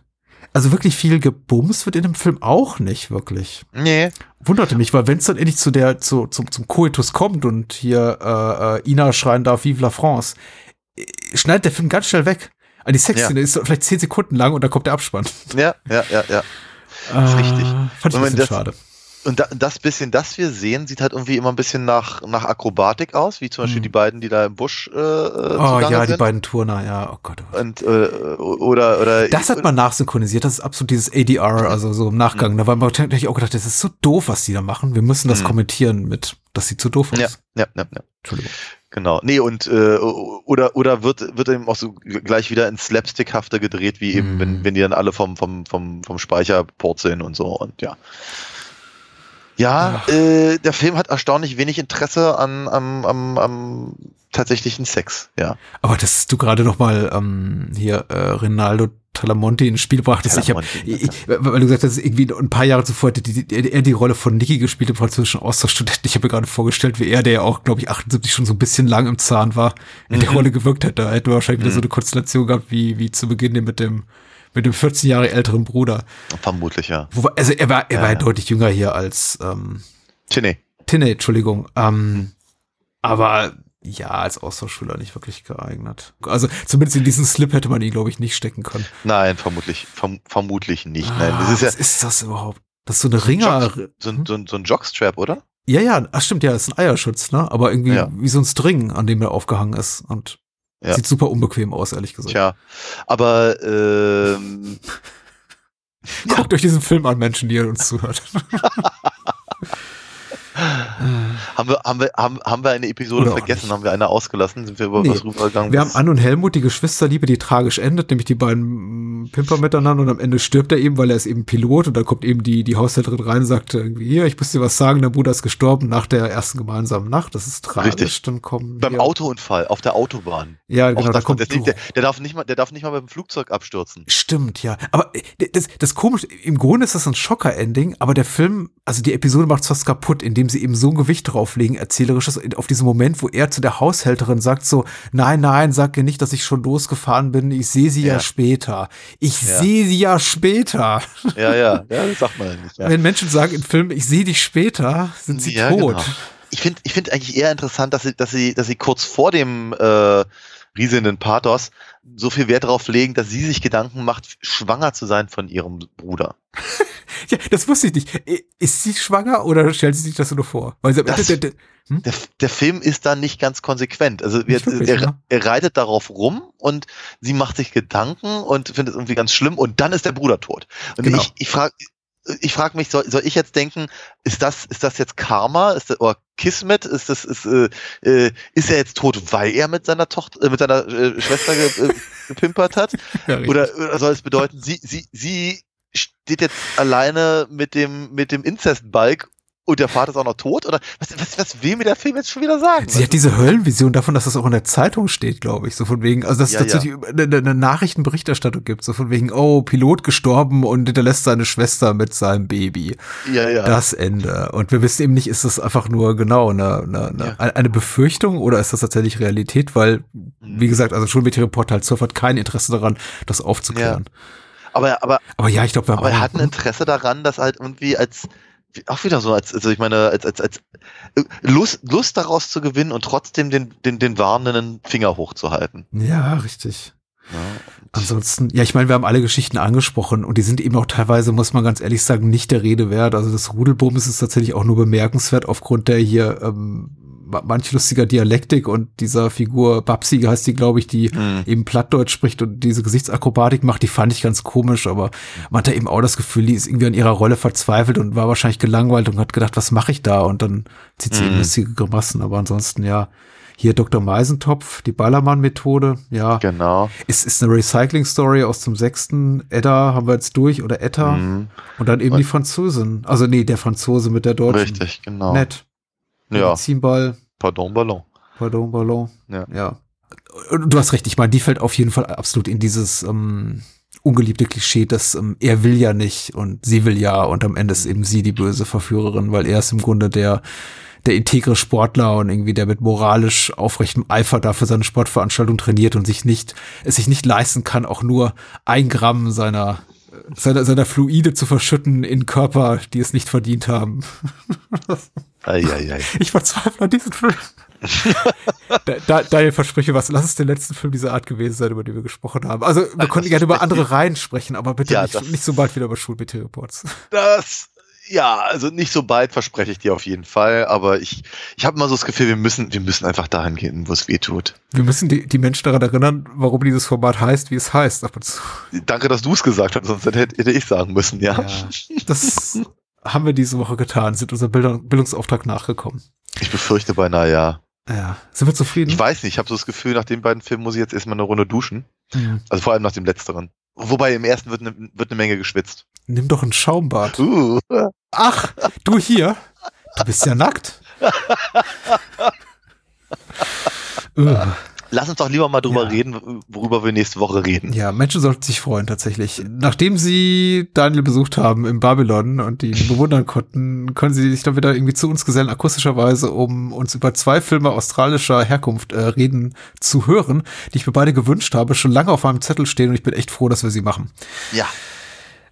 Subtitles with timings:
[0.54, 3.64] also wirklich viel gebumst wird in dem Film auch nicht, wirklich.
[3.74, 4.12] Nee.
[4.42, 7.74] Wunderte mich, weil wenn es dann endlich zu der, zu, zum, zum Coitus kommt und
[7.74, 10.36] hier äh, äh, Ina schreien darf, Vive la France,
[10.96, 12.52] äh, schneidet der Film ganz schnell weg.
[12.84, 13.44] Also die Sexszene ja.
[13.44, 15.26] ist vielleicht zehn Sekunden lang und dann kommt der Abspann.
[15.56, 16.44] Ja, ja, ja, ja.
[17.12, 17.68] Das ist äh, richtig.
[18.00, 18.74] Fand ich ein bisschen das, schade
[19.24, 22.46] und da, das bisschen, das wir sehen, sieht halt irgendwie immer ein bisschen nach, nach
[22.46, 23.84] Akrobatik aus, wie zum Beispiel Hm.
[23.84, 26.18] die beiden, die da im Busch äh, Oh ja, die sind.
[26.18, 27.42] beiden Turner, ja, oh Gott.
[27.42, 27.62] Oh Gott.
[27.62, 29.28] Und, äh, oder, oder.
[29.30, 32.58] Das hat man nachsynchronisiert, das ist absolut dieses ADR, also so im Nachgang.
[32.58, 34.96] Da war man natürlich auch gedacht, das ist so doof, was die da machen.
[34.96, 35.46] Wir müssen das Mhm.
[35.46, 37.20] kommentieren mit, dass sie zu doof ist.
[37.20, 38.02] Ja, ja, ja, ja.
[38.24, 38.52] Entschuldigung.
[38.94, 39.22] Genau.
[39.24, 44.02] Nee, und äh, oder oder wird wird eben auch so gleich wieder ins Slapstickhafte gedreht,
[44.02, 44.40] wie eben, Mhm.
[44.40, 47.96] wenn, wenn die dann alle vom, vom, vom, vom Speicher purzeln und so und ja.
[49.62, 53.96] Ja, äh, der Film hat erstaunlich wenig Interesse an am, am, am
[54.32, 55.58] tatsächlichen Sex, ja.
[55.82, 60.50] Aber dass du gerade noch mal ähm, hier äh, Rinaldo Talamonte ins Spiel brachtest, ich
[60.50, 60.64] habe,
[61.28, 64.16] weil du gesagt hast, irgendwie ein paar Jahre zuvor hätte die, die, er die Rolle
[64.16, 66.04] von Nicky gespielt im französischen Austauschstudenten.
[66.06, 68.54] Ich habe mir gerade vorgestellt, wie er, der ja auch, glaube ich, 78 schon so
[68.54, 69.76] ein bisschen lang im Zahn war,
[70.10, 70.36] in der Mhm.
[70.38, 71.04] Rolle gewirkt hätte.
[71.04, 71.76] Da hätten wir wahrscheinlich wieder Mhm.
[71.76, 74.04] so eine Konstellation gehabt, wie, wie zu Beginn mit dem
[74.54, 76.04] mit dem 14 Jahre älteren Bruder.
[76.42, 77.08] Vermutlich, ja.
[77.14, 79.82] Wobei, also er war, er Ja, war ja deutlich jünger hier als ähm,
[80.30, 80.58] Tinne.
[80.86, 81.66] Tinne, Entschuldigung.
[81.66, 81.72] Hm.
[81.76, 82.32] Ähm,
[83.02, 83.54] aber
[83.84, 86.14] ja, als Austauschschüler nicht wirklich geeignet.
[86.22, 88.86] Also zumindest in diesen Slip hätte man ihn, glaube ich, nicht stecken können.
[89.04, 91.10] Nein, vermutlich, verm vermutlich nicht.
[91.18, 92.62] Nein, Ah, das ist ja was ist das überhaupt?
[92.86, 93.72] Das ist so eine Ringer.
[94.00, 95.44] so ein, so ein, so ein Jockstrap, oder?
[95.68, 97.52] Ja, ja, ach stimmt, ja, ist ein Eierschutz, ne?
[97.52, 98.10] Aber irgendwie Ja.
[98.14, 100.02] wie so ein String, an dem er aufgehangen ist.
[100.02, 100.40] Und
[100.84, 100.94] Ja.
[100.96, 102.32] sieht super unbequem aus, ehrlich gesagt.
[102.32, 102.56] Tja.
[103.08, 104.80] Aber ähm,
[106.36, 108.22] Guckt euch diesen Film an, Menschen, die ihr uns zuhört.
[111.56, 113.70] haben wir, haben wir, haben, haben wir eine Episode Oder vergessen?
[113.70, 114.66] Haben wir eine ausgelassen?
[114.66, 115.10] Sind wir über Nee.
[115.10, 115.72] was rübergegangen?
[115.72, 119.58] Wir haben Anne und Helmut, die Geschwisterliebe, die tragisch endet, nämlich die beiden mm, Pimper
[119.58, 122.24] miteinander und am Ende stirbt er eben, weil er ist eben Pilot und dann kommt
[122.26, 125.10] eben die, die Haushälterin rein und sagt irgendwie, hier, ich muss dir was sagen, der
[125.10, 127.94] Bruder ist gestorben nach der ersten gemeinsamen Nacht, das ist tragisch.
[127.94, 128.22] Richtig.
[128.24, 130.58] Dann kommen beim Autounfall auf der Autobahn.
[130.68, 133.08] Ja, genau, da kommt nicht, der, der darf nicht mal, der darf nicht mal beim
[133.08, 134.06] Flugzeug abstürzen.
[134.08, 134.78] Stimmt, ja.
[134.92, 139.02] Aber äh, das, das komisch, im Grunde ist das ein Schocker-Ending, aber der Film, also
[139.02, 142.86] die Episode macht fast kaputt, indem sie eben so ein Gewicht drauflegen, erzählerisches, auf diesen
[142.86, 146.44] Moment, wo er zu der Haushälterin sagt so, nein, nein, sag ihr nicht, dass ich
[146.44, 148.20] schon losgefahren bin, ich sehe sie ja, Ja.
[148.20, 148.90] später.
[149.20, 149.60] Ich Ja.
[149.60, 151.02] sehe sie ja später.
[151.36, 152.78] Ja, ja, ja, das sagt man ja nicht.
[152.78, 152.90] Ja.
[152.90, 155.78] Wenn Menschen sagen im Film, ich sehe dich später, sind sie tot.
[155.80, 156.04] genau.
[156.54, 159.32] Ich finde ich finde eigentlich eher interessant, dass sie, dass sie, dass sie kurz vor
[159.32, 160.24] dem äh,
[160.78, 161.72] riesenden Pathos
[162.16, 165.80] so viel Wert darauf legen, dass sie sich Gedanken macht, schwanger zu sein von ihrem
[165.98, 166.36] Bruder.
[167.30, 168.24] Ja, das wusste ich nicht.
[168.60, 170.78] Ist sie schwanger oder stellt sie sich das nur vor?
[170.82, 171.52] Weil sie, Das- der, der,
[171.90, 174.24] Der, der Film ist da nicht ganz konsequent.
[174.24, 176.86] Also Nicht wirklich, er, er reitet darauf rum und
[177.20, 180.40] sie macht sich Gedanken und findet es irgendwie ganz schlimm und dann ist der Bruder
[180.40, 180.68] tot.
[180.98, 181.18] Und Genau.
[181.18, 181.74] ich, ich frage
[182.40, 183.88] ich frag mich, soll, soll ich jetzt denken,
[184.24, 185.72] ist das, ist das jetzt Karma?
[185.72, 186.86] Ist das, oder Kismet?
[186.86, 187.68] Ist das, ist, äh,
[188.04, 191.56] äh, ist er jetzt tot, weil er mit seiner Tochter, äh, mit seiner äh, Schwester
[191.56, 191.94] ge, äh,
[192.28, 192.94] gepimpert hat?
[193.26, 193.40] ja.
[193.40, 195.64] Oder, oder soll es bedeuten, sie, sie, sie
[195.94, 199.30] steht jetzt alleine mit dem, mit dem Inzestbalg
[199.64, 200.66] und der Vater ist auch noch tot?
[200.66, 202.88] Oder was, was, was will mir der Film jetzt schon wieder sagen?
[202.90, 205.76] Sie hat diese Höllenvision davon, dass das auch in der Zeitung steht, glaube ich.
[205.76, 208.84] So von wegen, also dass es Ja, tatsächlich eine, eine Nachrichtenberichterstattung gibt.
[208.84, 212.98] So von wegen, oh, Pilot gestorben und hinterlässt seine Schwester mit seinem Baby.
[213.32, 213.64] ja, ja.
[213.64, 214.52] Das Ende.
[214.52, 218.40] Und wir wissen eben nicht, ist das einfach nur genau eine, eine, eine, eine Befürchtung
[218.40, 219.76] oder ist das tatsächlich Realität?
[219.76, 220.04] Weil,
[220.42, 222.98] wie gesagt, also Schulmädchenreporter halt Surf hat kein Interesse daran,
[223.28, 224.06] das aufzuklären.
[224.74, 227.98] Aber, aber, Aber ja, ich glaube, aber er hat ein Interesse daran, dass halt irgendwie
[227.98, 228.28] als,
[228.88, 230.58] auch wieder so, als, also ich meine, als, als, als
[231.16, 235.86] äh, Lust, Lust daraus zu gewinnen und trotzdem den, den, den warnenden Finger hochzuhalten.
[235.92, 236.94] Ja, richtig.
[237.32, 237.40] Ja.
[237.94, 241.32] Ansonsten, ja, ich meine, wir haben alle Geschichten angesprochen und die sind eben auch teilweise,
[241.32, 243.16] muss man ganz ehrlich sagen, nicht der Rede wert.
[243.16, 246.96] Also das Rudelbums ist tatsächlich auch nur bemerkenswert aufgrund der hier ähm,
[247.46, 251.44] manch lustiger Dialektik und dieser Figur Babsi heißt die, glaube ich, die Hm.
[251.46, 255.12] eben Plattdeutsch spricht und diese Gesichtsakrobatik macht, die fand ich ganz komisch, aber
[255.50, 258.28] man hatte eben auch das Gefühl, die ist irgendwie an ihrer Rolle verzweifelt und war
[258.28, 260.22] wahrscheinlich gelangweilt und hat gedacht, was mache ich da?
[260.22, 260.66] Und dann
[260.98, 261.40] zieht sie eben Mhm.
[261.40, 263.10] lustige Grimassen, aber ansonsten, ja.
[263.58, 264.02] Hier Dr.
[264.02, 266.38] Meisentopf, die Ballermann-Methode, ja.
[266.38, 266.90] Genau.
[267.08, 269.44] Es ist eine Recycling-Story aus dem sechsten.
[269.52, 271.12] Edda haben wir jetzt durch oder Etta.
[271.18, 271.48] Mhm.
[271.78, 273.04] Und dann eben die Französin.
[273.06, 274.62] Also nee, der Franzose mit der Deutschen.
[274.62, 275.34] Richtig, genau.
[275.34, 275.66] Nett.
[276.32, 278.04] Ja, Medizinball, pardon, Ballon.
[278.38, 279.10] Pardon, Ballon.
[279.28, 279.46] Ja.
[279.54, 279.80] ja.
[280.52, 283.64] Du hast recht, ich meine, die fällt auf jeden Fall absolut in dieses ähm,
[284.04, 287.72] ungeliebte Klischee, dass ähm, er will ja nicht und sie will ja und am Ende
[287.72, 290.42] ist eben sie die böse Verführerin, weil er ist im Grunde der
[291.08, 296.06] der integre Sportler und irgendwie der mit moralisch aufrechtem Eifer dafür seine Sportveranstaltung trainiert und
[296.06, 296.54] sich nicht,
[296.84, 298.36] es sich nicht leisten kann, auch nur
[298.66, 299.80] ein Gramm seiner,
[300.36, 304.02] seiner, seiner Fluide zu verschütten in Körper, die es nicht verdient haben.
[305.44, 306.02] Eieiei.
[306.20, 307.34] Ich verzweifle an diesem Film.
[308.86, 310.10] da, da, Daniel, verspreche was.
[310.10, 312.64] Lass es den letzten Film dieser Art gewesen sein, über den wir gesprochen haben.
[312.64, 315.44] Also, wir Ach, konnten das gerne über andere Reihen sprechen, aber bitte Ja, nicht, nicht
[315.44, 316.84] so bald wieder über Schulbitte-Reports.
[317.10, 317.70] Das
[318.08, 320.66] Ja, also nicht so bald, verspreche ich dir auf jeden Fall.
[320.66, 321.24] Aber ich,
[321.58, 324.08] ich habe immer so das Gefühl, wir müssen, wir müssen einfach dahin gehen, wo es
[324.08, 324.54] weh tut.
[324.74, 328.04] Wir müssen die, die Menschen daran erinnern, warum dieses Format heißt, wie es heißt.
[328.04, 328.40] Ab und zu.
[328.86, 331.42] Danke, dass du es gesagt hast, sonst hätte, hätte ich sagen müssen, ja.
[331.42, 331.70] ja
[332.06, 332.60] das
[333.04, 336.02] haben wir diese Woche getan, sind unser Bildungsauftrag nachgekommen.
[336.40, 337.62] Ich befürchte beinahe, ja.
[337.90, 338.18] Ja.
[338.32, 338.92] Sind wir zufrieden?
[338.92, 340.94] Ich weiß nicht, ich habe so das Gefühl, nach den beiden Filmen muss ich jetzt
[340.94, 341.86] erstmal eine Runde duschen.
[342.14, 342.42] Mhm.
[342.50, 343.50] Also vor allem nach dem letzteren.
[343.76, 345.88] Wobei im ersten wird eine, wird eine Menge geschwitzt.
[346.08, 347.18] Nimm doch ein Schaumbad.
[347.20, 347.60] Uh.
[348.12, 348.54] Ach,
[348.84, 349.36] du hier?
[349.98, 350.82] Du bist ja nackt.
[354.18, 354.46] uh.
[354.94, 355.90] Lass uns doch lieber mal drüber ja.
[355.90, 357.72] reden, worüber wir nächste Woche reden.
[357.72, 359.42] Ja, Menschen sollten sich freuen, tatsächlich.
[359.50, 364.58] Nachdem sie Daniel besucht haben im Babylon und ihn bewundern konnten, können sie sich dann
[364.58, 369.56] wieder irgendwie zu uns gesellen, akustischerweise, um uns über zwei Filme australischer Herkunft äh, reden
[369.80, 370.44] zu hören,
[370.74, 373.14] die ich mir beide gewünscht habe, schon lange auf meinem Zettel stehen und ich bin
[373.14, 374.12] echt froh, dass wir sie machen.
[374.52, 374.66] Ja.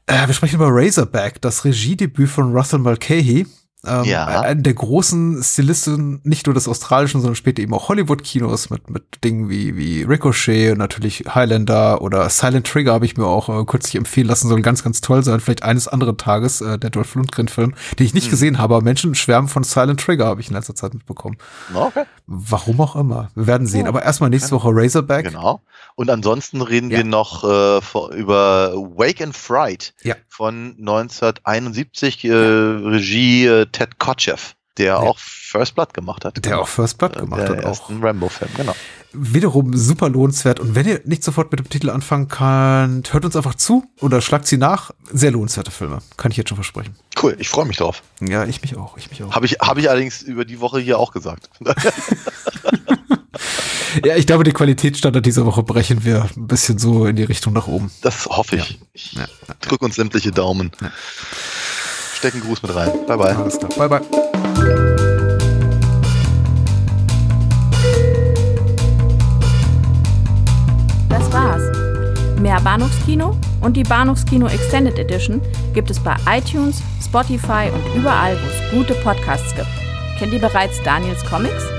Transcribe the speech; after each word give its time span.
Äh, 0.05 0.27
wir 0.27 0.33
sprechen 0.33 0.55
über 0.55 0.69
Razorback, 0.69 1.39
das 1.39 1.63
Regiedebüt 1.63 2.29
von 2.29 2.51
Russell 2.51 2.79
Mulcahy. 2.79 3.45
Ähm, 3.85 4.03
ja. 4.03 4.25
Einen 4.25 4.63
der 4.63 4.73
großen 4.73 5.41
Stilisten, 5.41 6.19
nicht 6.23 6.45
nur 6.47 6.53
des 6.53 6.67
australischen, 6.67 7.21
sondern 7.21 7.35
später 7.35 7.61
eben 7.61 7.73
auch 7.73 7.87
Hollywood-Kinos 7.87 8.69
mit, 8.69 8.89
mit 8.89 9.23
Dingen 9.23 9.49
wie, 9.49 9.77
wie 9.77 10.03
Ricochet 10.03 10.73
und 10.73 10.79
natürlich 10.79 11.23
Highlander 11.33 12.01
oder 12.01 12.29
Silent 12.29 12.67
Trigger 12.67 12.91
habe 12.91 13.05
ich 13.05 13.15
mir 13.15 13.25
auch 13.25 13.47
äh, 13.47 13.63
kürzlich 13.63 13.95
empfehlen 13.95 14.27
lassen, 14.27 14.49
soll 14.49 14.61
ganz, 14.61 14.83
ganz 14.83 14.99
toll 14.99 15.23
sein. 15.23 15.39
Vielleicht 15.39 15.63
eines 15.63 15.87
anderen 15.87 16.17
Tages, 16.17 16.59
äh, 16.59 16.77
der 16.77 16.89
Dolph 16.89 17.15
Lundgren-Film, 17.15 17.73
den 17.97 18.05
ich 18.05 18.13
nicht 18.13 18.25
hm. 18.25 18.31
gesehen 18.31 18.57
habe, 18.57 18.75
aber 18.75 18.83
Menschen 18.83 19.15
schwärmen 19.15 19.47
von 19.47 19.63
Silent 19.63 20.01
Trigger, 20.01 20.25
habe 20.25 20.41
ich 20.41 20.49
in 20.49 20.55
letzter 20.55 20.75
Zeit 20.75 20.93
mitbekommen. 20.93 21.37
Okay. 21.73 22.03
Warum 22.27 22.81
auch 22.81 22.97
immer. 22.97 23.31
Wir 23.35 23.47
werden 23.47 23.65
sehen. 23.65 23.87
Aber 23.87 24.03
erstmal 24.03 24.29
nächste 24.29 24.51
Woche 24.51 24.69
Razorback. 24.71 25.25
Genau. 25.27 25.61
Und 25.95 26.09
ansonsten 26.09 26.61
reden 26.61 26.91
ja. 26.91 26.97
wir 26.97 27.03
noch 27.05 27.43
äh, 27.43 27.79
über 28.15 28.73
Wake 28.73 29.21
and 29.21 29.35
Fright 29.35 29.93
ja. 30.03 30.15
Von 30.39 30.73
1971, 30.79 32.23
äh, 32.23 32.31
Regie 32.31 33.45
äh, 33.45 33.65
Ted 33.65 33.99
Kotcheff, 33.99 34.55
der 34.77 34.85
ja. 34.85 34.95
auch 34.95 35.19
First 35.19 35.75
Blood 35.75 35.93
gemacht 35.93 36.23
hat. 36.23 36.37
Der 36.37 36.41
genau. 36.41 36.61
auch 36.61 36.67
First 36.69 36.97
Blood 36.97 37.17
gemacht 37.17 37.41
der 37.41 37.57
hat. 37.57 37.65
Auch 37.65 37.89
ein 37.89 38.01
Rambo-Film, 38.01 38.49
genau. 38.55 38.73
Wiederum 39.11 39.75
super 39.75 40.07
lohnenswert. 40.07 40.61
Und 40.61 40.75
wenn 40.75 40.87
ihr 40.87 41.01
nicht 41.03 41.25
sofort 41.25 41.51
mit 41.51 41.59
dem 41.59 41.67
Titel 41.67 41.89
anfangen 41.89 42.29
könnt, 42.29 43.11
hört 43.11 43.25
uns 43.25 43.35
einfach 43.35 43.55
zu 43.55 43.83
oder 43.99 44.21
schlagt 44.21 44.47
sie 44.47 44.55
nach. 44.55 44.91
Sehr 45.11 45.31
lohnenswerte 45.31 45.71
Filme. 45.71 45.99
Kann 46.15 46.31
ich 46.31 46.37
jetzt 46.37 46.47
schon 46.47 46.55
versprechen. 46.55 46.95
Cool, 47.21 47.35
ich 47.37 47.49
freue 47.49 47.65
mich 47.65 47.75
drauf. 47.75 48.01
Ja, 48.21 48.45
ich 48.45 48.61
mich 48.61 48.77
auch. 48.77 48.95
Ich 48.95 49.09
mich 49.09 49.21
auch. 49.21 49.35
Habe 49.35 49.45
ich, 49.45 49.57
hab 49.59 49.77
ich 49.77 49.89
allerdings 49.89 50.21
über 50.21 50.45
die 50.45 50.61
Woche 50.61 50.79
hier 50.79 50.99
auch 50.99 51.11
gesagt. 51.11 51.49
ja, 54.05 54.15
ich 54.15 54.27
glaube, 54.27 54.43
die 54.43 54.51
Qualitätsstandard 54.51 55.25
dieser 55.25 55.45
Woche 55.45 55.63
brechen 55.63 56.03
wir 56.03 56.29
ein 56.35 56.47
bisschen 56.47 56.77
so 56.77 57.05
in 57.05 57.15
die 57.15 57.23
Richtung 57.23 57.53
nach 57.53 57.67
oben. 57.67 57.91
Das 58.01 58.25
hoffe 58.25 58.57
ich. 58.57 58.71
Ja. 58.71 58.77
Ich 58.93 59.13
ja. 59.13 59.25
drück 59.61 59.81
uns 59.81 59.95
sämtliche 59.95 60.31
Daumen. 60.31 60.71
Ja. 60.81 60.91
Stecken 62.15 62.41
Gruß 62.41 62.61
mit 62.63 62.75
rein. 62.75 62.91
Bye 63.07 63.17
bye. 63.17 63.35
Alles 63.35 63.57
klar. 63.57 63.71
Bye 63.77 63.89
bye. 63.89 64.01
Das 71.09 71.31
war's. 71.31 71.61
Mehr 72.39 72.59
Bahnhofskino 72.61 73.37
und 73.61 73.75
die 73.75 73.83
Bahnhofskino 73.83 74.47
Extended 74.47 74.97
Edition 74.97 75.41
gibt 75.73 75.89
es 75.89 75.99
bei 75.99 76.15
iTunes, 76.29 76.81
Spotify 77.03 77.69
und 77.73 77.99
überall, 77.99 78.37
wo 78.37 78.47
es 78.47 78.71
gute 78.71 78.93
Podcasts 79.01 79.55
gibt. 79.55 79.67
Kennt 80.17 80.33
ihr 80.33 80.39
bereits 80.39 80.81
Daniels 80.83 81.23
Comics? 81.25 81.78